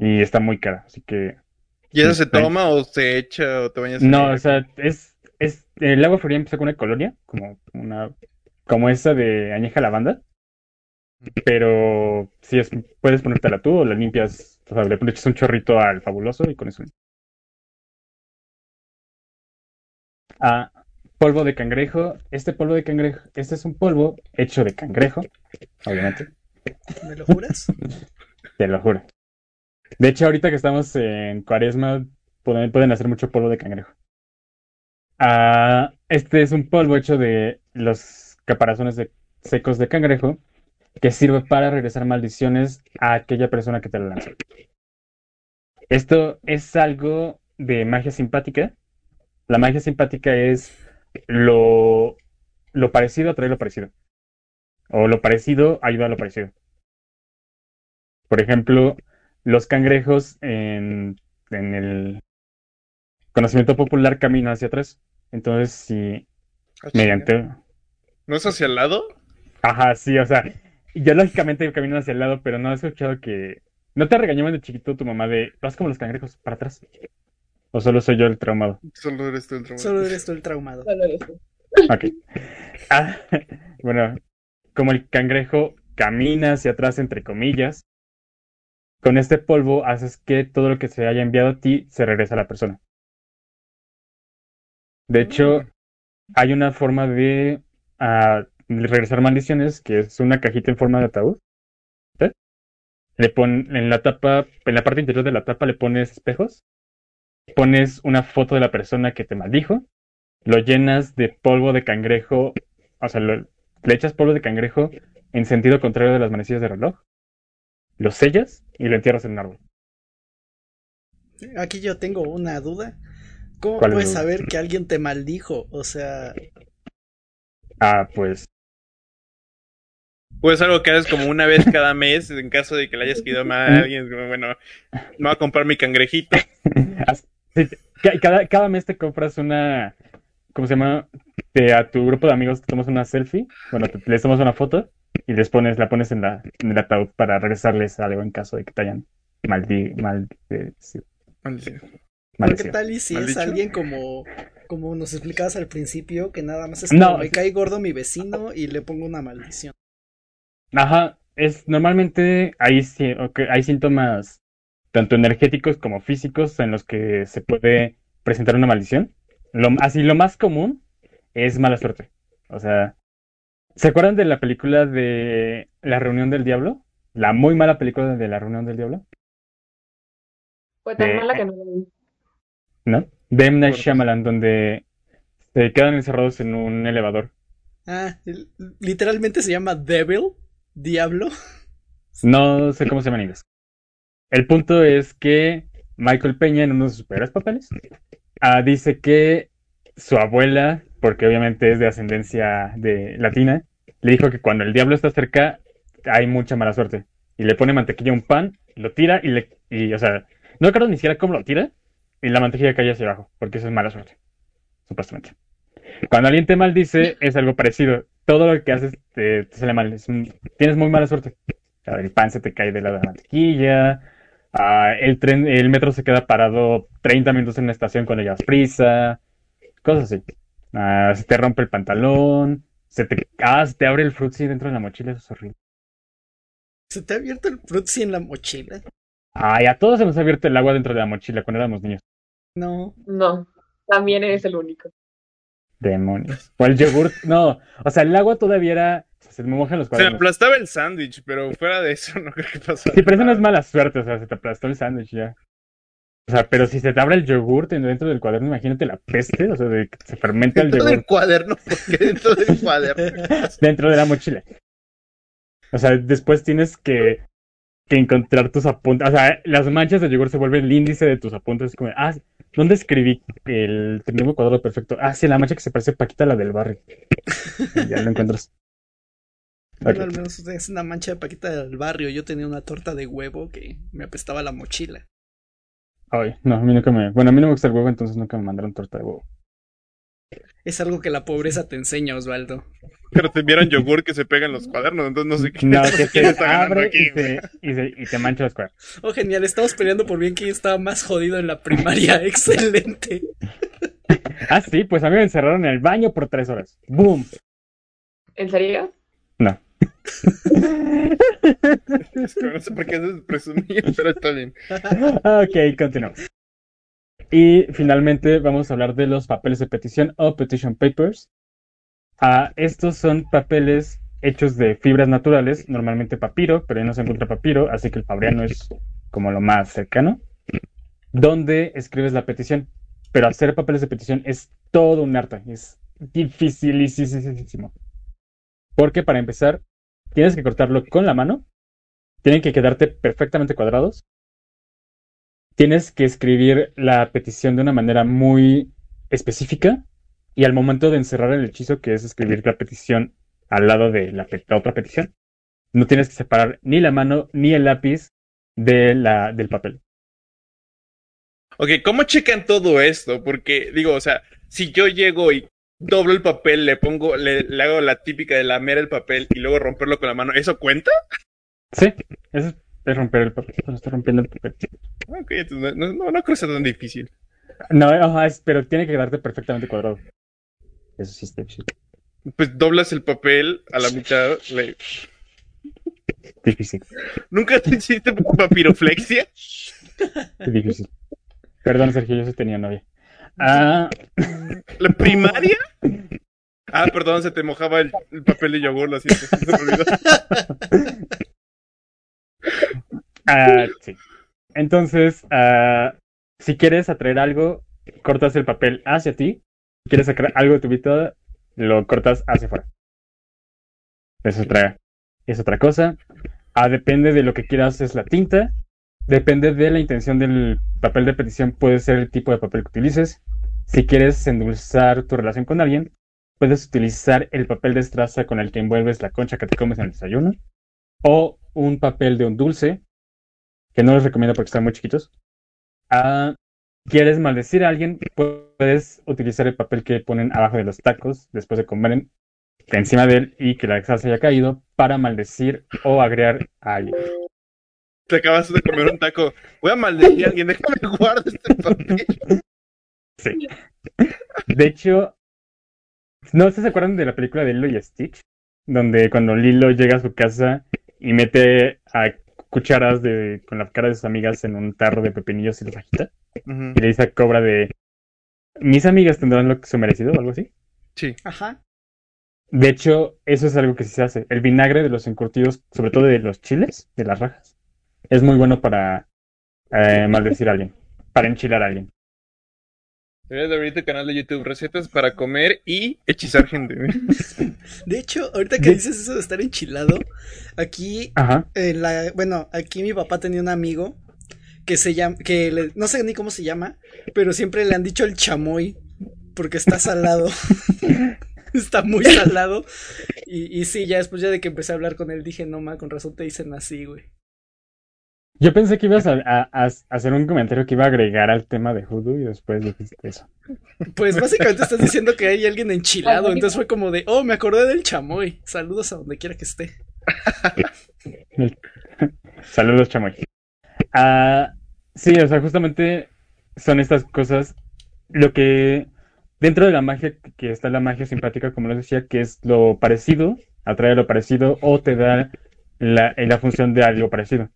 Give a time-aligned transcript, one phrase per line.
[0.00, 1.36] Y está muy cara, así que
[1.92, 5.66] ¿Y eso se toma o se echa o te bañas no, o sea, es, es
[5.76, 8.10] el agua florida empieza con una colonia, como una,
[8.64, 10.22] como esa de añeja lavanda,
[11.44, 12.70] pero si es,
[13.00, 16.54] puedes ponértela tú o la limpias, o sea, le echas un chorrito al fabuloso y
[16.54, 16.82] con eso.
[20.40, 20.70] Ah,
[21.18, 22.14] polvo de cangrejo.
[22.30, 25.20] Este polvo de cangrejo, este es un polvo hecho de cangrejo,
[25.84, 26.28] obviamente.
[27.06, 27.66] ¿Me lo juras?
[28.56, 29.02] Te lo juro.
[29.98, 32.04] De hecho, ahorita que estamos en cuaresma,
[32.42, 33.92] pueden, hacer mucho polvo de cangrejo.
[35.18, 39.10] Ah, este es un polvo hecho de los caparazones de-
[39.42, 40.38] secos de cangrejo
[41.00, 44.30] que sirve para regresar maldiciones a aquella persona que te lo lanzó.
[45.90, 48.74] Esto es algo de magia simpática.
[49.48, 50.72] La magia simpática es
[51.28, 52.16] lo,
[52.72, 53.90] lo parecido atrae lo parecido.
[54.90, 56.50] O lo parecido ayuda a lo parecido.
[58.28, 58.96] Por ejemplo,
[59.50, 61.16] los cangrejos en,
[61.50, 62.20] en el
[63.32, 65.00] conocimiento popular caminan hacia atrás.
[65.32, 66.26] Entonces, si
[66.82, 67.48] Ah, mediante...
[68.26, 69.04] ¿No es hacia el lado?
[69.62, 70.44] Ajá, sí, o sea,
[70.94, 73.62] yo lógicamente caminan hacia el lado, pero no has escuchado que...
[73.94, 75.52] ¿No te regañó de chiquito tu mamá de...
[75.60, 76.80] Vas como los cangrejos, para atrás?
[77.72, 78.80] ¿O solo soy yo el traumado?
[78.94, 79.82] Solo eres tú el trabajo.
[79.82, 80.84] Solo eres tú el traumado.
[80.84, 81.40] Solo eso.
[81.90, 82.04] Ok.
[82.88, 83.16] Ah,
[83.82, 84.16] bueno,
[84.74, 87.82] como el cangrejo camina hacia atrás, entre comillas,
[89.00, 92.34] con este polvo haces que todo lo que se haya enviado a ti se regrese
[92.34, 92.80] a la persona.
[95.08, 95.66] De hecho,
[96.34, 97.62] hay una forma de
[97.98, 101.38] ah, regresar maldiciones que es una cajita en forma de ataúd.
[102.20, 102.26] ¿sí?
[103.18, 106.64] Le pon, en la tapa, en la parte interior de la tapa le pones espejos,
[107.56, 109.84] pones una foto de la persona que te maldijo
[110.44, 112.54] lo llenas de polvo de cangrejo,
[113.00, 113.46] o sea, lo-
[113.84, 114.90] le echas polvo de cangrejo
[115.32, 116.96] en sentido contrario de las manecillas de reloj,
[117.98, 119.58] lo sellas y lo entierras en un árbol.
[121.56, 122.96] Aquí yo tengo una duda.
[123.60, 124.20] ¿Cómo ¿Cuál puedes duda?
[124.20, 125.66] saber que alguien te maldijo?
[125.70, 126.34] O sea,
[127.80, 128.46] Ah, pues,
[130.40, 133.22] Pues algo que haces como una vez cada mes en caso de que le hayas
[133.22, 134.08] quedado mal a alguien.
[134.08, 134.56] Bueno,
[134.92, 136.36] me voy a comprar mi cangrejito.
[138.20, 139.94] cada, cada mes te compras una,
[140.54, 141.08] ¿cómo se llama?
[141.52, 144.52] Te- a tu grupo de amigos te tomas una selfie, bueno, te, les tomas una
[144.52, 144.90] foto
[145.26, 148.56] y les pones, la pones en, la, en el ataúd para regresarles algo en caso
[148.56, 149.06] de que te hayan
[149.46, 151.04] maldi, maldecido.
[151.42, 151.80] Maldición.
[151.80, 151.92] ¿pero
[152.32, 152.72] ¿qué maldecido.
[152.72, 154.24] tal y si es alguien como,
[154.66, 157.92] como nos explicabas al principio, que nada más es No, como me cae gordo mi
[157.92, 159.72] vecino y le pongo una maldición?
[160.72, 162.80] Ajá, es normalmente hay,
[163.50, 164.40] hay síntomas
[164.92, 169.14] tanto energéticos como físicos en los que se puede presentar una maldición.
[169.52, 170.82] Lo, así, lo más común
[171.34, 172.10] es mala suerte.
[172.48, 172.96] O sea,
[173.80, 176.84] ¿se acuerdan de la película de La Reunión del Diablo?
[177.14, 179.06] La muy mala película de La Reunión del Diablo,
[180.84, 181.88] Fue tan mala que no lo vi.
[182.84, 183.06] ¿no?
[183.30, 183.58] De M.
[183.58, 184.84] Night Por- Shyamalan, donde
[185.54, 187.30] se quedan encerrados en un elevador.
[187.86, 188.18] Ah,
[188.80, 190.32] literalmente se llama Devil,
[190.74, 191.28] Diablo.
[192.22, 193.42] No sé cómo se llama en inglés.
[194.30, 195.64] El punto es que
[195.96, 197.70] Michael Peña, en uno de sus peores papeles,
[198.42, 199.48] ah, dice que
[199.96, 203.64] su abuela, porque obviamente es de ascendencia de latina,
[204.02, 205.60] le dijo que cuando el diablo está cerca
[206.04, 207.04] hay mucha mala suerte.
[207.36, 210.26] y le pone mantequilla a un pan, lo tira y le, y, o sea,
[210.58, 211.70] no recuerdo ni siquiera cómo lo tira,
[212.22, 214.18] y la mantequilla cae hacia abajo, porque eso es mala suerte,
[214.88, 215.32] supuestamente.
[216.08, 218.06] Cuando alguien te maldice, es algo parecido.
[218.24, 219.96] Todo lo que haces te, te sale mal.
[220.58, 221.34] Tienes muy mala suerte.
[221.84, 224.00] Sea, el pan se te cae de la mantequilla,
[224.52, 228.42] ah, el tren, el metro se queda parado 30 minutos en la estación cuando llevas
[228.42, 229.20] prisa,
[229.82, 230.22] cosas así.
[230.74, 234.68] Ah, se te rompe el pantalón, se te, ah, se te abre el frutzi dentro
[234.68, 235.56] de la mochila, eso es horrible.
[236.90, 238.80] ¿Se te ha abierto el frutzi en la mochila?
[239.32, 241.82] Ay, a todos se nos ha abierto el agua dentro de la mochila cuando éramos
[241.82, 242.00] niños.
[242.56, 242.94] No.
[243.06, 243.46] No,
[243.86, 244.90] también eres el único.
[245.78, 246.52] Demonios.
[246.58, 249.90] O el yogur, no, o sea, el agua todavía era, se me mojan los Se
[249.90, 250.16] cuadernos.
[250.16, 252.94] aplastaba el sándwich, pero fuera de eso no creo que pasara.
[252.94, 255.34] Sí, pero eso no es mala suerte, o sea, se te aplastó el sándwich ya.
[256.28, 259.50] O sea, pero si se te abre el yogur dentro del cuaderno, imagínate la peste,
[259.50, 263.04] o sea, de que se fermente el Dentro del yogur cuaderno, porque dentro del cuaderno.
[263.60, 264.44] dentro de la mochila.
[265.72, 267.20] O sea, después tienes que,
[267.88, 269.08] que encontrar tus apuntes.
[269.08, 271.70] O sea, las manchas de yogur se vuelven el índice de tus apuntes.
[271.70, 272.14] Es como, ah,
[272.54, 274.96] ¿dónde escribí el triángulo cuadrado perfecto?
[275.00, 276.80] Ah, sí, la mancha que se parece a Paquita, la del barrio.
[277.74, 278.52] Y ya lo encuentras.
[279.82, 280.10] Bueno, Ok.
[280.10, 282.10] al menos es una mancha de paquita del barrio.
[282.10, 285.06] Yo tenía una torta de huevo que me apestaba la mochila.
[286.10, 287.10] Ay, no, a mí nunca me.
[287.10, 289.24] Bueno, a mí no me gusta el huevo, entonces nunca me mandaron torta de huevo.
[290.64, 292.64] Es algo que la pobreza te enseña, Osvaldo.
[293.12, 295.66] Pero te vieron yogur que se pega en los cuadernos, entonces no sé qué.
[295.66, 297.24] No, que quién se está ganando abre aquí, y, güey.
[297.24, 299.00] se, y, se, y te mancha los cuadernos.
[299.02, 302.22] Oh, genial, estamos peleando por bien que yo estaba más jodido en la primaria.
[302.24, 303.22] Excelente.
[304.48, 306.76] Ah, sí, pues a mí me encerraron en el baño por tres horas.
[306.88, 307.24] ¡Boom!
[308.34, 308.92] ¿En serio?
[309.38, 309.60] No.
[312.14, 314.54] No sé por qué es presumir, pero está bien.
[315.24, 316.26] Ok, continuamos.
[317.30, 321.30] Y finalmente vamos a hablar de los papeles de petición o petition papers.
[322.20, 327.28] Ah, estos son papeles hechos de fibras naturales, normalmente papiro, pero ahí no se encuentra
[327.28, 328.68] papiro, así que el fabriano es
[329.10, 330.20] como lo más cercano,
[331.12, 332.68] donde escribes la petición.
[333.12, 337.72] Pero hacer papeles de petición es todo un arte, es dificilísimo.
[338.74, 339.62] Porque para empezar,
[340.12, 341.44] tienes que cortarlo con la mano,
[342.22, 344.04] tienen que quedarte perfectamente cuadrados,
[345.54, 348.72] tienes que escribir la petición de una manera muy
[349.10, 349.84] específica
[350.34, 353.14] y al momento de encerrar el hechizo, que es escribir la petición
[353.48, 355.14] al lado de la, otra petición,
[355.72, 358.08] no tienes que separar ni la mano ni el lápiz
[358.56, 359.80] del papel.
[361.58, 363.22] Ok, ¿cómo checan todo esto?
[363.22, 365.48] Porque, digo, o sea, si yo llego y
[365.80, 369.40] doblo el papel, le pongo, le, le hago la típica de lamer el papel y
[369.40, 370.90] luego romperlo con la mano, ¿eso cuenta?
[371.72, 371.92] Sí,
[372.32, 372.52] eso
[372.84, 373.54] es, romper el papel.
[373.64, 374.54] Cuando rompiendo el papel.
[375.08, 377.10] Ok, entonces no, no, no creo que sea tan difícil.
[377.70, 379.98] No, ajá, es- pero tiene que quedarte perfectamente cuadrado.
[380.98, 381.64] Eso sí está difícil.
[382.36, 384.38] Pues doblas el papel a la mitad.
[384.52, 384.76] le-
[386.44, 386.82] Difícil,
[387.30, 389.26] ¿Nunca te hiciste papiroflexia?
[390.38, 390.88] es difícil.
[391.62, 392.82] Perdón, Sergio, yo sí tenía novia.
[393.38, 393.88] Ah,
[394.78, 395.56] ¿La primaria?
[396.72, 399.26] Ah, perdón, se te mojaba el, el papel de yogur, lo siento.
[399.26, 399.84] se me olvidó.
[403.26, 403.96] Ah, sí.
[404.54, 405.94] Entonces, ah,
[406.40, 407.62] si quieres atraer algo,
[408.02, 409.42] cortas el papel hacia ti.
[409.84, 411.14] Si quieres sacar algo de tu vida,
[411.54, 412.66] lo cortas hacia afuera.
[414.24, 414.78] Es otra,
[415.26, 415.96] es otra cosa.
[416.54, 418.52] Ah, depende de lo que quieras, es la tinta.
[419.06, 422.68] Depende de la intención del papel de petición, puede ser el tipo de papel que
[422.68, 423.22] utilices.
[423.66, 425.92] Si quieres endulzar tu relación con alguien,
[426.40, 429.78] puedes utilizar el papel de estraza con el que envuelves la concha que te comes
[429.78, 430.32] en el desayuno.
[431.04, 432.80] O un papel de un dulce,
[433.74, 435.12] que no les recomiendo porque están muy chiquitos.
[435.90, 436.34] Ah,
[436.88, 437.98] ¿Quieres maldecir a alguien?
[438.14, 442.06] Puedes utilizar el papel que ponen abajo de los tacos después de comer
[442.68, 446.96] encima de él y que la salsa haya caído para maldecir o agregar a alguien.
[448.06, 449.34] Te acabas de comer un taco.
[449.60, 452.40] Voy a maldecir a alguien, déjame guardar este papel.
[453.18, 453.46] Sí.
[454.46, 455.14] De hecho,
[456.32, 458.20] ¿no se acuerdan de la película de Lilo y Stitch?
[458.66, 460.64] Donde cuando Lilo llega a su casa
[460.98, 462.12] y mete a
[462.50, 465.76] cucharas de, con la cara de sus amigas en un tarro de pepinillos y los
[465.76, 466.10] agita.
[466.46, 467.70] Ujú, Y le dice a Cobra de...
[468.60, 470.52] Mis amigas tendrán lo que su merecido o algo así.
[470.96, 471.16] Sí.
[471.24, 471.62] Ajá.
[472.50, 474.26] De hecho, eso es algo que sí se hace.
[474.28, 477.56] El vinagre de los encurtidos, sobre todo de los chiles, de las rajas,
[478.08, 479.08] es muy bueno para
[479.70, 480.74] eh, maldecir a alguien,
[481.12, 481.90] para enchilar a alguien.
[483.30, 486.74] Deberías de abrir tu canal de YouTube, recetas para comer y hechizar gente.
[487.86, 490.00] De hecho, ahorita que dices eso de estar enchilado,
[490.56, 491.48] aquí, Ajá.
[491.54, 493.96] en la, bueno, aquí mi papá tenía un amigo
[494.66, 496.76] que se llama, que le- no sé ni cómo se llama,
[497.14, 498.76] pero siempre le han dicho el chamoy
[499.34, 500.28] porque está salado.
[501.54, 502.64] está muy salado.
[503.26, 505.60] Y, y sí, ya después ya de que empecé a hablar con él dije, no
[505.60, 507.04] ma, con razón te dicen así, güey.
[508.42, 511.30] Yo pensé que ibas a, a- a- a hacer un comentario que iba a agregar
[511.30, 513.28] al tema de Hoodoo y después dijiste eso.
[513.94, 517.66] Pues básicamente estás diciendo que hay alguien enchilado, entonces fue como de, oh, me acordé
[517.66, 518.40] del chamoy.
[518.44, 519.72] Saludos a donde quiera que esté.
[522.42, 523.14] Saludos, chamoy.
[523.92, 524.54] Ah,
[524.94, 526.08] sí, o sea, justamente
[526.56, 527.54] son estas cosas.
[528.08, 528.86] Lo que
[529.40, 532.78] dentro de la magia, que está la magia simpática, como les decía, que es lo
[532.78, 535.30] parecido, atrae lo parecido o te da
[535.78, 537.50] la, la función de algo parecido.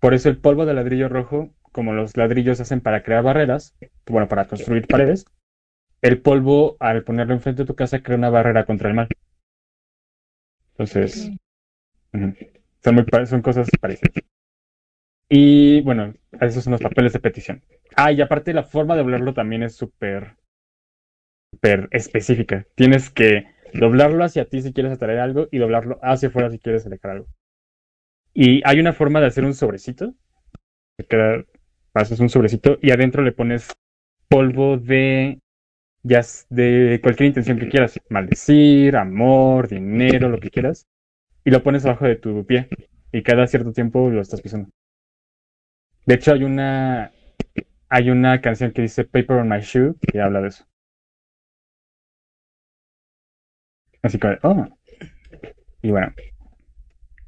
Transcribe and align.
Por 0.00 0.14
eso 0.14 0.28
el 0.28 0.38
polvo 0.38 0.64
de 0.64 0.74
ladrillo 0.74 1.08
rojo, 1.08 1.50
como 1.72 1.92
los 1.92 2.16
ladrillos 2.16 2.56
se 2.56 2.62
hacen 2.64 2.80
para 2.80 3.02
crear 3.02 3.22
barreras, 3.22 3.76
bueno, 4.06 4.28
para 4.28 4.46
construir 4.46 4.86
paredes, 4.86 5.26
el 6.02 6.20
polvo, 6.20 6.76
al 6.80 7.04
ponerlo 7.04 7.34
enfrente 7.34 7.62
de 7.62 7.66
tu 7.66 7.74
casa, 7.74 8.02
crea 8.02 8.16
una 8.16 8.30
barrera 8.30 8.64
contra 8.64 8.88
el 8.88 8.94
mal. 8.94 9.08
Entonces, 10.72 11.30
son, 12.82 12.94
muy, 12.94 13.04
son 13.26 13.42
cosas 13.42 13.68
parecidas. 13.78 14.24
Y 15.28 15.82
bueno, 15.82 16.14
esos 16.40 16.64
son 16.64 16.72
los 16.72 16.80
papeles 16.80 17.12
de 17.12 17.20
petición. 17.20 17.62
Ah, 17.94 18.10
y 18.10 18.20
aparte 18.22 18.54
la 18.54 18.64
forma 18.64 18.94
de 18.94 19.02
doblarlo 19.02 19.34
también 19.34 19.62
es 19.62 19.76
súper, 19.76 20.36
súper 21.52 21.88
específica. 21.92 22.66
Tienes 22.74 23.10
que 23.10 23.44
doblarlo 23.74 24.24
hacia 24.24 24.46
ti 24.46 24.62
si 24.62 24.72
quieres 24.72 24.92
atraer 24.92 25.20
algo 25.20 25.46
y 25.50 25.58
doblarlo 25.58 26.00
hacia 26.02 26.30
afuera 26.30 26.50
si 26.50 26.58
quieres 26.58 26.86
alejar 26.86 27.10
algo. 27.12 27.26
Y 28.34 28.62
hay 28.64 28.80
una 28.80 28.92
forma 28.92 29.20
de 29.20 29.26
hacer 29.26 29.44
un 29.44 29.54
sobrecito. 29.54 30.14
Que 31.08 31.46
haces 31.94 32.20
un 32.20 32.28
sobrecito 32.28 32.78
y 32.82 32.90
adentro 32.90 33.22
le 33.22 33.32
pones 33.32 33.72
polvo 34.28 34.76
de, 34.76 35.40
ya 36.02 36.20
de 36.50 37.00
cualquier 37.02 37.28
intención 37.28 37.58
que 37.58 37.68
quieras. 37.68 37.98
Maldecir, 38.08 38.96
amor, 38.96 39.68
dinero, 39.68 40.28
lo 40.28 40.40
que 40.40 40.50
quieras. 40.50 40.86
Y 41.44 41.50
lo 41.50 41.62
pones 41.62 41.84
abajo 41.84 42.06
de 42.06 42.16
tu 42.16 42.44
pie. 42.46 42.68
Y 43.12 43.22
cada 43.22 43.46
cierto 43.46 43.72
tiempo 43.72 44.10
lo 44.10 44.20
estás 44.20 44.40
pisando. 44.40 44.70
De 46.06 46.14
hecho, 46.14 46.32
hay 46.32 46.44
una, 46.44 47.12
hay 47.88 48.10
una 48.10 48.40
canción 48.40 48.72
que 48.72 48.82
dice 48.82 49.04
Paper 49.04 49.38
on 49.38 49.48
My 49.48 49.60
Shoe 49.60 49.94
que 50.00 50.20
habla 50.20 50.40
de 50.40 50.48
eso. 50.48 50.64
Así 54.02 54.18
que, 54.18 54.38
oh. 54.42 54.66
Y 55.82 55.90
bueno, 55.90 56.12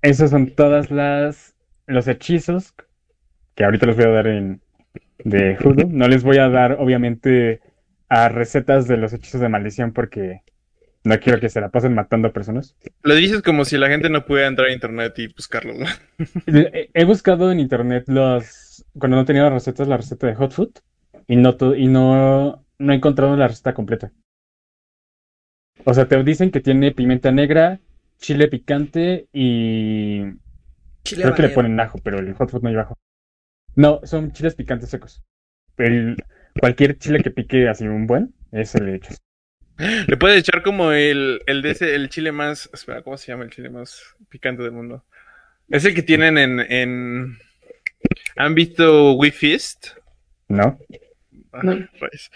esos 0.02 0.30
son 0.30 0.50
todas 0.54 0.90
las 0.90 1.54
los 1.86 2.08
hechizos 2.08 2.74
que 3.54 3.64
ahorita 3.64 3.86
les 3.86 3.96
voy 3.96 4.04
a 4.06 4.10
dar 4.10 4.26
en 4.26 4.60
de 5.24 5.56
Hoodoo. 5.56 5.88
No 5.88 6.08
les 6.08 6.24
voy 6.24 6.38
a 6.38 6.48
dar, 6.48 6.76
obviamente, 6.78 7.60
a 8.08 8.28
recetas 8.28 8.88
de 8.88 8.96
los 8.96 9.12
hechizos 9.12 9.40
de 9.40 9.48
maldición 9.48 9.92
porque 9.92 10.42
no 11.04 11.18
quiero 11.18 11.40
que 11.40 11.48
se 11.48 11.60
la 11.60 11.70
pasen 11.70 11.94
matando 11.94 12.28
a 12.28 12.32
personas. 12.32 12.76
Lo 13.02 13.14
dices 13.14 13.42
como 13.42 13.64
si 13.64 13.76
la 13.78 13.88
gente 13.88 14.08
no 14.08 14.24
pudiera 14.24 14.48
entrar 14.48 14.68
a 14.68 14.72
internet 14.72 15.18
y 15.18 15.28
buscarlo, 15.28 15.74
¿no? 15.74 15.86
He 16.46 16.90
he 16.94 17.04
buscado 17.04 17.50
en 17.50 17.60
internet 17.60 18.04
los 18.06 18.84
cuando 18.98 19.16
no 19.16 19.24
tenía 19.24 19.42
las 19.42 19.52
recetas, 19.52 19.88
la 19.88 19.96
receta 19.96 20.26
de 20.26 20.34
hot 20.34 20.52
food 20.52 20.70
y 21.26 21.36
no 21.36 21.56
y 21.76 21.86
no 21.88 22.64
no 22.78 22.92
he 22.92 22.96
encontrado 22.96 23.36
la 23.36 23.48
receta 23.48 23.74
completa. 23.74 24.12
O 25.84 25.94
sea, 25.94 26.06
te 26.06 26.22
dicen 26.22 26.50
que 26.50 26.60
tiene 26.60 26.92
pimienta 26.92 27.32
negra, 27.32 27.80
chile 28.22 28.48
picante 28.48 29.26
y 29.32 30.22
Chile 31.04 31.24
creo 31.24 31.34
que 31.34 31.42
le 31.42 31.48
ponen 31.50 31.78
ajo, 31.80 31.98
pero 32.02 32.20
el 32.20 32.32
hot 32.34 32.50
food 32.50 32.62
no 32.62 32.70
lleva 32.70 32.82
ajo. 32.82 32.98
No, 33.74 34.00
son 34.04 34.32
chiles 34.32 34.54
picantes 34.54 34.90
secos. 34.90 35.22
El, 35.76 36.16
cualquier 36.58 36.96
chile 36.98 37.22
que 37.22 37.30
pique 37.30 37.68
así 37.68 37.86
un 37.86 38.06
buen, 38.06 38.34
ese 38.52 38.80
le 38.80 38.94
echas. 38.94 39.18
Le 40.06 40.16
puedes 40.16 40.38
echar 40.38 40.62
como 40.62 40.92
el, 40.92 41.40
el 41.46 41.62
de 41.62 41.70
ese, 41.70 41.94
el 41.94 42.08
chile 42.08 42.30
más, 42.30 42.70
espera, 42.72 43.02
¿cómo 43.02 43.16
se 43.16 43.32
llama 43.32 43.44
el 43.44 43.50
chile 43.50 43.70
más 43.70 44.14
picante 44.28 44.62
del 44.62 44.72
mundo? 44.72 45.04
Es 45.68 45.84
el 45.84 45.94
que 45.94 46.02
tienen 46.02 46.38
en, 46.38 46.60
en, 46.60 47.38
¿han 48.36 48.54
visto 48.54 49.14
We 49.14 49.32
Feast? 49.32 49.88
¿No? 50.48 50.78
Ah, 51.52 51.60
No. 51.62 51.72
rayos. 51.98 52.30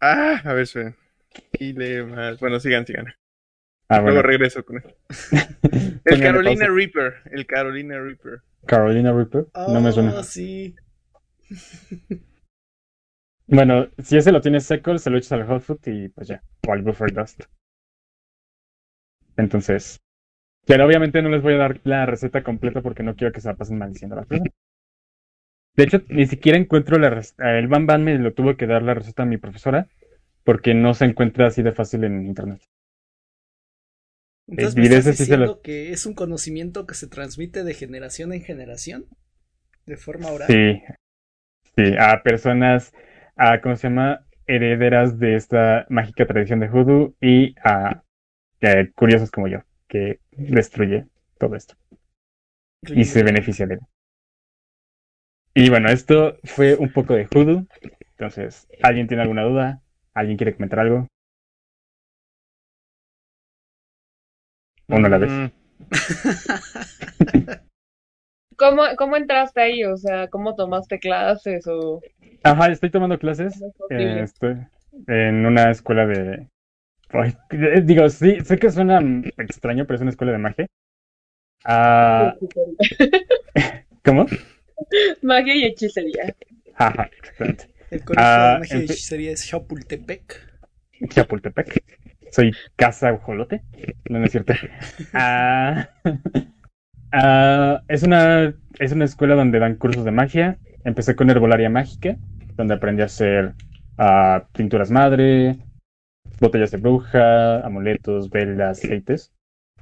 Ah, 0.00 0.40
a 0.44 0.52
ver, 0.54 0.62
esperen. 0.62 0.96
Chile 1.56 2.04
más, 2.04 2.40
bueno, 2.40 2.58
sigan, 2.58 2.86
sigan. 2.86 3.14
Ah, 3.90 4.00
Luego 4.00 4.16
bueno. 4.16 4.22
regreso 4.22 4.64
con 4.64 4.76
él. 4.76 4.94
El 6.04 6.20
Carolina. 6.20 6.66
Reaper, 6.66 7.14
el 7.32 7.46
Carolina 7.46 7.98
Reaper. 7.98 8.42
Carolina 8.66 9.12
Reaper. 9.12 9.46
No 9.68 9.80
me 9.80 9.92
suena. 9.92 10.14
Oh, 10.18 10.22
sí. 10.22 10.74
Bueno, 13.50 13.88
si 14.02 14.18
ese 14.18 14.30
lo 14.30 14.42
tienes 14.42 14.64
seco, 14.64 14.98
se 14.98 15.08
lo 15.08 15.16
echas 15.16 15.32
al 15.32 15.46
hot 15.46 15.62
food 15.62 15.78
y 15.86 16.08
pues 16.10 16.28
ya. 16.28 16.42
O 16.68 16.72
al 16.74 16.82
buffer 16.82 17.10
dust. 17.14 17.44
Entonces. 19.38 19.96
Pero 20.66 20.84
obviamente 20.84 21.22
no 21.22 21.30
les 21.30 21.40
voy 21.40 21.54
a 21.54 21.56
dar 21.56 21.80
la 21.84 22.04
receta 22.04 22.42
completa 22.42 22.82
porque 22.82 23.02
no 23.02 23.16
quiero 23.16 23.32
que 23.32 23.40
se 23.40 23.48
la 23.48 23.54
pasen 23.56 23.78
maldiciendo 23.78 24.16
a 24.16 24.20
la 24.20 24.26
persona. 24.26 24.50
De 25.76 25.84
hecho, 25.84 26.02
ni 26.10 26.26
siquiera 26.26 26.58
encuentro 26.58 26.98
la 26.98 27.08
receta. 27.08 27.58
El 27.58 27.68
Bam 27.68 27.86
Bam 27.86 28.02
me 28.02 28.18
lo 28.18 28.34
tuvo 28.34 28.54
que 28.58 28.66
dar 28.66 28.82
la 28.82 28.92
receta 28.92 29.22
a 29.22 29.26
mi 29.26 29.38
profesora 29.38 29.88
porque 30.44 30.74
no 30.74 30.92
se 30.92 31.06
encuentra 31.06 31.46
así 31.46 31.62
de 31.62 31.72
fácil 31.72 32.04
en 32.04 32.26
internet. 32.26 32.60
Entonces 34.48 34.76
me 34.76 34.82
estás 34.82 34.98
ese 34.98 35.12
sí 35.12 35.26
se 35.26 35.36
lo- 35.36 35.46
diciendo 35.46 35.62
que 35.62 35.92
es 35.92 36.06
un 36.06 36.14
conocimiento 36.14 36.86
que 36.86 36.94
se 36.96 37.06
transmite 37.06 37.62
de 37.62 37.74
generación 37.74 38.32
en 38.32 38.42
generación, 38.42 39.06
de 39.86 39.96
forma 39.96 40.30
oral. 40.30 40.50
Sí. 40.52 40.82
Sí, 41.76 41.94
a 41.98 42.22
personas, 42.22 42.92
a, 43.36 43.60
¿cómo 43.60 43.76
se 43.76 43.88
llama? 43.88 44.26
Herederas 44.46 45.18
de 45.18 45.36
esta 45.36 45.86
mágica 45.88 46.26
tradición 46.26 46.60
de 46.60 46.68
Hoodoo 46.68 47.14
y 47.20 47.54
a 47.64 48.02
eh, 48.62 48.90
curiosos 48.94 49.30
como 49.30 49.48
yo, 49.48 49.60
que 49.88 50.20
destruye 50.32 51.06
todo 51.38 51.56
esto. 51.56 51.76
y 52.94 53.04
se 53.04 53.22
beneficia 53.22 53.66
de 53.66 53.74
él. 53.74 53.80
Y 55.54 55.68
bueno, 55.68 55.90
esto 55.90 56.38
fue 56.44 56.74
un 56.76 56.90
poco 56.90 57.12
de 57.12 57.26
Hoodoo. 57.26 57.66
Entonces, 58.12 58.66
¿alguien 58.82 59.08
tiene 59.08 59.22
alguna 59.22 59.42
duda? 59.42 59.82
¿Alguien 60.14 60.38
quiere 60.38 60.54
comentar 60.54 60.80
algo? 60.80 61.06
Uno 64.88 65.06
a 65.06 65.10
la 65.10 65.18
vez. 65.18 65.32
Mm, 65.32 65.46
¿Cómo, 68.58 68.82
¿Cómo 68.98 69.16
entraste 69.16 69.62
ahí? 69.62 69.84
O 69.84 69.96
sea, 69.96 70.28
¿cómo 70.28 70.54
tomaste 70.54 70.98
clases 70.98 71.66
o 71.66 72.00
Ajá, 72.42 72.66
estoy 72.72 72.90
tomando 72.90 73.18
clases. 73.18 73.62
eh, 73.90 74.20
estoy 74.24 74.56
en 75.06 75.46
una 75.46 75.70
escuela 75.70 76.06
de... 76.06 76.48
Ay, 77.10 77.34
eh, 77.50 77.82
digo, 77.82 78.08
sí, 78.10 78.38
sé 78.44 78.58
que 78.58 78.70
suena 78.70 79.00
extraño, 79.38 79.86
pero 79.86 79.96
es 79.96 80.02
una 80.02 80.10
escuela 80.10 80.32
de 80.32 80.38
magia. 80.38 80.66
Ah, 81.64 82.36
¿cómo? 84.04 84.26
Magia 85.22 85.54
y 85.54 85.64
hechicería. 85.64 86.34
Ajá, 86.76 87.10
exactamente. 87.18 87.68
El 87.90 88.02
colegio 88.04 88.42
Ah, 88.42 88.48
de 88.48 88.58
magia 88.58 88.78
y 88.78 88.84
hechicería 88.84 89.32
es 89.32 89.46
Chapultepec. 89.46 90.40
Chapultepec. 91.10 91.82
Soy 92.30 92.52
Casa 92.76 93.12
Ujolote. 93.12 93.62
No, 94.08 94.18
no 94.18 94.24
es 94.24 94.32
cierto. 94.32 94.54
Ah, 95.12 95.88
ah, 97.12 97.82
es 97.88 98.02
una, 98.02 98.54
es 98.78 98.92
una 98.92 99.04
escuela 99.04 99.34
donde 99.34 99.58
dan 99.58 99.76
cursos 99.76 100.04
de 100.04 100.10
magia. 100.10 100.58
Empecé 100.84 101.16
con 101.16 101.30
herbolaria 101.30 101.70
mágica, 101.70 102.16
donde 102.56 102.74
aprendí 102.74 103.02
a 103.02 103.06
hacer 103.06 103.54
ah, 103.98 104.44
pinturas 104.52 104.90
madre, 104.90 105.58
botellas 106.40 106.70
de 106.70 106.78
bruja, 106.78 107.60
amuletos, 107.60 108.30
velas, 108.30 108.78
aceites. 108.78 109.32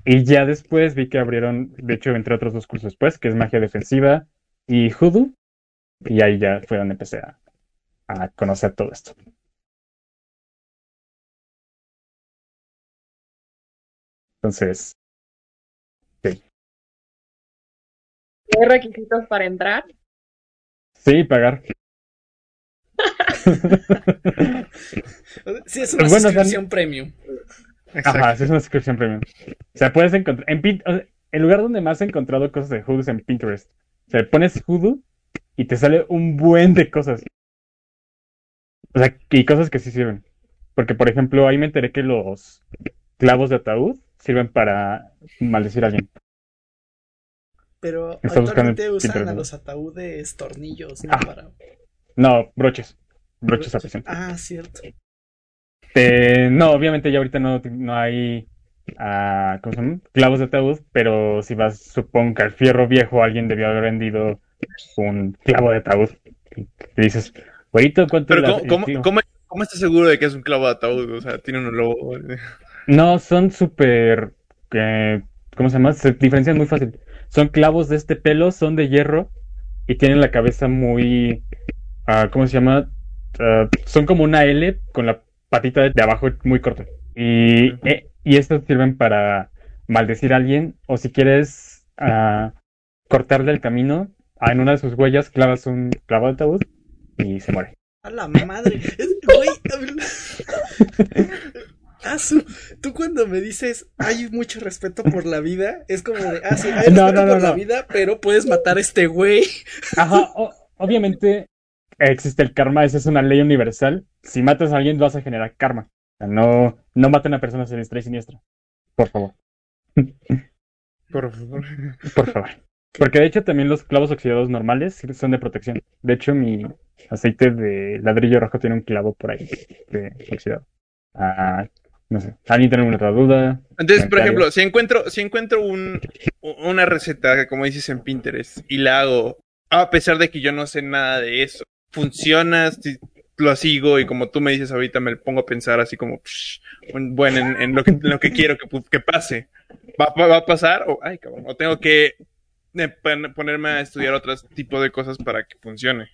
Y 0.05 0.25
ya 0.25 0.47
después 0.47 0.95
vi 0.95 1.09
que 1.09 1.19
abrieron, 1.19 1.73
de 1.77 1.95
hecho, 1.95 2.11
entre 2.15 2.35
otros 2.35 2.53
dos 2.53 2.67
cursos 2.67 2.93
después, 2.93 3.19
que 3.19 3.29
es 3.29 3.35
magia 3.35 3.61
defensiva 3.61 4.27
y 4.67 4.91
hoodoo. 4.93 5.33
Y 6.05 6.23
ahí 6.23 6.39
ya 6.39 6.61
fue 6.67 6.79
donde 6.79 6.93
empecé 6.95 7.19
a, 7.19 7.39
a 8.09 8.29
conocer 8.31 8.73
todo 8.75 8.93
esto. 8.93 9.15
Entonces, 14.47 14.93
¿Hay 18.59 18.67
requisitos 18.69 19.27
para 19.29 19.45
entrar? 19.45 19.85
sí, 20.95 21.25
pagar. 21.25 21.63
Sí, 25.67 25.81
es 25.83 25.95
una 25.95 26.09
Bueno, 26.09 26.29
o 26.29 26.33
sea, 26.33 26.45
suscripción 26.45 26.69
premium. 26.69 27.13
exacto. 27.95 28.19
Ajá, 28.21 28.37
sí 28.37 28.45
es 28.45 28.51
una 28.51 28.61
suscripción 28.61 28.97
premium. 28.97 29.21
O 29.75 29.79
sea, 29.79 29.93
puedes 29.93 30.15
encontrar. 30.15 30.49
En 30.51 30.63
Pin- 30.63 30.83
o 30.87 30.93
sea, 30.93 31.07
el 31.33 31.43
lugar 31.43 31.61
donde 31.61 31.81
más 31.81 32.01
he 32.01 32.05
encontrado 32.05 32.51
cosas 32.53 32.71
de 32.71 32.83
Hoodoo 32.83 33.01
es 33.01 33.09
en 33.09 33.21
Pinterest. 33.21 33.71
O 34.09 34.11
sea, 34.11 34.31
pones 34.31 34.63
Hoodoo 34.67 35.01
y 35.57 35.65
te 35.67 35.77
sale 35.77 36.07
un 36.09 36.37
buen 36.37 36.75
de 36.75 36.91
cosas. 36.91 37.25
O 38.95 38.99
sea, 38.99 39.17
y 39.31 39.45
cosas 39.45 39.71
que 39.71 39.79
sí 39.79 39.91
sirven. 39.91 40.25
Porque, 40.75 40.95
por 40.95 41.09
ejemplo, 41.09 41.47
ahí 41.49 41.59
me 41.59 41.67
enteré 41.67 41.93
que 41.93 42.03
los 42.03 42.63
clavos 43.19 43.51
de 43.51 43.57
ataúd 43.57 43.99
sirven 44.19 44.49
para 44.53 45.13
maldecir 45.41 45.85
a 45.85 45.89
alguien. 45.89 46.09
Pero 47.81 48.19
Está 48.23 48.41
actualmente 48.41 48.87
en 48.87 48.93
usan 48.93 49.29
a 49.29 49.33
¿no? 49.33 49.35
los 49.35 49.53
ataúdes 49.53 50.37
tornillos, 50.37 51.05
¿no? 51.05 51.13
Ah. 51.13 51.21
Para... 51.25 51.51
No, 52.17 52.51
broches. 52.57 52.97
Broches 53.41 53.75
a 53.75 53.81
presión. 53.81 54.03
Ah, 54.07 54.37
cierto. 54.39 54.81
Eh, 55.95 56.49
no, 56.51 56.73
obviamente 56.73 57.11
ya 57.13 57.19
ahorita 57.19 57.39
no, 57.39 57.61
no 57.71 57.97
hay 57.97 58.49
ah, 58.99 59.59
¿cómo 59.63 59.73
se 59.75 59.81
llama? 59.81 59.99
clavos 60.13 60.39
de 60.39 60.45
ataúd, 60.47 60.81
pero 60.93 61.43
si 61.43 61.55
vas, 61.55 61.79
supongo 61.79 62.35
que 62.35 62.43
al 62.43 62.53
fierro 62.53 62.89
viejo 62.89 63.23
alguien 63.23 63.49
debió 63.49 63.69
haber 63.69 63.83
vendido 63.83 64.41
un 64.97 65.33
clavo 65.45 65.71
de 65.71 65.79
ataúd. 65.79 66.11
Y 66.57 66.67
dices, 67.01 67.33
güeyito, 67.73 68.07
¿cuánto 68.09 68.29
Pero 68.29 68.41
la- 68.43 68.49
¿cómo, 68.49 68.67
cómo, 68.69 68.87
tío?" 68.87 69.03
cómo- 69.03 69.21
cómo 69.47 69.63
estás 69.63 69.81
seguro 69.81 70.09
de 70.09 70.19
que 70.19 70.25
es 70.27 70.35
un 70.35 70.43
clavo 70.43 70.65
de 70.67 70.73
ataúd? 70.73 71.11
O 71.13 71.21
sea, 71.21 71.39
tiene 71.39 71.61
un 71.61 71.77
logo. 71.77 72.13
No, 72.87 73.19
son 73.19 73.51
súper, 73.51 74.35
eh, 74.73 75.23
¿cómo 75.57 75.69
se 75.69 75.75
llama? 75.75 75.93
Se 75.93 76.13
diferencian 76.13 76.57
muy 76.57 76.67
fácil. 76.67 76.99
Son 77.29 77.49
clavos 77.49 77.89
de 77.89 77.97
este 77.97 78.17
pelo, 78.17 78.53
son 78.53 78.77
de 78.77 78.89
hierro 78.89 79.31
y 79.87 79.97
tienen 79.97 80.21
la 80.21 80.31
cabeza 80.31 80.69
muy, 80.69 81.45
ah, 82.07 82.29
¿cómo 82.33 82.47
se 82.47 82.55
llama? 82.55 82.91
Ah, 83.41 83.69
son 83.85 84.07
como 84.07 84.25
una 84.25 84.45
L 84.45 84.81
con 84.93 85.07
la 85.07 85.23
patita 85.49 85.89
de 85.89 86.03
abajo 86.03 86.29
muy 86.45 86.61
corta. 86.61 86.87
Y, 87.15 87.69
eh, 87.89 88.11
y 88.25 88.37
estos 88.37 88.65
sirven 88.67 88.97
para 88.97 89.51
maldecir 89.89 90.33
a 90.33 90.37
alguien 90.37 90.77
o 90.87 90.97
si 90.97 91.11
quieres 91.11 91.87
ah, 91.97 92.53
cortarle 93.09 93.53
el 93.53 93.61
camino, 93.61 94.09
ah, 94.39 94.53
en 94.53 94.61
una 94.61 94.73
de 94.73 94.79
sus 94.79 94.95
huellas 94.95 95.31
clavas 95.31 95.67
un 95.67 95.91
clavo 96.07 96.27
de 96.27 96.33
ataúd 96.35 96.61
y 97.19 97.41
se 97.41 97.53
muere. 97.53 97.75
A 98.03 98.11
la 98.11 98.29
madre. 98.29 98.77
Es- 98.77 99.17
Güey. 99.27 99.49
Ah, 102.13 102.19
su- 102.19 102.45
tú 102.81 102.93
cuando 102.95 103.27
me 103.27 103.41
dices 103.41 103.89
hay 103.99 104.29
mucho 104.31 104.61
respeto 104.61 105.05
por 105.05 105.27
la 105.27 105.41
vida, 105.41 105.85
es 105.89 106.03
como 106.03 106.19
de, 106.19 106.41
ah, 106.45 106.57
sí, 106.57 106.69
hay 106.69 106.91
No, 106.93 107.07
respeto 107.07 107.13
no, 107.13 107.27
no, 107.27 107.33
por 107.35 107.43
la 107.43 107.53
vida, 107.53 107.87
pero 107.89 108.21
puedes 108.21 108.47
matar 108.47 108.79
a 108.79 108.81
este 108.81 109.07
güey. 109.07 109.45
Ajá, 109.97 110.31
o- 110.35 110.53
obviamente 110.77 111.47
existe 111.99 112.43
el 112.43 112.53
karma, 112.55 112.85
esa 112.85 112.99
es 112.99 113.07
una 113.07 113.23
ley 113.23 113.41
universal. 113.41 114.07
Si 114.23 114.43
matas 114.43 114.73
a 114.73 114.77
alguien 114.79 114.99
vas 114.99 115.17
a 115.17 115.23
generar 115.23 115.57
karma. 115.57 115.89
O 116.15 116.19
sea, 116.19 116.27
no, 116.29 116.79
no 116.95 117.11
maten 117.11 117.35
a 117.35 117.41
personas 117.41 117.69
siniestra 117.69 117.99
y 117.99 118.03
siniestra. 118.03 118.41
Por 118.97 119.09
favor, 119.09 119.35
Por 121.11 121.31
favor. 121.33 121.65
por 122.15 122.31
favor. 122.33 122.51
Porque 122.99 123.21
de 123.21 123.27
hecho 123.27 123.45
también 123.45 123.69
los 123.69 123.85
clavos 123.85 124.11
oxidados 124.11 124.49
normales 124.49 125.03
son 125.13 125.31
de 125.31 125.39
protección. 125.39 125.83
De 126.03 126.15
hecho 126.15 126.35
mi 126.35 126.67
aceite 127.11 127.51
de 127.51 128.01
ladrillo 128.03 128.41
rojo 128.41 128.59
tiene 128.59 128.77
un 128.77 128.83
clavo 128.83 129.15
por 129.15 129.33
ahí 129.33 129.49
de 129.91 130.13
oxidado. 130.33 130.67
Ah, 131.15 131.67
no 132.09 132.21
sé. 132.21 132.35
¿Alguien 132.49 132.71
tiene 132.71 132.83
alguna 132.83 132.97
otra 132.97 133.11
duda? 133.11 133.61
Entonces, 133.79 134.07
por 134.07 134.19
ejemplo, 134.21 134.51
si 134.51 134.61
encuentro, 134.61 135.11
si 135.11 135.21
encuentro 135.21 135.61
un, 135.63 136.01
una 136.41 136.87
receta, 136.87 137.47
como 137.47 137.65
dices 137.65 137.89
en 137.89 138.01
Pinterest, 138.01 138.59
y 138.69 138.79
la 138.79 139.01
hago, 139.01 139.39
a 139.71 139.91
pesar 139.91 140.19
de 140.19 140.31
que 140.31 140.41
yo 140.41 140.53
no 140.53 140.67
sé 140.67 140.83
nada 140.83 141.21
de 141.21 141.43
eso, 141.43 141.65
funciona, 141.93 142.71
si 142.71 142.97
lo 143.39 143.55
sigo 143.55 143.99
y 143.99 144.07
como 144.07 144.31
tú 144.31 144.41
me 144.41 144.53
dices 144.53 144.73
ahorita 144.73 144.99
me 145.01 145.17
pongo 145.17 145.41
a 145.41 145.47
pensar 145.47 145.79
así 145.81 145.97
como, 145.97 146.21
psh, 146.23 146.61
bueno, 147.11 147.39
en, 147.39 147.61
en 147.61 147.75
lo, 147.75 147.85
que, 147.85 147.91
en 147.91 148.01
lo 148.03 148.19
que 148.19 148.33
quiero 148.33 148.57
que, 148.57 149.01
pase. 149.01 149.49
¿Va, 150.01 150.15
va- 150.19 150.27
va 150.27 150.37
a 150.39 150.47
pasar? 150.47 150.85
O, 150.87 150.99
ay, 151.03 151.19
cabrón, 151.19 151.45
o 151.47 151.55
tengo 151.57 151.79
que 151.81 152.15
eh, 152.75 152.89
pon- 152.89 153.33
ponerme 153.35 153.69
a 153.71 153.81
estudiar 153.81 154.15
otros 154.15 154.47
tipos 154.55 154.81
de 154.83 154.91
cosas 154.91 155.19
para 155.19 155.45
que 155.45 155.57
funcione. 155.61 156.09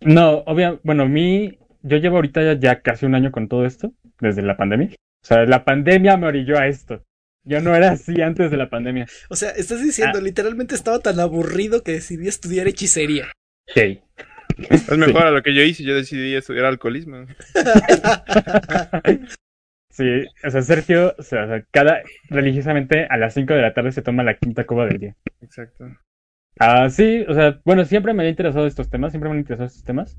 No, 0.00 0.38
obvio, 0.46 0.80
bueno, 0.82 1.06
mi, 1.08 1.58
yo 1.82 1.96
llevo 1.98 2.16
ahorita 2.16 2.42
ya, 2.42 2.58
ya 2.58 2.80
casi 2.80 3.06
un 3.06 3.14
año 3.14 3.30
con 3.32 3.48
todo 3.48 3.64
esto, 3.66 3.92
desde 4.20 4.42
la 4.42 4.56
pandemia. 4.56 4.90
O 5.22 5.26
sea, 5.26 5.44
la 5.44 5.64
pandemia 5.64 6.16
me 6.16 6.26
orilló 6.26 6.58
a 6.58 6.66
esto. 6.66 7.04
Yo 7.44 7.60
no 7.60 7.74
era 7.74 7.92
así 7.92 8.20
antes 8.20 8.50
de 8.50 8.56
la 8.56 8.68
pandemia. 8.68 9.06
O 9.28 9.36
sea, 9.36 9.50
estás 9.50 9.82
diciendo, 9.82 10.18
Ah. 10.18 10.22
literalmente 10.22 10.74
estaba 10.74 10.98
tan 11.00 11.18
aburrido 11.20 11.82
que 11.82 11.92
decidí 11.92 12.28
estudiar 12.28 12.68
hechicería. 12.68 13.32
Ok. 13.70 14.02
Es 14.70 14.96
mejor 14.98 15.26
a 15.26 15.30
lo 15.30 15.42
que 15.42 15.54
yo 15.54 15.62
hice, 15.62 15.84
yo 15.84 15.94
decidí 15.94 16.34
estudiar 16.34 16.66
alcoholismo. 16.66 17.26
Sí, 19.92 20.24
o 20.44 20.50
sea, 20.50 20.62
Sergio, 20.62 21.14
o 21.18 21.22
sea, 21.22 21.44
o 21.44 21.46
sea, 21.48 21.64
cada, 21.72 22.00
religiosamente 22.30 23.06
a 23.10 23.16
las 23.18 23.34
5 23.34 23.52
de 23.52 23.60
la 23.60 23.74
tarde 23.74 23.90
se 23.90 24.02
toma 24.02 24.22
la 24.22 24.36
quinta 24.36 24.64
copa 24.64 24.86
del 24.86 24.98
día. 24.98 25.16
Exacto. 25.42 25.84
Ah, 26.58 26.88
sí, 26.88 27.24
o 27.28 27.34
sea, 27.34 27.60
bueno, 27.64 27.84
siempre 27.84 28.14
me 28.14 28.22
han 28.22 28.28
interesado 28.28 28.66
estos 28.66 28.88
temas, 28.88 29.12
siempre 29.12 29.28
me 29.28 29.34
han 29.34 29.40
interesado 29.40 29.66
estos 29.66 29.84
temas. 29.84 30.16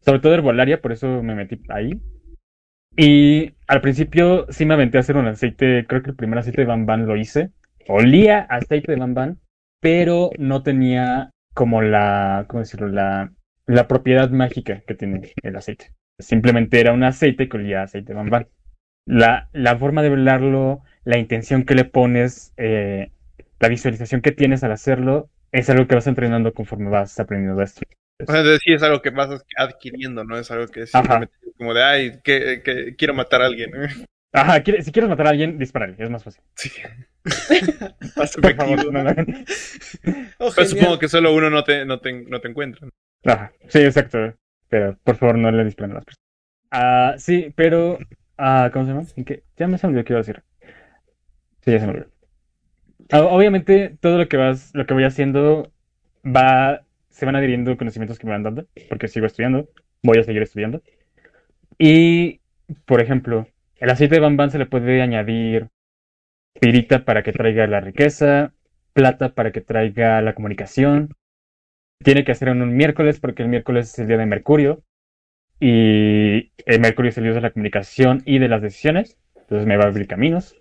Sobre 0.00 0.18
todo 0.18 0.34
herbolaria, 0.34 0.82
por 0.82 0.92
eso 0.92 1.22
me 1.22 1.34
metí 1.34 1.60
ahí. 1.70 2.00
Y 2.96 3.54
al 3.66 3.80
principio 3.80 4.46
sí 4.50 4.64
me 4.66 4.74
aventé 4.74 4.98
a 4.98 5.00
hacer 5.00 5.16
un 5.16 5.26
aceite, 5.26 5.84
creo 5.86 6.02
que 6.02 6.10
el 6.10 6.16
primer 6.16 6.38
aceite 6.38 6.64
de 6.64 6.66
Van 6.66 7.06
lo 7.06 7.16
hice. 7.16 7.50
Olía 7.88 8.40
aceite 8.40 8.92
de 8.92 8.98
Van, 8.98 9.40
pero 9.80 10.30
no 10.38 10.62
tenía 10.62 11.30
como 11.54 11.82
la, 11.82 12.44
¿cómo 12.48 12.60
decirlo? 12.60 12.88
La, 12.88 13.32
la 13.66 13.88
propiedad 13.88 14.30
mágica 14.30 14.82
que 14.86 14.94
tiene 14.94 15.32
el 15.42 15.56
aceite. 15.56 15.92
Simplemente 16.18 16.80
era 16.80 16.92
un 16.92 17.02
aceite 17.02 17.48
que 17.48 17.56
olía 17.56 17.82
aceite 17.82 18.12
de 18.14 18.20
Van. 18.20 18.46
La, 19.06 19.48
la 19.52 19.76
forma 19.76 20.02
de 20.02 20.10
velarlo, 20.10 20.82
la 21.04 21.18
intención 21.18 21.64
que 21.64 21.74
le 21.74 21.84
pones, 21.84 22.54
eh, 22.56 23.10
la 23.58 23.68
visualización 23.68 24.20
que 24.20 24.32
tienes 24.32 24.62
al 24.64 24.72
hacerlo, 24.72 25.30
es 25.52 25.68
algo 25.68 25.86
que 25.86 25.94
vas 25.94 26.06
entrenando 26.06 26.54
conforme 26.54 26.90
vas 26.90 27.18
aprendiendo 27.20 27.60
esto. 27.62 27.82
O 28.22 28.26
sea, 28.26 28.40
entonces 28.40 28.60
sí 28.64 28.72
es 28.72 28.82
algo 28.82 29.02
que 29.02 29.10
vas 29.10 29.44
adquiriendo, 29.56 30.24
¿no? 30.24 30.38
Es 30.38 30.50
algo 30.50 30.66
que 30.68 30.86
simplemente 30.86 31.34
es 31.46 31.54
como 31.56 31.74
de, 31.74 31.82
ay, 31.82 32.20
que, 32.22 32.62
que 32.62 32.94
quiero 32.96 33.14
matar 33.14 33.42
a 33.42 33.46
alguien. 33.46 33.72
Ajá, 34.32 34.56
si 34.64 34.92
quieres 34.92 35.08
matar 35.08 35.26
a 35.26 35.30
alguien, 35.30 35.58
dispárale, 35.58 35.96
es 35.98 36.10
más 36.10 36.24
fácil. 36.24 36.42
Sí. 36.56 36.70
Más 38.16 38.36
Por 38.36 38.54
favor, 38.54 38.92
no 38.92 38.98
hagan. 39.00 39.26
Oh, 40.38 40.50
Pues 40.54 40.70
supongo 40.70 40.98
que 40.98 41.08
solo 41.08 41.34
uno 41.34 41.50
no 41.50 41.64
te, 41.64 41.84
no 41.86 42.00
te, 42.00 42.12
no 42.12 42.40
te 42.40 42.48
encuentra. 42.48 42.88
Ajá, 43.24 43.52
sí, 43.68 43.78
exacto. 43.78 44.34
Pero 44.68 44.98
por 45.04 45.16
favor, 45.16 45.38
no 45.38 45.50
le 45.50 45.64
disparen 45.64 45.92
a 45.92 45.94
las 45.96 46.04
personas. 46.04 46.24
Ah, 46.70 47.14
sí, 47.18 47.52
pero. 47.56 47.98
ah, 48.36 48.70
¿Cómo 48.72 48.84
se 48.84 48.92
llama? 48.92 49.06
¿En 49.16 49.24
qué? 49.24 49.42
Ya 49.56 49.66
me 49.68 49.78
se 49.78 49.86
me 49.86 49.92
olvidó 49.92 50.04
qué 50.04 50.12
iba 50.12 50.18
a 50.20 50.22
decir. 50.22 50.42
Sí, 51.62 51.72
ya 51.72 51.80
se 51.80 51.86
me 51.86 51.92
olvidó. 51.92 52.10
Ah, 53.10 53.22
obviamente, 53.22 53.96
todo 54.00 54.18
lo 54.18 54.28
que 54.28 54.36
vas, 54.36 54.70
lo 54.74 54.86
que 54.86 54.94
voy 54.94 55.04
haciendo 55.04 55.72
va. 56.24 56.83
Se 57.14 57.24
van 57.24 57.36
adhiriendo 57.36 57.76
conocimientos 57.76 58.18
que 58.18 58.26
me 58.26 58.32
van 58.32 58.42
dando, 58.42 58.66
porque 58.88 59.06
sigo 59.06 59.26
estudiando, 59.26 59.68
voy 60.02 60.18
a 60.18 60.24
seguir 60.24 60.42
estudiando. 60.42 60.82
Y, 61.78 62.40
por 62.86 63.00
ejemplo, 63.00 63.46
el 63.76 63.88
aceite 63.88 64.16
de 64.16 64.20
bambán 64.20 64.50
se 64.50 64.58
le 64.58 64.66
puede 64.66 65.00
añadir 65.00 65.68
pirita 66.60 67.04
para 67.04 67.22
que 67.22 67.32
traiga 67.32 67.68
la 67.68 67.78
riqueza, 67.78 68.52
plata 68.94 69.32
para 69.32 69.52
que 69.52 69.60
traiga 69.60 70.20
la 70.22 70.34
comunicación. 70.34 71.14
Tiene 72.02 72.24
que 72.24 72.32
hacer 72.32 72.48
en 72.48 72.62
un 72.62 72.76
miércoles 72.76 73.20
porque 73.20 73.44
el 73.44 73.48
miércoles 73.48 73.92
es 73.92 73.98
el 74.00 74.08
día 74.08 74.18
de 74.18 74.26
Mercurio. 74.26 74.82
Y 75.60 76.50
el 76.66 76.80
Mercurio 76.80 77.10
es 77.10 77.18
el 77.18 77.24
dios 77.24 77.36
de 77.36 77.42
la 77.42 77.52
comunicación 77.52 78.22
y 78.26 78.40
de 78.40 78.48
las 78.48 78.60
decisiones. 78.60 79.18
Entonces 79.36 79.68
me 79.68 79.76
va 79.76 79.84
a 79.84 79.86
abrir 79.86 80.08
caminos. 80.08 80.56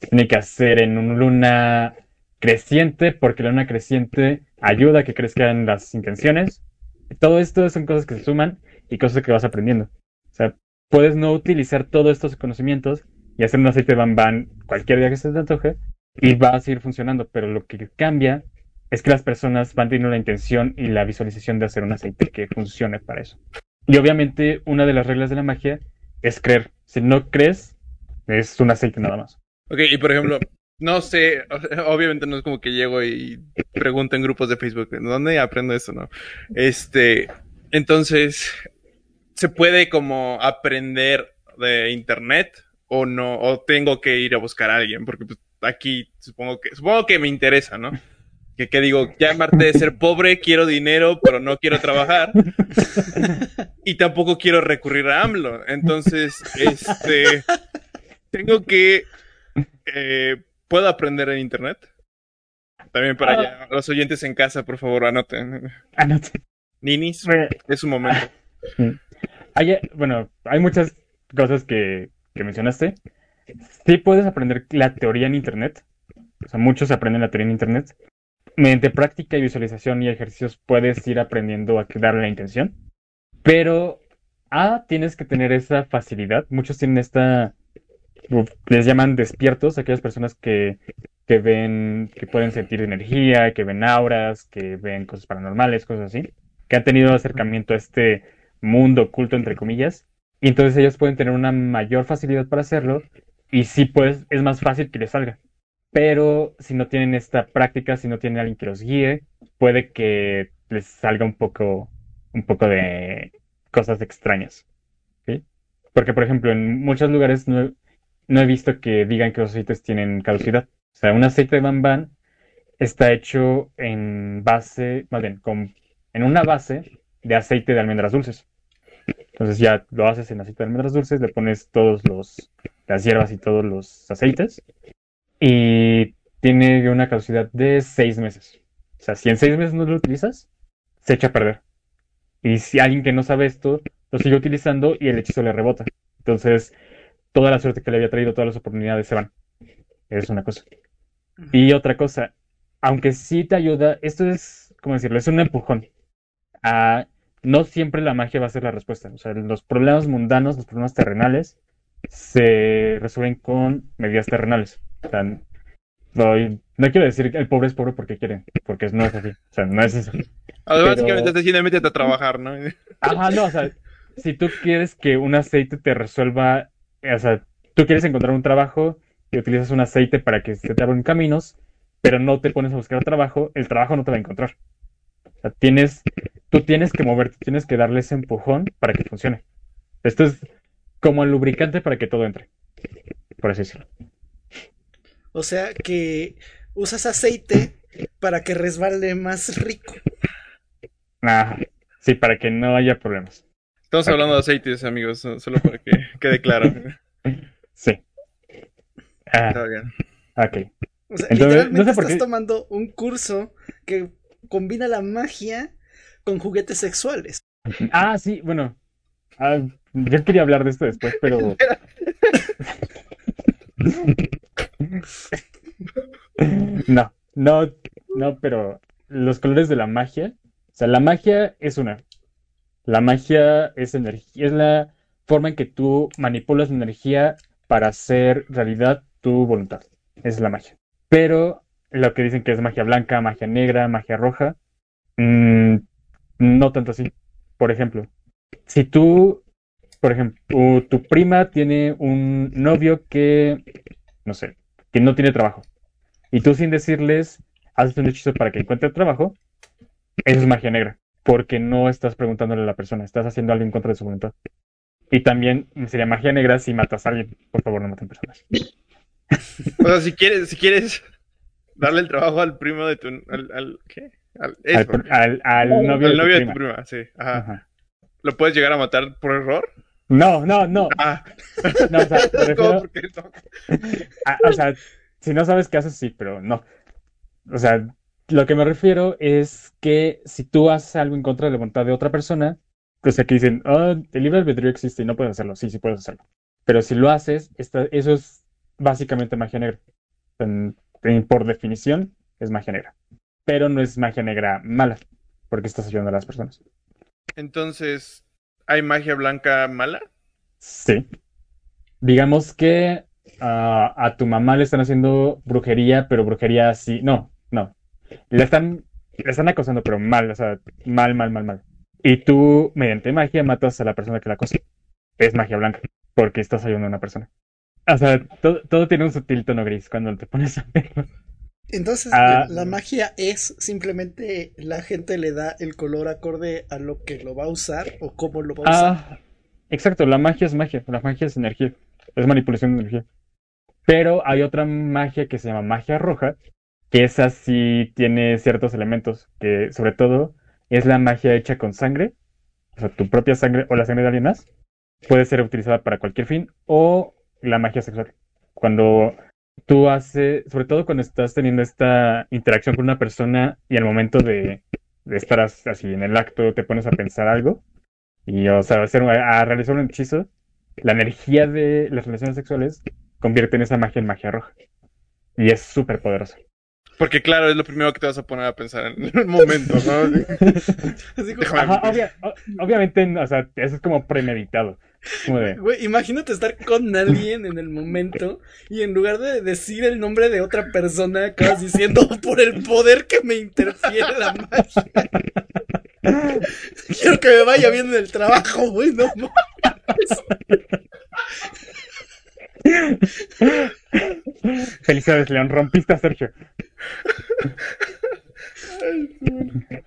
Tiene 0.00 0.26
que 0.26 0.36
hacer 0.36 0.82
en 0.82 0.98
un 0.98 1.16
luna 1.16 1.94
creciente 2.42 3.12
porque 3.12 3.44
la 3.44 3.50
luna 3.50 3.68
creciente 3.68 4.42
ayuda 4.60 5.00
a 5.00 5.04
que 5.04 5.14
crezcan 5.14 5.64
las 5.64 5.94
intenciones. 5.94 6.60
Todo 7.20 7.38
esto 7.38 7.68
son 7.70 7.86
cosas 7.86 8.04
que 8.04 8.16
se 8.16 8.24
suman 8.24 8.58
y 8.90 8.98
cosas 8.98 9.22
que 9.22 9.30
vas 9.30 9.44
aprendiendo. 9.44 9.84
O 9.84 10.34
sea, 10.34 10.56
puedes 10.90 11.14
no 11.14 11.32
utilizar 11.32 11.84
todos 11.84 12.10
estos 12.10 12.34
conocimientos 12.34 13.04
y 13.38 13.44
hacer 13.44 13.60
un 13.60 13.68
aceite 13.68 13.92
de 13.92 13.98
bambán 13.98 14.48
cualquier 14.66 14.98
día 14.98 15.08
que 15.08 15.16
se 15.16 15.30
te 15.30 15.38
antoje 15.38 15.76
y 16.16 16.34
va 16.34 16.48
a 16.48 16.60
seguir 16.60 16.80
funcionando, 16.80 17.28
pero 17.30 17.46
lo 17.46 17.64
que 17.64 17.88
cambia 17.94 18.42
es 18.90 19.02
que 19.02 19.10
las 19.10 19.22
personas 19.22 19.76
van 19.76 19.88
teniendo 19.88 20.10
la 20.10 20.16
intención 20.16 20.74
y 20.76 20.88
la 20.88 21.04
visualización 21.04 21.60
de 21.60 21.66
hacer 21.66 21.84
un 21.84 21.92
aceite 21.92 22.26
que 22.30 22.48
funcione 22.48 22.98
para 22.98 23.22
eso. 23.22 23.38
Y 23.86 23.98
obviamente 23.98 24.62
una 24.66 24.84
de 24.84 24.94
las 24.94 25.06
reglas 25.06 25.30
de 25.30 25.36
la 25.36 25.44
magia 25.44 25.78
es 26.22 26.40
creer. 26.40 26.72
Si 26.86 27.00
no 27.00 27.30
crees, 27.30 27.76
es 28.26 28.58
un 28.58 28.72
aceite 28.72 29.00
nada 29.00 29.16
más. 29.16 29.38
Ok, 29.70 29.78
y 29.92 29.98
por 29.98 30.10
ejemplo, 30.10 30.40
no 30.78 31.00
sé, 31.00 31.44
obviamente 31.86 32.26
no 32.26 32.36
es 32.36 32.42
como 32.42 32.60
que 32.60 32.70
llego 32.72 33.02
y 33.02 33.40
pregunto 33.72 34.16
en 34.16 34.22
grupos 34.22 34.48
de 34.48 34.56
Facebook, 34.56 34.88
¿dónde 34.90 35.38
aprendo 35.38 35.74
esto, 35.74 35.92
no? 35.92 36.08
Este, 36.54 37.28
entonces, 37.70 38.50
¿se 39.34 39.48
puede 39.48 39.88
como 39.88 40.38
aprender 40.40 41.34
de 41.58 41.90
internet 41.90 42.64
o 42.86 43.06
no? 43.06 43.40
¿O 43.40 43.60
tengo 43.60 44.00
que 44.00 44.18
ir 44.18 44.34
a 44.34 44.38
buscar 44.38 44.70
a 44.70 44.76
alguien? 44.76 45.04
Porque 45.04 45.24
pues, 45.24 45.38
aquí 45.62 46.12
supongo 46.18 46.60
que, 46.60 46.74
supongo 46.74 47.06
que 47.06 47.18
me 47.18 47.28
interesa, 47.28 47.78
¿no? 47.78 47.92
Que, 48.56 48.68
que 48.68 48.80
digo, 48.82 49.14
ya 49.18 49.32
Marte 49.34 49.64
de 49.64 49.72
ser 49.72 49.96
pobre, 49.96 50.38
quiero 50.40 50.66
dinero, 50.66 51.18
pero 51.22 51.40
no 51.40 51.56
quiero 51.56 51.80
trabajar. 51.80 52.32
Y 53.84 53.96
tampoco 53.96 54.38
quiero 54.38 54.60
recurrir 54.60 55.08
a 55.08 55.22
AMLO. 55.22 55.66
Entonces, 55.66 56.40
este, 56.54 57.42
tengo 58.30 58.64
que, 58.64 59.06
eh, 59.86 60.36
¿puedo 60.72 60.88
aprender 60.88 61.28
en 61.28 61.38
internet? 61.38 61.76
También 62.92 63.14
para 63.16 63.32
allá, 63.38 63.68
los 63.70 63.86
oyentes 63.90 64.22
en 64.22 64.34
casa, 64.34 64.64
por 64.64 64.78
favor, 64.78 65.04
anoten. 65.04 65.70
Ah, 65.96 66.06
no 66.06 66.18
te- 66.18 66.40
Ninis, 66.80 67.26
Bueno, 67.26 67.46
es 67.68 67.84
un 67.84 67.90
momento. 67.90 68.26
hay, 69.54 69.78
bueno, 69.94 70.30
hay 70.44 70.60
muchas 70.60 70.96
cosas 71.36 71.64
que, 71.64 72.08
que 72.34 72.42
mencionaste. 72.44 72.94
Sí 73.86 73.98
puedes 73.98 74.24
aprender 74.24 74.64
la 74.70 74.94
teoría 74.94 75.26
en 75.26 75.34
internet. 75.34 75.84
O 76.44 76.48
sea, 76.48 76.58
muchos 76.58 76.90
aprenden 76.90 77.20
la 77.20 77.30
teoría 77.30 77.44
en 77.46 77.52
internet. 77.52 77.94
mediante 78.56 78.88
práctica 78.90 79.36
y 79.36 79.42
visualización 79.42 80.02
y 80.02 80.08
ejercicios 80.08 80.56
puedes 80.66 81.06
ir 81.06 81.20
aprendiendo 81.20 81.78
a 81.78 81.86
darle 81.94 82.22
la 82.22 82.28
intención. 82.28 82.74
Pero 83.42 84.00
A, 84.50 84.84
tienes 84.88 85.16
que 85.16 85.24
tener 85.24 85.52
esa 85.52 85.84
facilidad. 85.84 86.46
Muchos 86.50 86.78
tienen 86.78 86.98
esta, 86.98 87.54
les 88.66 88.86
llaman 88.86 89.16
despiertos, 89.16 89.78
aquellas 89.78 90.00
personas 90.00 90.34
que, 90.34 90.78
que 91.26 91.38
ven, 91.38 92.10
que 92.14 92.26
pueden 92.26 92.52
sentir 92.52 92.82
energía, 92.82 93.52
que 93.54 93.64
ven 93.64 93.84
auras, 93.84 94.44
que 94.44 94.76
ven 94.76 95.06
cosas 95.06 95.26
paranormales, 95.26 95.86
cosas 95.86 96.06
así, 96.06 96.30
que 96.68 96.76
han 96.76 96.84
tenido 96.84 97.14
acercamiento 97.14 97.74
a 97.74 97.76
este 97.76 98.24
mundo 98.60 99.02
oculto, 99.02 99.36
entre 99.36 99.56
comillas. 99.56 100.06
Y 100.40 100.48
entonces 100.48 100.76
ellos 100.76 100.96
pueden 100.98 101.16
tener 101.16 101.32
una 101.32 101.52
mayor 101.52 102.04
facilidad 102.04 102.48
para 102.48 102.62
hacerlo 102.62 103.02
y 103.50 103.64
sí, 103.64 103.84
pues 103.84 104.26
es 104.30 104.42
más 104.42 104.60
fácil 104.60 104.90
que 104.90 104.98
les 104.98 105.10
salga. 105.10 105.38
Pero 105.90 106.56
si 106.58 106.74
no 106.74 106.88
tienen 106.88 107.14
esta 107.14 107.46
práctica, 107.46 107.96
si 107.98 108.08
no 108.08 108.18
tienen 108.18 108.38
alguien 108.38 108.56
que 108.56 108.66
los 108.66 108.82
guíe, 108.82 109.24
puede 109.58 109.92
que 109.92 110.50
les 110.70 110.86
salga 110.86 111.26
un 111.26 111.34
poco, 111.34 111.90
un 112.32 112.44
poco 112.44 112.66
de 112.66 113.32
cosas 113.70 114.00
extrañas. 114.00 114.66
¿sí? 115.26 115.44
Porque, 115.92 116.14
por 116.14 116.24
ejemplo, 116.24 116.50
en 116.50 116.80
muchos 116.82 117.10
lugares 117.10 117.46
no 117.46 117.72
no 118.28 118.40
he 118.40 118.46
visto 118.46 118.80
que 118.80 119.04
digan 119.06 119.32
que 119.32 119.40
los 119.40 119.50
aceites 119.50 119.82
tienen 119.82 120.20
caducidad. 120.22 120.64
O 120.64 120.96
sea, 120.96 121.12
un 121.12 121.24
aceite 121.24 121.56
de 121.56 121.62
bambán 121.62 122.10
está 122.78 123.12
hecho 123.12 123.70
en 123.76 124.42
base, 124.44 125.06
más 125.10 125.22
bien, 125.22 125.38
con, 125.38 125.74
en 126.12 126.22
una 126.22 126.42
base 126.42 126.98
de 127.22 127.34
aceite 127.36 127.74
de 127.74 127.80
almendras 127.80 128.12
dulces. 128.12 128.46
Entonces 129.32 129.58
ya 129.58 129.86
lo 129.90 130.06
haces 130.08 130.30
en 130.30 130.40
aceite 130.40 130.62
de 130.62 130.64
almendras 130.66 130.92
dulces, 130.92 131.20
le 131.20 131.28
pones 131.28 131.70
todos 131.70 132.02
los 132.08 132.50
las 132.86 133.04
hierbas 133.04 133.32
y 133.32 133.38
todos 133.38 133.64
los 133.64 134.10
aceites 134.10 134.62
y 135.40 136.14
tiene 136.40 136.88
una 136.90 137.08
caducidad 137.08 137.50
de 137.52 137.80
seis 137.80 138.18
meses. 138.18 138.60
O 139.00 139.02
sea, 139.02 139.14
si 139.14 139.30
en 139.30 139.36
seis 139.36 139.56
meses 139.56 139.74
no 139.74 139.84
lo 139.84 139.96
utilizas, 139.96 140.48
se 141.00 141.14
echa 141.14 141.28
a 141.28 141.32
perder. 141.32 141.62
Y 142.42 142.58
si 142.58 142.80
alguien 142.80 143.02
que 143.02 143.12
no 143.12 143.22
sabe 143.22 143.46
esto 143.46 143.80
lo 144.10 144.18
sigue 144.18 144.36
utilizando 144.36 144.94
y 144.98 145.08
el 145.08 145.18
hechizo 145.18 145.42
le 145.42 145.52
rebota. 145.52 145.84
Entonces, 146.18 146.74
toda 147.32 147.50
la 147.50 147.58
suerte 147.58 147.82
que 147.82 147.90
le 147.90 147.96
había 147.98 148.10
traído, 148.10 148.34
todas 148.34 148.46
las 148.46 148.56
oportunidades 148.56 149.06
se 149.06 149.14
van. 149.14 149.32
Es 150.08 150.30
una 150.30 150.44
cosa. 150.44 150.62
Y 151.52 151.72
otra 151.72 151.96
cosa, 151.96 152.34
aunque 152.80 153.12
sí 153.12 153.44
te 153.44 153.56
ayuda, 153.56 153.98
esto 154.02 154.28
es, 154.28 154.74
¿cómo 154.80 154.94
decirlo? 154.94 155.18
Es 155.18 155.28
un 155.28 155.40
empujón. 155.40 155.86
Ah, 156.62 157.06
no 157.42 157.64
siempre 157.64 158.02
la 158.02 158.14
magia 158.14 158.40
va 158.40 158.46
a 158.46 158.50
ser 158.50 158.62
la 158.62 158.70
respuesta. 158.70 159.10
O 159.12 159.18
sea, 159.18 159.32
los 159.32 159.62
problemas 159.62 160.06
mundanos, 160.06 160.56
los 160.56 160.66
problemas 160.66 160.94
terrenales, 160.94 161.58
se 162.08 162.98
resuelven 163.00 163.36
con 163.36 163.90
medidas 163.96 164.26
terrenales. 164.26 164.80
O 165.02 165.08
sea, 165.08 165.22
no, 165.22 165.40
no 166.14 166.90
quiero 166.90 167.04
decir 167.06 167.32
que 167.32 167.38
el 167.38 167.48
pobre 167.48 167.68
es 167.68 167.74
pobre 167.74 167.92
porque 167.92 168.18
quiere, 168.18 168.44
porque 168.64 168.88
no 168.90 169.04
es 169.06 169.14
así. 169.14 169.28
O 169.30 169.52
sea, 169.54 169.64
no 169.66 169.82
es 169.82 169.94
eso. 169.94 170.12
Sea, 170.12 170.22
Pero- 170.66 170.84
básicamente 170.86 171.30
estás 171.30 171.34
diciendo 171.34 171.62
métete 171.62 171.88
a 171.88 171.92
trabajar, 171.92 172.38
¿no? 172.38 172.52
Ajá, 173.00 173.30
no, 173.30 173.44
o 173.44 173.50
sea, 173.50 173.70
si 174.16 174.34
tú 174.34 174.48
quieres 174.62 174.94
que 174.94 175.16
un 175.16 175.34
aceite 175.34 175.76
te 175.76 175.94
resuelva, 175.94 176.70
o 177.02 177.18
sea, 177.18 177.44
tú 177.74 177.86
quieres 177.86 178.04
encontrar 178.04 178.32
un 178.32 178.42
trabajo 178.42 178.98
y 179.30 179.38
utilizas 179.38 179.70
un 179.70 179.80
aceite 179.80 180.18
para 180.18 180.42
que 180.42 180.54
se 180.56 180.74
te 180.74 180.82
abran 180.82 181.02
caminos, 181.02 181.56
pero 182.00 182.18
no 182.18 182.40
te 182.40 182.50
pones 182.50 182.72
a 182.72 182.76
buscar 182.76 183.02
trabajo, 183.02 183.50
el 183.54 183.68
trabajo 183.68 183.96
no 183.96 184.04
te 184.04 184.10
va 184.10 184.16
a 184.16 184.20
encontrar. 184.20 184.56
O 185.24 185.40
sea, 185.40 185.50
tienes, 185.50 186.02
tú 186.50 186.62
tienes 186.62 186.92
que 186.92 187.02
moverte, 187.02 187.36
tienes 187.40 187.66
que 187.66 187.76
darle 187.76 188.00
ese 188.00 188.14
empujón 188.14 188.66
para 188.78 188.92
que 188.92 189.04
funcione. 189.04 189.42
Esto 190.02 190.24
es 190.24 190.38
como 191.00 191.24
el 191.24 191.30
lubricante 191.30 191.80
para 191.80 191.98
que 191.98 192.06
todo 192.06 192.24
entre, 192.24 192.48
por 193.40 193.50
así 193.50 193.62
decirlo. 193.62 193.86
O 195.32 195.42
sea 195.42 195.72
que 195.72 196.36
usas 196.74 197.06
aceite 197.06 197.76
para 198.20 198.42
que 198.42 198.54
resbale 198.54 199.14
más 199.14 199.56
rico. 199.56 199.94
Ajá, 201.22 201.58
sí, 202.00 202.14
para 202.14 202.38
que 202.38 202.50
no 202.50 202.76
haya 202.76 202.98
problemas. 202.98 203.46
Estamos 203.92 204.08
hablando 204.08 204.32
de 204.32 204.40
aceites, 204.40 204.84
amigos, 204.84 205.18
so- 205.18 205.38
solo 205.38 205.58
para 205.60 205.76
que 205.76 205.90
quede 206.20 206.40
claro. 206.40 206.72
Sí. 207.74 208.02
Ah, 209.30 209.48
Está 209.48 209.64
bien. 209.64 209.92
ok. 210.34 210.72
O 211.08 211.16
sea, 211.18 211.26
Entonces, 211.28 211.70
no 211.70 211.84
sé 211.84 211.92
por 211.92 212.04
estás 212.04 212.12
qué- 212.14 212.16
tomando 212.16 212.66
un 212.70 212.90
curso 212.90 213.52
que 213.84 214.08
combina 214.48 214.88
la 214.88 215.02
magia 215.02 215.74
con 216.24 216.38
juguetes 216.38 216.78
sexuales. 216.78 217.42
Ah, 217.92 218.16
sí, 218.16 218.40
bueno. 218.42 218.74
Ah, 219.36 219.58
yo 219.92 220.24
quería 220.24 220.40
hablar 220.40 220.64
de 220.64 220.70
esto 220.70 220.86
después, 220.86 221.18
pero. 221.20 221.54
No, 226.88 227.12
no, 227.34 227.72
no, 228.16 228.38
pero 228.40 228.80
los 229.08 229.38
colores 229.38 229.68
de 229.68 229.76
la 229.76 229.86
magia. 229.86 230.34
O 230.68 230.74
sea, 230.74 230.88
la 230.88 231.00
magia 231.00 231.56
es 231.60 231.78
una. 231.78 231.98
La 232.84 233.00
magia 233.00 233.66
es 233.76 233.94
es 233.94 234.52
la 234.52 234.88
forma 235.26 235.50
en 235.50 235.54
que 235.54 235.66
tú 235.66 236.08
manipulas 236.18 236.68
la 236.68 236.76
energía 236.76 237.36
para 237.68 237.88
hacer 237.88 238.44
realidad 238.48 239.04
tu 239.20 239.46
voluntad. 239.46 239.82
Es 240.16 240.40
la 240.40 240.48
magia. 240.48 240.76
Pero 241.08 241.62
lo 241.90 242.12
que 242.12 242.22
dicen 242.22 242.42
que 242.42 242.52
es 242.52 242.60
magia 242.60 242.82
blanca, 242.82 243.20
magia 243.20 243.46
negra, 243.46 243.86
magia 243.86 244.16
roja, 244.16 244.56
mm, 245.16 245.76
no 246.38 246.72
tanto 246.72 246.90
así. 246.90 247.12
Por 247.56 247.70
ejemplo, 247.70 248.08
si 248.66 248.84
tú, 248.84 249.42
por 250.00 250.12
ejemplo, 250.12 250.82
tu 250.88 251.02
prima 251.02 251.50
tiene 251.50 251.94
un 251.98 252.50
novio 252.54 253.06
que, 253.08 253.62
no 254.24 254.34
sé, 254.34 254.56
que 254.92 255.00
no 255.00 255.14
tiene 255.14 255.32
trabajo, 255.32 255.62
y 256.30 256.40
tú 256.40 256.54
sin 256.54 256.70
decirles 256.70 257.42
haces 257.74 257.96
un 257.96 258.06
hechizo 258.06 258.32
para 258.34 258.50
que 258.50 258.58
encuentre 258.60 258.90
trabajo, 258.90 259.34
eso 260.24 260.40
es 260.40 260.46
magia 260.46 260.70
negra, 260.70 260.98
porque 261.22 261.58
no 261.58 261.88
estás 261.88 262.14
preguntándole 262.16 262.62
a 262.62 262.66
la 262.66 262.74
persona, 262.76 263.04
estás 263.04 263.26
haciendo 263.26 263.52
algo 263.52 263.64
en 263.64 263.70
contra 263.70 263.90
de 263.90 263.94
su 263.96 264.04
voluntad. 264.04 264.32
Y 265.10 265.20
también 265.22 265.68
sería 265.88 266.06
magia 266.06 266.32
negra 266.32 266.58
si 266.58 266.72
matas 266.72 267.04
a 267.06 267.10
alguien. 267.10 267.36
Por 267.50 267.62
favor, 267.62 267.82
no 267.82 267.88
maten 267.88 268.08
personas. 268.08 268.44
O 269.78 269.86
sea, 269.88 270.00
si 270.00 270.12
quieres, 270.14 270.48
si 270.48 270.56
quieres 270.56 271.02
darle 271.74 272.00
el 272.00 272.08
trabajo 272.08 272.40
al 272.40 272.58
primo 272.58 272.86
de 272.86 272.96
tu... 272.96 273.08
¿Al, 273.08 273.50
al- 273.54 273.78
qué? 273.88 274.10
Al, 274.38 274.56
eso, 274.64 274.90
al- 275.10 275.40
al 275.44 275.68
novio 275.86 276.08
al 276.08 276.12
de 276.12 276.16
tu 276.16 276.16
novio 276.16 276.34
de 276.34 276.40
prima. 276.40 276.52
tu 276.52 276.58
prima, 276.58 276.84
sí. 276.86 276.96
Ajá. 277.18 277.36
Ajá. 277.38 277.68
¿Lo 278.22 278.36
puedes 278.36 278.54
llegar 278.54 278.72
a 278.72 278.78
matar 278.78 279.18
por 279.20 279.32
error? 279.32 279.68
No, 280.08 280.46
no, 280.46 280.66
no. 280.66 280.88
Ah, 280.98 281.24
No, 281.90 281.98
o 281.98 282.04
sea, 282.06 282.18
refiero-. 282.32 282.82
Ah, 284.24 284.38
o 284.48 284.52
sea, 284.52 284.74
si 285.20 285.34
no 285.34 285.44
sabes 285.44 285.68
qué 285.68 285.76
haces, 285.78 285.94
sí, 285.96 286.10
pero 286.10 286.40
no. 286.40 286.62
O 287.50 287.58
sea, 287.58 287.86
lo 288.32 288.46
que 288.46 288.54
me 288.54 288.64
refiero 288.64 289.16
es 289.20 289.74
que 289.80 290.22
si 290.24 290.44
tú 290.44 290.70
haces 290.70 290.96
algo 290.96 291.14
en 291.16 291.22
contra 291.22 291.46
de 291.46 291.52
la 291.52 291.58
voluntad 291.58 291.86
de 291.86 291.92
otra 291.92 292.10
persona, 292.10 292.58
pues 293.00 293.18
aquí 293.18 293.34
dicen, 293.34 293.62
oh, 293.66 293.90
el 294.12 294.22
libre 294.22 294.38
albedrío 294.40 294.70
existe 294.70 295.02
y 295.02 295.06
no 295.06 295.16
puedes 295.16 295.32
hacerlo. 295.32 295.56
Sí, 295.56 295.70
sí 295.70 295.78
puedes 295.78 296.00
hacerlo. 296.00 296.24
Pero 296.64 296.82
si 296.82 296.94
lo 296.94 297.10
haces, 297.10 297.50
eso 297.58 298.12
es 298.12 298.44
básicamente 298.78 299.36
magia 299.36 299.58
negra. 299.58 299.80
En- 300.38 300.76
en- 301.02 301.26
por 301.26 301.44
definición, 301.44 302.14
es 302.40 302.50
magia 302.50 302.72
negra. 302.72 302.94
Pero 303.44 303.68
no 303.68 303.80
es 303.80 303.98
magia 303.98 304.22
negra 304.22 304.60
mala, 304.64 304.96
porque 305.48 305.66
estás 305.66 305.86
ayudando 305.86 306.10
a 306.10 306.12
las 306.12 306.26
personas. 306.26 306.62
Entonces, 307.36 308.24
¿hay 308.66 308.82
magia 308.82 309.14
blanca 309.14 309.66
mala? 309.68 310.00
Sí. 310.58 311.06
Digamos 312.00 312.54
que 312.54 313.04
ah, 313.40 313.94
a 313.96 314.16
tu 314.16 314.26
mamá 314.26 314.56
le 314.56 314.64
están 314.64 314.80
haciendo 314.80 315.42
brujería, 315.44 316.08
pero 316.08 316.24
brujería 316.24 316.70
así. 316.70 317.00
No, 317.02 317.30
no. 317.50 317.74
Le 318.30 318.42
están, 318.44 318.84
le 319.16 319.30
están 319.30 319.48
acosando, 319.48 319.82
pero 319.82 319.98
mal, 319.98 320.30
o 320.30 320.34
sea, 320.34 320.58
mal, 320.84 321.14
mal, 321.14 321.30
mal, 321.30 321.44
mal. 321.44 321.62
Y 322.02 322.18
tú, 322.18 322.72
mediante 322.74 323.12
magia, 323.12 323.42
matas 323.44 323.80
a 323.80 323.84
la 323.84 323.94
persona 323.94 324.20
que 324.20 324.28
la 324.28 324.34
acosa. 324.34 324.58
Es 325.18 325.34
magia 325.34 325.56
blanca, 325.56 325.80
porque 326.14 326.40
estás 326.40 326.64
ayudando 326.64 326.86
a 326.86 326.88
una 326.88 327.00
persona. 327.00 327.30
O 327.86 327.98
sea, 327.98 328.24
todo, 328.40 328.62
todo 328.62 328.88
tiene 328.88 329.04
un 329.04 329.12
sutil 329.12 329.44
tono 329.44 329.64
gris 329.64 329.88
cuando 329.88 330.16
te 330.16 330.26
pones 330.26 330.58
a 330.58 330.66
verlo. 330.72 331.06
Entonces, 331.68 332.12
Ah. 332.14 332.46
la 332.48 332.64
magia 332.64 333.14
es 333.16 333.54
simplemente 333.58 334.52
la 334.56 334.82
gente 334.82 335.16
le 335.16 335.32
da 335.32 335.54
el 335.58 335.74
color 335.76 336.08
acorde 336.08 336.66
a 336.70 336.78
lo 336.78 337.02
que 337.04 337.22
lo 337.22 337.34
va 337.34 337.44
a 337.44 337.48
usar 337.48 337.86
o 338.00 338.14
cómo 338.14 338.42
lo 338.42 338.54
va 338.54 338.64
a 338.66 338.70
usar. 338.70 338.96
Ah, 339.10 339.18
exacto, 339.70 340.04
la 340.06 340.18
magia 340.18 340.46
es 340.46 340.54
magia, 340.54 340.84
la 340.86 341.00
magia 341.00 341.26
es 341.26 341.36
energía, 341.36 341.72
es 342.14 342.26
manipulación 342.26 342.74
de 342.74 342.80
energía. 342.80 343.04
Pero 343.86 344.26
hay 344.26 344.42
otra 344.42 344.64
magia 344.64 345.26
que 345.28 345.38
se 345.38 345.48
llama 345.48 345.62
magia 345.62 345.98
roja, 345.98 346.36
que 346.92 347.04
esa 347.04 347.30
sí 347.30 347.92
tiene 347.96 348.38
ciertos 348.38 348.74
elementos, 348.74 349.30
que 349.40 349.72
sobre 349.72 349.92
todo 349.92 350.34
es 350.70 350.86
la 350.86 350.98
magia 350.98 351.34
hecha 351.34 351.58
con 351.58 351.74
sangre, 351.74 352.14
o 352.76 352.80
sea, 352.80 352.90
tu 352.90 353.10
propia 353.10 353.34
sangre 353.34 353.66
o 353.70 353.76
la 353.76 353.86
sangre 353.86 354.02
de 354.02 354.08
alguien 354.08 354.24
más, 354.24 354.46
puede 355.08 355.24
ser 355.24 355.42
utilizada 355.42 355.82
para 355.82 355.98
cualquier 355.98 356.26
fin, 356.26 356.50
o 356.66 357.14
la 357.42 357.58
magia 357.58 357.82
sexual. 357.82 358.14
Cuando 358.54 359.14
tú 359.66 359.88
haces, 359.90 360.44
sobre 360.50 360.66
todo 360.66 360.86
cuando 360.86 361.02
estás 361.02 361.34
teniendo 361.34 361.62
esta 361.62 362.28
interacción 362.30 362.76
con 362.76 362.84
una 362.84 362.98
persona 362.98 363.58
y 363.68 363.76
al 363.78 363.84
momento 363.84 364.18
de, 364.18 364.62
estar 365.06 365.40
as- 365.40 365.66
así 365.66 365.92
en 365.92 366.02
el 366.02 366.16
acto 366.16 366.54
te 366.54 366.64
pones 366.64 366.86
a 366.86 366.90
pensar 366.92 367.28
algo, 367.28 367.62
y, 368.26 368.48
o 368.48 368.62
sea, 368.62 368.82
hacer, 368.82 369.02
a 369.04 369.44
realizar 369.44 369.74
un 369.76 369.86
hechizo, 369.86 370.28
la 370.76 370.92
energía 370.92 371.46
de 371.46 371.88
las 371.90 372.06
relaciones 372.06 372.36
sexuales 372.36 372.82
convierte 373.20 373.56
en 373.56 373.62
esa 373.62 373.78
magia 373.78 374.00
en 374.00 374.06
magia 374.06 374.30
roja. 374.30 374.52
Y 375.36 375.50
es 375.52 375.60
súper 375.62 376.00
poderosa. 376.02 376.38
Porque 377.02 377.20
claro, 377.20 377.50
es 377.50 377.56
lo 377.56 377.64
primero 377.64 377.92
que 377.92 377.98
te 377.98 378.06
vas 378.06 378.16
a 378.16 378.22
poner 378.24 378.44
a 378.44 378.54
pensar 378.54 378.94
en 378.96 379.10
el 379.12 379.26
momento, 379.26 379.74
¿no? 379.74 380.24
Así 381.16 381.34
como, 381.34 381.42
Déjame- 381.42 381.60
Ajá, 381.62 381.80
obvia- 381.82 382.12
o- 382.22 382.32
obviamente, 382.62 383.12
o 383.18 383.26
sea, 383.26 383.48
eso 383.56 383.74
es 383.74 383.80
como 383.80 384.06
premeditado. 384.06 384.78
Güey, 385.26 385.84
imagínate 385.84 386.32
estar 386.32 386.56
con 386.64 386.94
alguien 386.94 387.44
en 387.44 387.58
el 387.58 387.70
momento 387.70 388.38
y 388.70 388.82
en 388.82 388.94
lugar 388.94 389.18
de 389.18 389.40
decir 389.40 389.82
el 389.82 389.98
nombre 389.98 390.28
de 390.28 390.42
otra 390.42 390.70
persona, 390.70 391.24
acabas 391.26 391.60
diciendo 391.60 392.08
por 392.22 392.40
el 392.40 392.62
poder 392.62 393.08
que 393.08 393.18
me 393.24 393.34
interfiere 393.34 394.16
la 394.16 394.32
magia. 394.34 394.84
Quiero 397.00 397.18
que 397.18 397.28
me 397.30 397.42
vaya 397.42 397.68
bien 397.70 397.88
en 397.88 397.94
el 397.96 398.12
trabajo, 398.12 398.70
güey, 398.70 398.92
no 398.92 399.10
mames. 399.16 400.22
felicidades, 404.82 405.30
León, 405.30 405.48
rompiste 405.48 405.94
a 405.94 405.98
Sergio. 405.98 406.30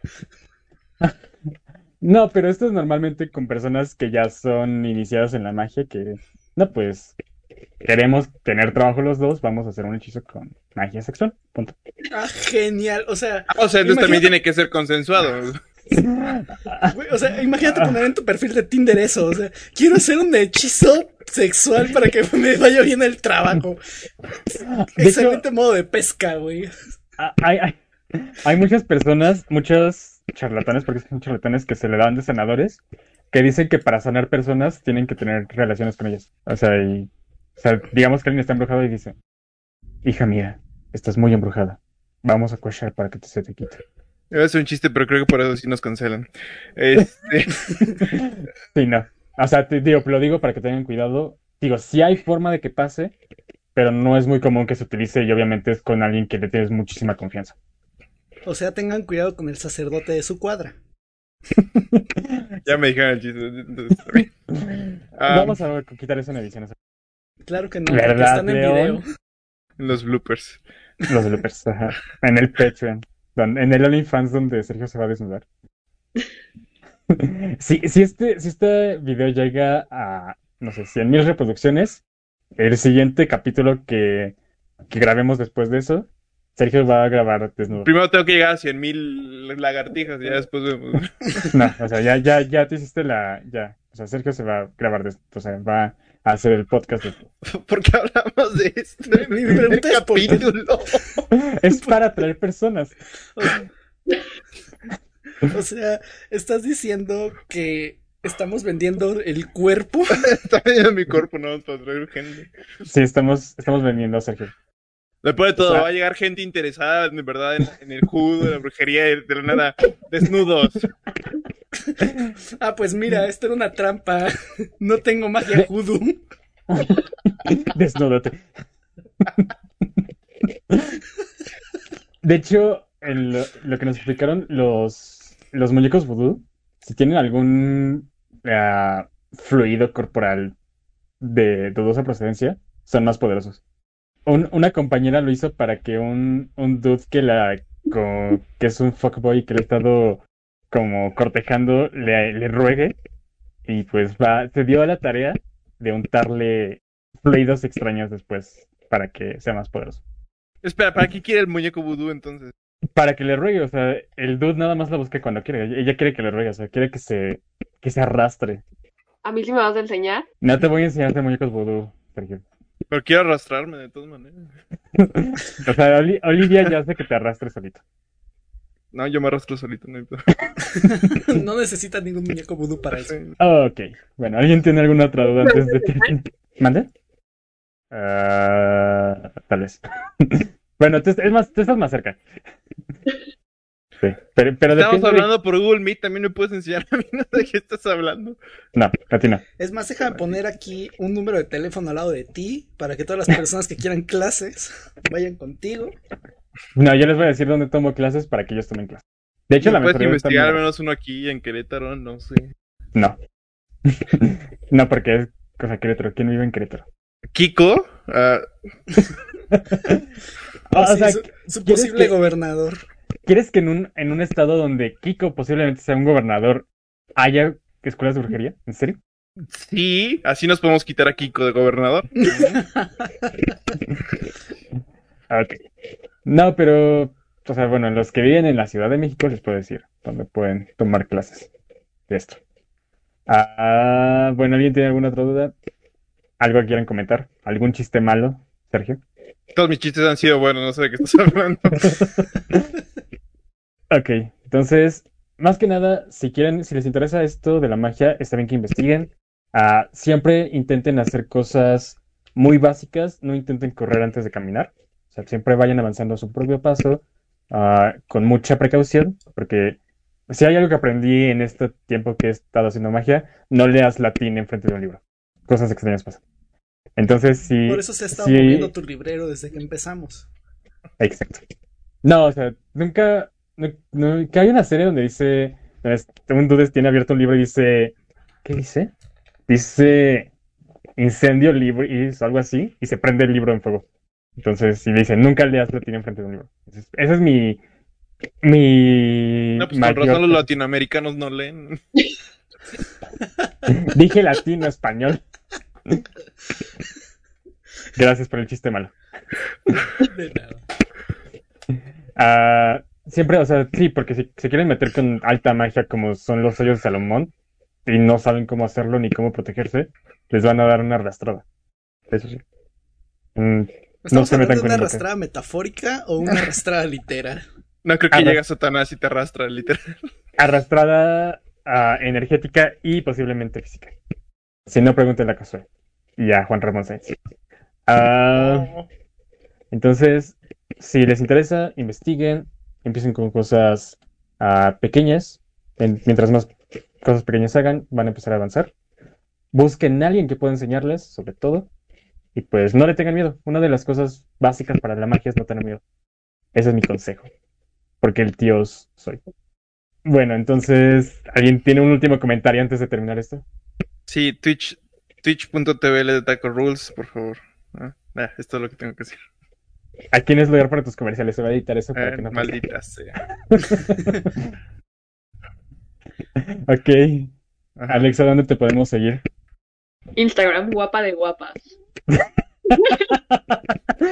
No, 2.01 2.29
pero 2.29 2.49
esto 2.49 2.67
es 2.67 2.71
normalmente 2.71 3.31
con 3.31 3.47
personas 3.47 3.95
que 3.95 4.11
ya 4.11 4.29
son 4.29 4.85
iniciadas 4.85 5.33
en 5.33 5.43
la 5.43 5.53
magia, 5.53 5.85
que, 5.85 6.13
no, 6.55 6.71
pues, 6.71 7.15
queremos 7.79 8.29
tener 8.43 8.75
trabajo 8.75 9.01
los 9.01 9.17
dos, 9.17 9.41
vamos 9.41 9.65
a 9.65 9.69
hacer 9.69 9.85
un 9.85 9.95
hechizo 9.95 10.23
con 10.23 10.55
magia 10.75 11.01
sexual, 11.01 11.33
punto. 11.51 11.73
Ah, 12.13 12.27
genial. 12.27 13.05
O 13.07 13.15
sea, 13.15 13.43
O 13.57 13.67
sea, 13.67 13.81
entonces 13.81 14.03
también 14.03 14.21
tiene 14.21 14.43
que 14.43 14.53
ser 14.53 14.69
consensuado. 14.69 15.51
güey, 16.95 17.07
o 17.11 17.17
sea, 17.17 17.41
imagínate 17.41 17.81
poner 17.81 18.05
en 18.05 18.13
tu 18.13 18.23
perfil 18.23 18.53
de 18.53 18.61
Tinder 18.61 18.99
eso. 18.99 19.25
O 19.25 19.33
sea, 19.33 19.51
quiero 19.73 19.95
hacer 19.95 20.19
un 20.19 20.35
hechizo 20.35 21.09
sexual 21.25 21.91
para 21.91 22.09
que 22.09 22.23
me 22.33 22.57
vaya 22.57 22.81
bien 22.81 23.01
el 23.01 23.21
trabajo. 23.21 23.77
De 24.95 25.03
hecho, 25.03 25.21
Excelente 25.21 25.51
modo 25.51 25.73
de 25.73 25.83
pesca, 25.83 26.35
güey. 26.35 26.69
Hay, 27.17 27.57
hay, 27.57 27.75
hay 28.43 28.57
muchas 28.57 28.83
personas, 28.83 29.45
muchos 29.49 30.21
charlatanes, 30.33 30.83
porque 30.83 31.01
son 31.01 31.19
charlatanes 31.21 31.65
que 31.65 31.75
se 31.75 31.87
le 31.87 31.97
dan 31.97 32.15
de 32.15 32.21
sanadores, 32.21 32.79
que 33.31 33.43
dicen 33.43 33.69
que 33.69 33.79
para 33.79 33.99
sanar 33.99 34.29
personas 34.29 34.83
tienen 34.83 35.07
que 35.07 35.15
tener 35.15 35.47
relaciones 35.49 35.97
con 35.97 36.07
ellas. 36.07 36.31
O 36.45 36.55
sea, 36.55 36.77
y, 36.77 37.09
o 37.57 37.59
sea, 37.59 37.81
digamos 37.93 38.23
que 38.23 38.29
alguien 38.29 38.41
está 38.41 38.53
embrujado 38.53 38.83
y 38.83 38.89
dice, 38.89 39.15
hija 40.03 40.25
mía, 40.25 40.59
estás 40.93 41.17
muy 41.17 41.33
embrujada. 41.33 41.79
Vamos 42.23 42.53
a 42.53 42.57
cochar 42.57 42.93
para 42.93 43.09
que 43.09 43.19
te, 43.19 43.27
se 43.27 43.43
te 43.43 43.53
quite. 43.53 43.77
Ser 44.29 44.59
un 44.59 44.65
chiste, 44.65 44.89
pero 44.89 45.05
creo 45.05 45.25
que 45.25 45.31
por 45.31 45.41
eso 45.41 45.55
sí 45.55 45.67
nos 45.67 45.81
cancelan. 45.81 46.27
Este, 46.75 47.45
Sí, 48.75 48.85
no. 48.87 49.05
O 49.37 49.47
sea, 49.47 49.67
te 49.67 49.81
digo, 49.81 50.01
lo 50.05 50.19
digo 50.19 50.39
para 50.39 50.53
que 50.53 50.61
tengan 50.61 50.83
cuidado. 50.83 51.37
Digo, 51.61 51.77
sí 51.77 52.01
hay 52.01 52.17
forma 52.17 52.51
de 52.51 52.59
que 52.61 52.69
pase, 52.69 53.17
pero 53.73 53.91
no 53.91 54.17
es 54.17 54.27
muy 54.27 54.39
común 54.39 54.67
que 54.67 54.75
se 54.75 54.83
utilice 54.83 55.23
y 55.23 55.31
obviamente 55.31 55.71
es 55.71 55.81
con 55.81 56.03
alguien 56.03 56.27
que 56.27 56.37
le 56.37 56.49
tienes 56.49 56.71
muchísima 56.71 57.17
confianza. 57.17 57.55
O 58.45 58.55
sea, 58.55 58.73
tengan 58.73 59.03
cuidado 59.03 59.35
con 59.35 59.49
el 59.49 59.57
sacerdote 59.57 60.11
de 60.11 60.23
su 60.23 60.39
cuadra. 60.39 60.75
ya 62.65 62.77
me 62.77 62.87
dijeron 62.87 63.11
el 63.11 63.19
chiste. 63.21 64.31
Vamos 65.19 65.61
a 65.61 65.83
quitar 65.97 66.19
eso 66.19 66.31
en 66.31 66.37
ediciones. 66.37 66.71
Claro 67.45 67.69
que 67.69 67.79
no, 67.79 67.85
porque 67.85 68.01
¿Verdad, 68.01 68.39
están 68.39 68.49
en 68.49 68.55
video. 68.55 69.03
Los 69.77 70.03
bloopers. 70.03 70.61
Los 71.11 71.25
bloopers, 71.25 71.67
ajá. 71.67 71.89
En 72.21 72.37
el 72.37 72.51
Patreon. 72.51 73.01
En 73.35 73.73
el 73.73 73.85
OnlyFans 73.85 74.31
donde 74.31 74.63
Sergio 74.63 74.87
se 74.87 74.97
va 74.97 75.05
a 75.05 75.09
desnudar. 75.09 75.45
Si, 77.59 77.87
si, 77.87 78.01
este, 78.01 78.39
si 78.39 78.49
este 78.49 78.97
video 78.97 79.29
llega 79.29 79.87
a, 79.91 80.37
no 80.59 80.71
sé, 80.71 80.83
100.000 80.83 81.23
reproducciones, 81.25 82.03
el 82.57 82.77
siguiente 82.77 83.27
capítulo 83.27 83.85
que, 83.85 84.35
que 84.89 84.99
grabemos 84.99 85.37
después 85.37 85.69
de 85.69 85.79
eso, 85.79 86.07
Sergio 86.55 86.85
va 86.85 87.03
a 87.03 87.09
grabar 87.09 87.53
desnudo. 87.55 87.83
Primero 87.83 88.09
tengo 88.09 88.25
que 88.25 88.33
llegar 88.33 88.53
a 88.53 88.57
100.000 88.57 89.57
lagartijas 89.57 90.21
y 90.21 90.25
ya 90.25 90.35
después 90.35 90.63
vemos. 90.63 91.11
No, 91.53 91.73
o 91.79 91.87
sea, 91.87 92.01
ya, 92.01 92.17
ya, 92.17 92.41
ya 92.41 92.67
te 92.67 92.75
hiciste 92.75 93.03
la, 93.03 93.41
ya. 93.51 93.77
O 93.91 93.95
sea, 93.95 94.07
Sergio 94.07 94.31
se 94.31 94.43
va 94.43 94.59
a 94.59 94.69
grabar 94.77 95.03
desnudo, 95.03 95.25
o 95.35 95.39
sea, 95.39 95.57
va 95.59 95.95
a 96.23 96.31
hacer 96.31 96.53
el 96.53 96.65
podcast. 96.65 97.03
desnudo. 97.03 97.31
¿Por 97.67 97.81
qué 97.81 97.91
hablamos 97.97 98.57
de 98.57 98.73
esto 98.75 99.09
Mi 99.29 99.45
pregunta 99.45 99.89
es 99.89 99.99
capítulo? 99.99 100.79
Es 101.61 101.81
para 101.81 102.07
atraer 102.07 102.39
personas. 102.39 102.91
O 105.57 105.61
sea, 105.61 105.99
estás 106.29 106.63
diciendo 106.63 107.33
que 107.49 107.99
estamos 108.23 108.63
vendiendo 108.63 109.19
el 109.21 109.51
cuerpo. 109.51 110.03
Está 110.31 110.61
vendiendo 110.65 110.91
mi 110.93 111.05
cuerpo, 111.05 111.37
no, 111.37 111.61
para 111.61 111.83
traer 111.83 112.07
gente. 112.09 112.51
Sí, 112.83 113.01
estamos, 113.01 113.55
estamos 113.57 113.83
vendiendo 113.83 114.17
a 114.17 114.21
Sergio. 114.21 114.53
Después 115.23 115.51
de 115.51 115.57
todo, 115.57 115.69
O 115.69 115.71
sea- 115.73 115.81
va 115.81 115.87
a 115.87 115.91
llegar 115.91 116.15
gente 116.15 116.41
interesada, 116.41 117.09
de 117.09 117.21
verdad, 117.21 117.55
en, 117.55 117.67
en 117.81 117.91
el 117.91 118.01
judo, 118.01 118.45
en 118.45 118.51
la 118.51 118.57
brujería, 118.59 119.05
de 119.05 119.23
la 119.29 119.41
nada, 119.41 119.75
desnudos. 120.11 120.69
Ah, 122.59 122.75
pues 122.75 122.93
mira, 122.93 123.27
esto 123.27 123.47
era 123.47 123.55
una 123.55 123.71
trampa. 123.73 124.27
No 124.79 124.99
tengo 124.99 125.27
magia 125.29 125.65
voodoo. 125.67 125.99
Desnúdate. 127.75 128.39
De 132.21 132.35
hecho, 132.35 132.87
en 133.01 133.33
lo, 133.33 133.43
lo 133.63 133.77
que 133.77 133.85
nos 133.85 133.97
explicaron 133.97 134.45
los, 134.49 135.24
los 135.55 135.73
muñecos 135.73 136.07
vudú, 136.07 136.43
si 136.79 136.95
tienen 136.95 137.17
algún 137.17 138.11
ah, 138.45 139.09
fluido 139.33 139.93
corporal 139.93 140.55
de 141.19 141.71
dudosa 141.71 142.03
procedencia, 142.03 142.57
son 142.83 143.05
más 143.05 143.17
poderosos. 143.17 143.63
Un- 144.25 144.49
una 144.51 144.71
compañera 144.71 145.21
lo 145.21 145.31
hizo 145.31 145.53
para 145.53 145.79
que 145.81 145.97
un, 145.99 146.51
un 146.57 146.81
dude 146.81 147.03
que 147.09 147.21
la 147.21 147.55
que 148.59 148.67
es 148.67 148.79
un 148.79 148.93
fuckboy 148.93 149.45
que 149.45 149.53
le 149.53 149.59
ha 149.59 149.63
estado 149.63 150.19
como 150.71 151.13
cortejando 151.15 151.87
le, 151.89 152.33
le 152.33 152.47
ruegue 152.47 152.95
y 153.65 153.83
pues 153.83 154.15
va, 154.17 154.49
se 154.49 154.63
dio 154.63 154.81
a 154.81 154.87
la 154.87 154.97
tarea 154.97 155.33
de 155.79 155.91
untarle 155.91 156.81
fluidos 157.23 157.63
extraños 157.63 158.09
después 158.09 158.67
para 158.89 159.09
que 159.09 159.39
sea 159.39 159.53
más 159.53 159.69
poderoso. 159.69 160.03
Espera, 160.61 160.93
¿para 160.93 161.07
qué 161.07 161.21
quiere 161.21 161.41
el 161.41 161.47
muñeco 161.47 161.81
vudú 161.81 162.09
entonces? 162.09 162.51
Para 162.93 163.15
que 163.15 163.23
le 163.23 163.35
ruegue, 163.35 163.61
o 163.61 163.67
sea, 163.67 163.95
el 164.15 164.39
dude 164.39 164.55
nada 164.55 164.75
más 164.75 164.89
la 164.91 164.97
busca 164.97 165.21
cuando 165.21 165.43
quiere. 165.43 165.79
Ella 165.79 165.97
quiere 165.97 166.13
que 166.13 166.21
le 166.21 166.31
ruegue, 166.31 166.49
o 166.49 166.53
sea, 166.53 166.67
quiere 166.67 166.91
que 166.91 166.99
se, 166.99 167.41
que 167.81 167.89
se 167.89 168.01
arrastre. 168.01 168.63
A 169.23 169.31
mí 169.31 169.43
sí 169.43 169.51
me 169.51 169.57
vas 169.57 169.75
a 169.75 169.79
enseñar. 169.79 170.23
No 170.39 170.59
te 170.59 170.67
voy 170.67 170.83
a 170.83 170.85
enseñar 170.85 171.13
de 171.13 171.21
muñecos 171.21 171.51
vudú, 171.51 171.91
Sergio. 172.13 172.41
Pero 172.89 173.03
quiero 173.03 173.21
arrastrarme 173.21 173.77
de 173.77 173.89
todas 173.89 174.09
maneras. 174.09 174.37
O 175.67 175.73
sea, 175.73 175.97
Oli- 175.97 176.19
Olivia 176.23 176.69
ya 176.69 176.79
hace 176.79 176.95
que 176.95 177.03
te 177.03 177.15
arrastre 177.15 177.49
solito. 177.49 177.81
No, 178.91 179.07
yo 179.07 179.19
me 179.19 179.27
arrastro 179.27 179.57
solito, 179.57 179.87
no. 179.87 180.05
No 181.43 181.57
necesita 181.59 181.99
ningún 181.99 182.23
muñeco 182.23 182.55
voodoo 182.55 182.81
para 182.81 182.99
eso. 182.99 183.15
Ok, 183.39 183.81
bueno, 184.15 184.37
¿alguien 184.37 184.61
tiene 184.61 184.81
alguna 184.81 185.05
otra 185.05 185.25
duda 185.25 185.41
antes 185.41 185.69
de 185.71 185.81
que... 185.81 186.31
¿Mande? 186.59 186.89
Ah, 187.91 189.31
tal 189.47 189.59
vez. 189.61 189.81
Bueno, 190.79 191.01
tú- 191.01 191.11
es 191.17 191.31
más, 191.31 191.51
tú 191.53 191.61
estás 191.61 191.77
más 191.77 191.91
cerca. 191.91 192.17
Sí, 194.01 194.07
pero, 194.35 194.53
pero 194.59 194.73
Estamos 194.73 195.01
de- 195.01 195.07
hablando 195.07 195.41
por 195.41 195.57
Google 195.57 195.79
Meet, 195.79 196.01
también 196.01 196.23
me 196.23 196.29
puedes 196.29 196.51
enseñar 196.51 196.85
a 196.91 196.97
mí, 196.97 197.05
no 197.13 197.23
sé 197.31 197.37
de 197.37 197.45
qué 197.45 197.57
estás 197.59 197.85
hablando. 197.85 198.37
No, 198.73 198.91
a 199.09 199.19
ti 199.19 199.29
no. 199.29 199.39
Es 199.57 199.71
más, 199.71 199.87
déjame 199.87 200.17
poner 200.17 200.45
aquí 200.47 200.89
un 200.99 201.13
número 201.13 201.37
de 201.37 201.45
teléfono 201.45 201.89
al 201.89 201.95
lado 201.95 202.11
de 202.11 202.25
ti 202.25 202.67
para 202.75 202.97
que 202.97 203.05
todas 203.05 203.25
las 203.25 203.37
personas 203.37 203.69
que 203.69 203.77
quieran 203.77 204.01
clases 204.01 204.91
vayan 205.11 205.35
contigo. 205.35 205.91
No, 206.75 206.93
yo 206.93 207.07
les 207.07 207.15
voy 207.15 207.23
a 207.23 207.29
decir 207.29 207.47
dónde 207.47 207.67
tomo 207.69 207.93
clases 207.93 208.27
para 208.27 208.45
que 208.45 208.53
ellos 208.55 208.67
tomen 208.67 208.87
clases. 208.87 209.05
De 209.47 209.57
hecho, 209.57 209.71
la 209.71 209.79
¿No 209.79 209.83
puedes 209.85 209.95
mejor 209.99 210.07
investigar 210.09 210.47
al 210.49 210.55
menos 210.55 210.77
uno 210.81 210.91
aquí 210.91 211.29
en 211.29 211.39
Querétaro? 211.39 211.95
No 211.95 212.19
sé. 212.19 212.35
No. 212.93 213.17
No, 214.71 214.89
porque 214.89 215.15
es 215.15 215.29
cosa 215.57 215.77
Querétaro. 215.77 216.13
¿Quién 216.13 216.29
vive 216.31 216.43
en 216.43 216.51
Querétaro? 216.51 216.85
Kiko, 217.31 217.87
Ah, 218.07 218.39
o 220.71 220.85
Sí, 220.87 220.97
sea, 220.97 221.11
su, 221.11 221.19
su 221.47 221.63
¿quieres 221.63 221.83
posible 221.85 222.03
que- 222.05 222.09
gobernador. 222.09 222.73
¿quieres 223.25 223.49
que 223.51 223.59
en 223.59 223.69
un, 223.69 223.91
en 223.95 224.11
un 224.11 224.21
estado 224.21 224.57
donde 224.57 224.95
Kiko 225.01 225.33
posiblemente 225.35 225.81
sea 225.81 225.95
un 225.95 226.03
gobernador 226.03 226.67
haya 227.15 227.55
escuelas 227.83 228.15
de 228.15 228.21
brujería? 228.21 228.53
¿En 228.65 228.73
serio? 228.73 228.99
sí, 229.49 230.21
así 230.23 230.47
nos 230.47 230.59
podemos 230.61 230.85
quitar 230.85 231.07
a 231.07 231.13
Kiko 231.13 231.45
de 231.45 231.51
gobernador. 231.51 232.05
Ah, 235.29 235.41
Ok. 235.41 235.53
No, 236.23 236.55
pero, 236.55 237.03
o 237.47 237.53
sea, 237.53 237.67
bueno, 237.67 237.89
los 237.91 238.11
que 238.11 238.21
viven 238.21 238.45
en 238.45 238.55
la 238.55 238.67
Ciudad 238.67 238.89
de 238.89 238.97
México 238.97 239.27
les 239.27 239.41
puedo 239.41 239.57
decir 239.57 239.83
dónde 240.03 240.25
pueden 240.25 240.69
tomar 240.77 241.07
clases 241.07 241.51
de 242.09 242.15
esto. 242.15 242.37
Ah, 243.27 244.31
bueno, 244.35 244.55
¿alguien 244.55 244.73
tiene 244.73 244.87
alguna 244.87 245.09
otra 245.09 245.23
duda? 245.23 245.53
¿Algo 246.39 246.59
que 246.61 246.67
quieran 246.67 246.85
comentar? 246.85 247.27
¿Algún 247.43 247.73
chiste 247.73 248.01
malo, 248.01 248.39
Sergio? 248.71 248.99
Todos 249.53 249.69
mis 249.69 249.79
chistes 249.79 250.03
han 250.03 250.17
sido 250.17 250.39
buenos, 250.39 250.63
no 250.63 250.73
sé 250.73 250.83
de 250.83 250.89
qué 250.89 250.95
estás 250.95 251.15
hablando. 251.19 251.59
Ok, 253.91 254.09
entonces, 254.43 255.03
más 255.37 255.57
que 255.59 255.67
nada, 255.67 256.05
si 256.09 256.31
quieren, 256.31 256.63
si 256.63 256.73
les 256.73 256.87
interesa 256.87 257.23
esto 257.23 257.59
de 257.59 257.69
la 257.69 257.75
magia, 257.75 258.17
está 258.19 258.35
bien 258.35 258.47
que 258.47 258.55
investiguen. 258.55 259.11
Ah, 259.53 259.89
siempre 259.93 260.49
intenten 260.51 260.97
hacer 260.99 261.27
cosas 261.27 261.97
muy 262.33 262.57
básicas, 262.57 263.21
no 263.21 263.35
intenten 263.35 263.71
correr 263.71 264.01
antes 264.01 264.23
de 264.23 264.31
caminar. 264.31 264.73
O 265.09 265.11
sea, 265.13 265.23
siempre 265.27 265.55
vayan 265.55 265.79
avanzando 265.79 266.15
a 266.15 266.17
su 266.17 266.31
propio 266.31 266.61
paso, 266.61 267.03
ah, 267.51 267.93
con 268.07 268.25
mucha 268.25 268.57
precaución, 268.57 269.17
porque 269.35 269.79
si 270.29 270.45
hay 270.45 270.55
algo 270.55 270.69
que 270.69 270.75
aprendí 270.75 271.25
en 271.29 271.41
este 271.41 271.69
tiempo 271.85 272.17
que 272.17 272.27
he 272.27 272.31
estado 272.31 272.67
haciendo 272.67 272.91
magia, 272.91 273.29
no 273.49 273.67
leas 273.67 273.99
latín 273.99 274.37
enfrente 274.37 274.67
de 274.67 274.73
un 274.73 274.81
libro. 274.81 275.01
Cosas 275.45 275.71
extrañas 275.71 276.03
pasan. 276.03 276.23
Entonces, 276.95 277.39
sí. 277.39 277.67
Por 277.67 277.79
eso 277.79 277.93
se 277.93 278.05
ha 278.05 278.07
estado 278.07 278.27
sí- 278.27 278.33
moviendo 278.33 278.71
tu 278.71 278.81
librero 278.81 279.27
desde 279.27 279.51
que 279.51 279.57
empezamos. 279.57 280.29
Exacto. 280.99 281.39
No, 282.03 282.25
o 282.25 282.31
sea, 282.31 282.53
nunca. 282.73 283.31
No, 283.57 283.69
no- 283.91 284.29
que 284.29 284.39
hay 284.39 284.49
una 284.49 284.63
serie 284.63 284.85
donde 284.85 285.01
dice. 285.03 285.55
donde 285.83 286.03
un 286.29 286.47
dude 286.47 286.69
tiene 286.69 286.87
abierto 286.89 287.13
un 287.13 287.19
libro 287.19 287.35
y 287.35 287.39
dice. 287.39 287.95
¿Qué 288.43 288.53
dice? 288.53 288.91
Dice. 289.47 290.31
Incendio 290.97 291.51
libris 291.51 292.21
o 292.21 292.25
algo 292.25 292.39
así. 292.39 292.75
Y 292.79 292.85
se 292.85 292.97
prende 292.97 293.25
el 293.25 293.33
libro 293.33 293.51
en 293.53 293.61
fuego. 293.61 293.85
Entonces, 294.37 294.85
y 294.87 294.93
dice, 294.93 295.15
nunca 295.17 295.45
leas 295.45 295.73
latín 295.73 295.95
enfrente 295.95 296.21
de 296.21 296.25
un 296.27 296.31
libro. 296.33 296.49
Entonces, 296.65 296.89
ese 296.97 297.13
es 297.15 297.19
mi. 297.19 297.59
Mi. 298.41 299.57
No, 299.57 299.67
pues 299.67 299.79
con 299.79 299.81
mayor- 299.81 300.07
razón 300.07 300.21
los 300.21 300.31
latinoamericanos 300.31 301.15
no 301.17 301.29
leen. 301.29 301.79
Dije 303.95 304.23
latino, 304.23 304.67
español. 304.67 305.21
Gracias 307.97 308.27
por 308.27 308.39
el 308.39 308.47
chiste 308.47 308.71
malo. 308.71 308.91
De 310.17 310.31
nada. 310.33 310.55
Ah, 312.15 312.83
siempre, 313.07 313.37
o 313.37 313.45
sea, 313.45 313.67
sí, 313.73 313.89
porque 313.89 314.15
si 314.15 314.31
se 314.37 314.49
quieren 314.49 314.67
meter 314.67 314.91
con 314.91 315.19
alta 315.23 315.53
magia 315.53 315.85
como 315.85 316.15
son 316.15 316.43
los 316.43 316.55
sellos 316.55 316.79
de 316.79 316.83
Salomón 316.83 317.33
y 317.85 317.99
no 317.99 318.17
saben 318.17 318.45
cómo 318.45 318.65
hacerlo 318.65 318.99
ni 318.99 319.09
cómo 319.09 319.31
protegerse, 319.31 319.89
les 320.29 320.43
van 320.43 320.59
a 320.59 320.65
dar 320.65 320.81
una 320.81 320.95
arrastrada. 320.95 321.45
Eso 322.11 322.27
sí. 322.27 322.37
Mm, 323.35 323.63
¿Estamos 324.03 324.29
se 324.29 324.37
metan 324.37 324.57
de 324.57 324.63
una 324.63 324.73
arrastrada 324.75 325.15
metafórica 325.15 326.03
o 326.07 326.19
una 326.19 326.31
arrastrada 326.41 326.85
literal? 326.85 327.43
No 327.83 327.97
creo 327.97 328.09
que 328.09 328.17
Arras- 328.17 328.25
llega 328.25 328.43
Satanás 328.43 328.91
y 328.91 328.97
te 328.97 329.07
arrastra, 329.07 329.47
literal. 329.47 329.97
arrastrada 330.37 331.41
ah, 331.65 331.97
energética 332.01 332.73
y 332.81 333.01
posiblemente 333.01 333.61
física. 333.61 333.89
Si 334.67 334.81
no, 334.81 334.95
pregúntenle 334.95 335.33
a 335.33 335.37
Josué 335.37 335.67
y 336.17 336.31
a 336.31 336.45
Juan 336.45 336.61
Ramón 336.61 336.85
Sáenz. 336.85 337.07
Ah, 337.87 338.65
Oh. 338.75 338.87
Entonces, 339.71 340.37
si 340.79 341.03
les 341.05 341.21
interesa, 341.21 341.73
investiguen, 341.75 342.47
empiecen 342.83 343.13
con 343.13 343.31
cosas 343.31 343.99
ah, 344.39 344.77
pequeñas. 344.81 345.41
En- 345.77 346.01
mientras 346.05 346.31
más 346.31 346.47
cosas 347.03 347.23
pequeñas 347.23 347.55
hagan, 347.55 347.87
van 347.89 348.07
a 348.07 348.09
empezar 348.09 348.33
a 348.33 348.37
avanzar. 348.37 348.73
Busquen 349.51 350.01
a 350.03 350.07
alguien 350.07 350.27
que 350.27 350.35
pueda 350.37 350.53
enseñarles, 350.53 351.05
sobre 351.05 351.33
todo. 351.33 351.69
Y 352.35 352.41
pues 352.41 352.75
no 352.75 352.87
le 352.87 352.95
tengan 352.95 353.15
miedo. 353.15 353.39
Una 353.45 353.59
de 353.61 353.69
las 353.69 353.85
cosas 353.85 354.27
básicas 354.39 354.79
para 354.81 354.95
la 354.95 355.07
magia 355.07 355.29
es 355.29 355.37
no 355.37 355.45
tener 355.45 355.65
miedo. 355.65 355.81
Ese 356.53 356.69
es 356.69 356.75
mi 356.75 356.81
consejo. 356.81 357.27
Porque 357.99 358.21
el 358.23 358.37
tío 358.37 358.63
soy. 358.65 359.21
Bueno, 360.05 360.35
entonces, 360.35 361.21
¿alguien 361.35 361.61
tiene 361.63 361.81
un 361.81 361.91
último 361.91 362.19
comentario 362.19 362.61
antes 362.61 362.79
de 362.79 362.87
terminar 362.87 363.19
esto? 363.19 363.45
Sí, 364.05 364.33
Twitch, 364.33 364.77
twitch.tv 365.23 366.03
de 366.03 366.21
Taco 366.21 366.49
Rules, 366.49 366.91
por 366.95 367.05
favor. 367.07 367.37
Ah, 367.73 367.95
ah, 368.15 368.31
esto 368.37 368.57
es 368.57 368.63
lo 368.63 368.69
que 368.69 368.75
tengo 368.75 368.93
que 368.93 369.03
decir. 369.03 369.19
¿A 370.11 370.21
quién 370.21 370.39
es 370.39 370.49
lugar 370.49 370.69
para 370.69 370.83
tus 370.83 370.95
comerciales? 370.95 371.35
Se 371.35 371.41
va 371.41 371.49
a 371.49 371.53
editar 371.53 371.77
eso 371.77 371.93
para 371.93 372.09
Eh, 372.09 372.15
que 372.17 372.21
no 372.21 372.31
maldita 372.31 372.81
sea. 372.81 373.37
Ok. 376.67 376.89
Ajá. 377.77 377.93
Alexa, 377.93 378.23
¿dónde 378.23 378.43
te 378.43 378.55
podemos 378.55 378.89
seguir? 378.89 379.21
Instagram, 380.15 380.69
guapa 380.69 381.01
de 381.01 381.13
guapas. 381.13 381.53